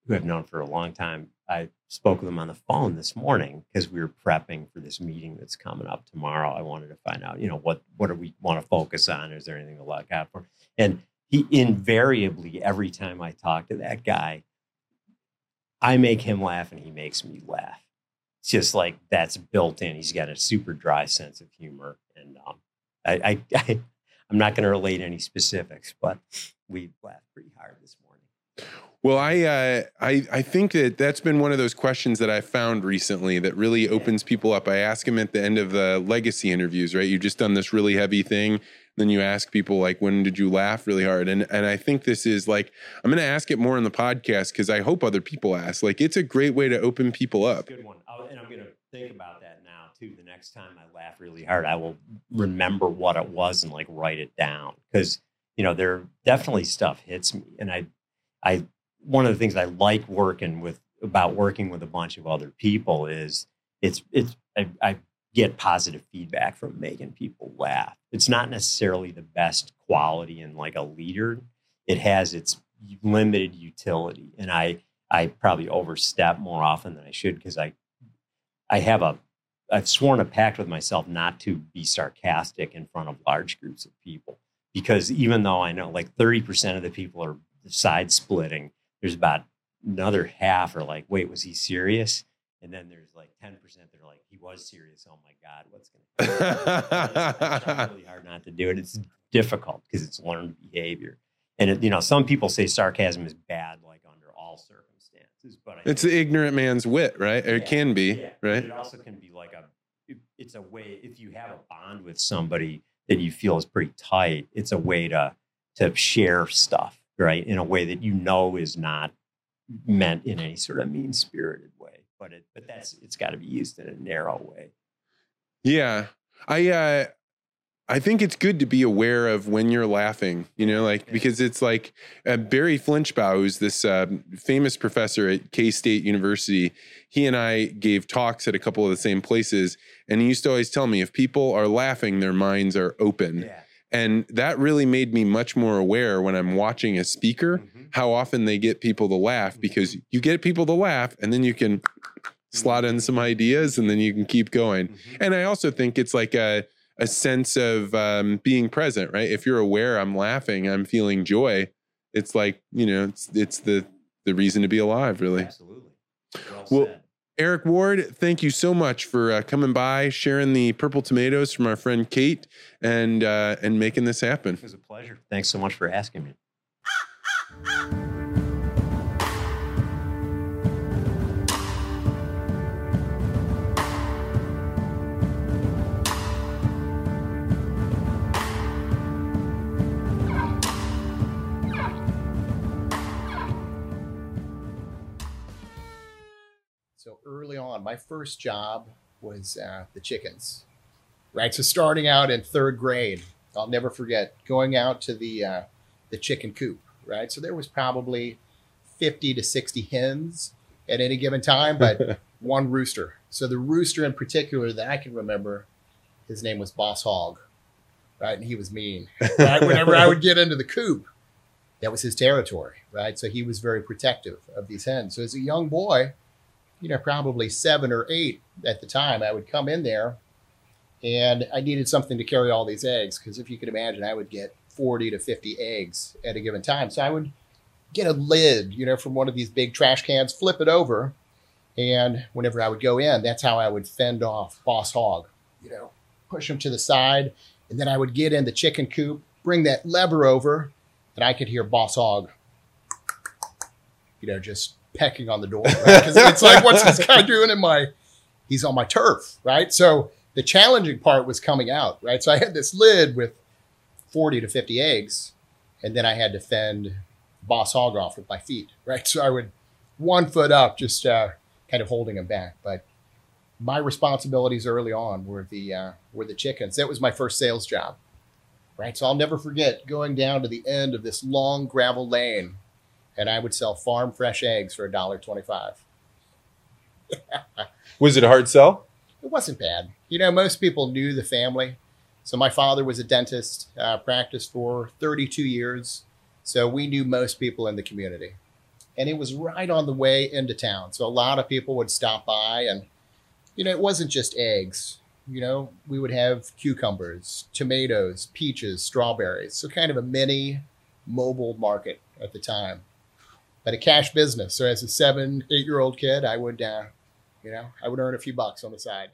[0.07, 3.15] who I've known for a long time, I spoke with him on the phone this
[3.15, 6.51] morning because we were prepping for this meeting that's coming up tomorrow.
[6.51, 9.31] I wanted to find out, you know, what what do we want to focus on?
[9.31, 10.43] Is there anything to look out for?
[10.77, 14.43] And he invariably, every time I talk to that guy,
[15.81, 17.83] I make him laugh and he makes me laugh.
[18.41, 19.95] It's just like that's built in.
[19.95, 22.55] He's got a super dry sense of humor, and um,
[23.05, 23.79] I, I, I
[24.29, 26.17] I'm not going to relate any specifics, but
[26.67, 28.73] we laughed pretty hard this morning.
[29.03, 32.39] Well, I, uh, I I think that that's been one of those questions that I
[32.39, 34.65] found recently that really opens people up.
[34.67, 37.05] I ask them at the end of the legacy interviews, right?
[37.07, 38.61] You've just done this really heavy thing.
[38.95, 41.27] then you ask people like, when did you laugh really hard?
[41.27, 42.71] And and I think this is like,
[43.03, 45.83] I'm going to ask it more in the podcast because I hope other people ask.
[45.83, 47.67] Like, it's a great way to open people up.
[47.67, 47.97] Good one.
[48.07, 50.13] I'll, and I'm going to think about that now too.
[50.15, 51.97] The next time I laugh really hard, I will
[52.31, 55.21] remember what it was and like write it down because
[55.57, 57.87] you know there definitely stuff hits me, and I,
[58.43, 58.65] I
[59.05, 62.49] one of the things I like working with about working with a bunch of other
[62.49, 63.47] people is
[63.81, 64.97] it's it's I, I
[65.33, 67.97] get positive feedback from making people laugh.
[68.11, 71.41] It's not necessarily the best quality in like a leader.
[71.87, 72.61] It has its
[73.01, 77.73] limited utility, and I I probably overstep more often than I should because I
[78.69, 79.17] I have a
[79.71, 83.85] I've sworn a pact with myself not to be sarcastic in front of large groups
[83.85, 84.39] of people
[84.73, 88.71] because even though I know like 30% of the people are side splitting,
[89.03, 89.43] there's about
[89.85, 92.23] another half are like, wait, was he serious?
[92.61, 95.05] And then there's like 10% that are like, he was serious.
[95.11, 98.79] Oh my God, what's going to It's really hard not to do it.
[98.79, 98.97] It's
[99.33, 101.17] difficult because it's learned behavior.
[101.59, 105.79] And, it, you know, some people say sarcasm is bad, like under all circumstances, but
[105.79, 107.45] I it's the ignorant man's wit, right?
[107.45, 108.63] Or it can be, yeah, but right?
[108.63, 112.17] It also can be like a, it's a way, if you have a bond with
[112.17, 115.35] somebody that you feel is pretty tight, it's a way to,
[115.75, 117.45] to share stuff, right?
[117.45, 119.13] In a way that you know is not
[119.85, 121.99] meant in any sort of mean spirited way.
[122.19, 124.71] But it, but that's, it's got to be used in a narrow way.
[125.63, 126.07] Yeah.
[126.47, 127.05] I uh
[127.89, 131.41] I think it's good to be aware of when you're laughing, you know, like because
[131.41, 131.93] it's like
[132.25, 134.05] uh, Barry Flinchbaugh, who's this uh,
[134.37, 136.71] famous professor at K State University.
[137.09, 139.77] He and I gave talks at a couple of the same places,
[140.07, 143.41] and he used to always tell me if people are laughing, their minds are open,
[143.41, 143.62] Yeah.
[143.93, 147.87] And that really made me much more aware when I'm watching a speaker Mhm.
[147.91, 151.43] how often they get people to laugh because you get people to laugh, and then
[151.43, 151.81] you can
[152.51, 154.87] slot in some ideas, and then you can keep going.
[154.89, 154.97] Mhm.
[155.21, 156.65] And I also think it's like a
[156.99, 159.27] a sense of um, being present, right?
[159.31, 161.69] If you're aware, I'm laughing, I'm feeling joy.
[162.13, 163.85] It's like you know, it's it's the
[164.25, 165.43] the reason to be alive, really.
[165.43, 165.89] Absolutely.
[166.69, 166.99] Well, Well.
[167.37, 171.65] Eric Ward, thank you so much for uh, coming by, sharing the purple tomatoes from
[171.65, 172.45] our friend Kate,
[172.81, 174.55] and uh, and making this happen.
[174.55, 175.19] It was a pleasure.
[175.31, 176.33] Thanks so much for asking me.
[197.93, 198.87] my first job
[199.21, 200.65] was uh, the chickens,
[201.31, 201.53] right?
[201.53, 203.21] So starting out in third grade,
[203.55, 205.61] I'll never forget going out to the uh,
[206.09, 207.31] the chicken coop, right?
[207.31, 208.39] So there was probably
[208.97, 210.53] fifty to sixty hens
[210.89, 213.17] at any given time, but one rooster.
[213.29, 215.67] So the rooster in particular that I can remember,
[216.27, 217.37] his name was Boss Hog,
[218.19, 218.35] right?
[218.35, 219.07] And he was mean.
[219.37, 219.61] Right?
[219.61, 221.05] Whenever I would get into the coop,
[221.81, 223.19] that was his territory, right?
[223.19, 225.15] So he was very protective of these hens.
[225.15, 226.13] So as a young boy,
[226.83, 230.17] you know, probably seven or eight at the time, I would come in there
[231.01, 234.13] and I needed something to carry all these eggs because if you could imagine, I
[234.13, 236.89] would get 40 to 50 eggs at a given time.
[236.89, 237.31] So I would
[237.93, 241.13] get a lid, you know, from one of these big trash cans, flip it over,
[241.77, 245.27] and whenever I would go in, that's how I would fend off Boss Hog,
[245.63, 245.91] you know,
[246.29, 247.31] push him to the side,
[247.69, 250.73] and then I would get in the chicken coop, bring that lever over,
[251.15, 252.29] and I could hear Boss Hog,
[254.19, 255.63] you know, just pecking on the door.
[255.63, 257.87] Because it's like, what's this guy doing in my?
[258.49, 259.73] He's on my turf, right?
[259.73, 262.21] So the challenging part was coming out, right?
[262.21, 263.33] So I had this lid with
[264.07, 265.33] forty to fifty eggs,
[265.81, 266.95] and then I had to fend
[267.41, 269.07] Boss Hog off with my feet, right?
[269.07, 269.51] So I would
[269.97, 271.29] one foot up, just uh,
[271.69, 272.57] kind of holding him back.
[272.63, 272.85] But
[273.59, 276.75] my responsibilities early on were the uh, were the chickens.
[276.75, 277.95] That was my first sales job,
[278.77, 278.97] right?
[278.97, 282.55] So I'll never forget going down to the end of this long gravel lane,
[283.17, 285.83] and I would sell farm fresh eggs for a dollar twenty-five.
[287.99, 288.85] Was it a hard sell?
[289.23, 289.91] It wasn't bad.
[290.09, 291.77] You know, most people knew the family.
[292.23, 296.03] So my father was a dentist, uh, practiced for 32 years.
[296.43, 298.35] So we knew most people in the community.
[298.97, 300.93] And it was right on the way into town.
[300.93, 302.85] So a lot of people would stop by and,
[303.55, 304.99] you know, it wasn't just eggs.
[305.27, 309.55] You know, we would have cucumbers, tomatoes, peaches, strawberries.
[309.55, 310.61] So kind of a mini
[311.07, 312.81] mobile market at the time.
[313.63, 314.55] But a cash business.
[314.55, 316.85] So as a seven, eight year old kid, I would, uh,
[317.43, 319.09] you know, I would earn a few bucks on the side.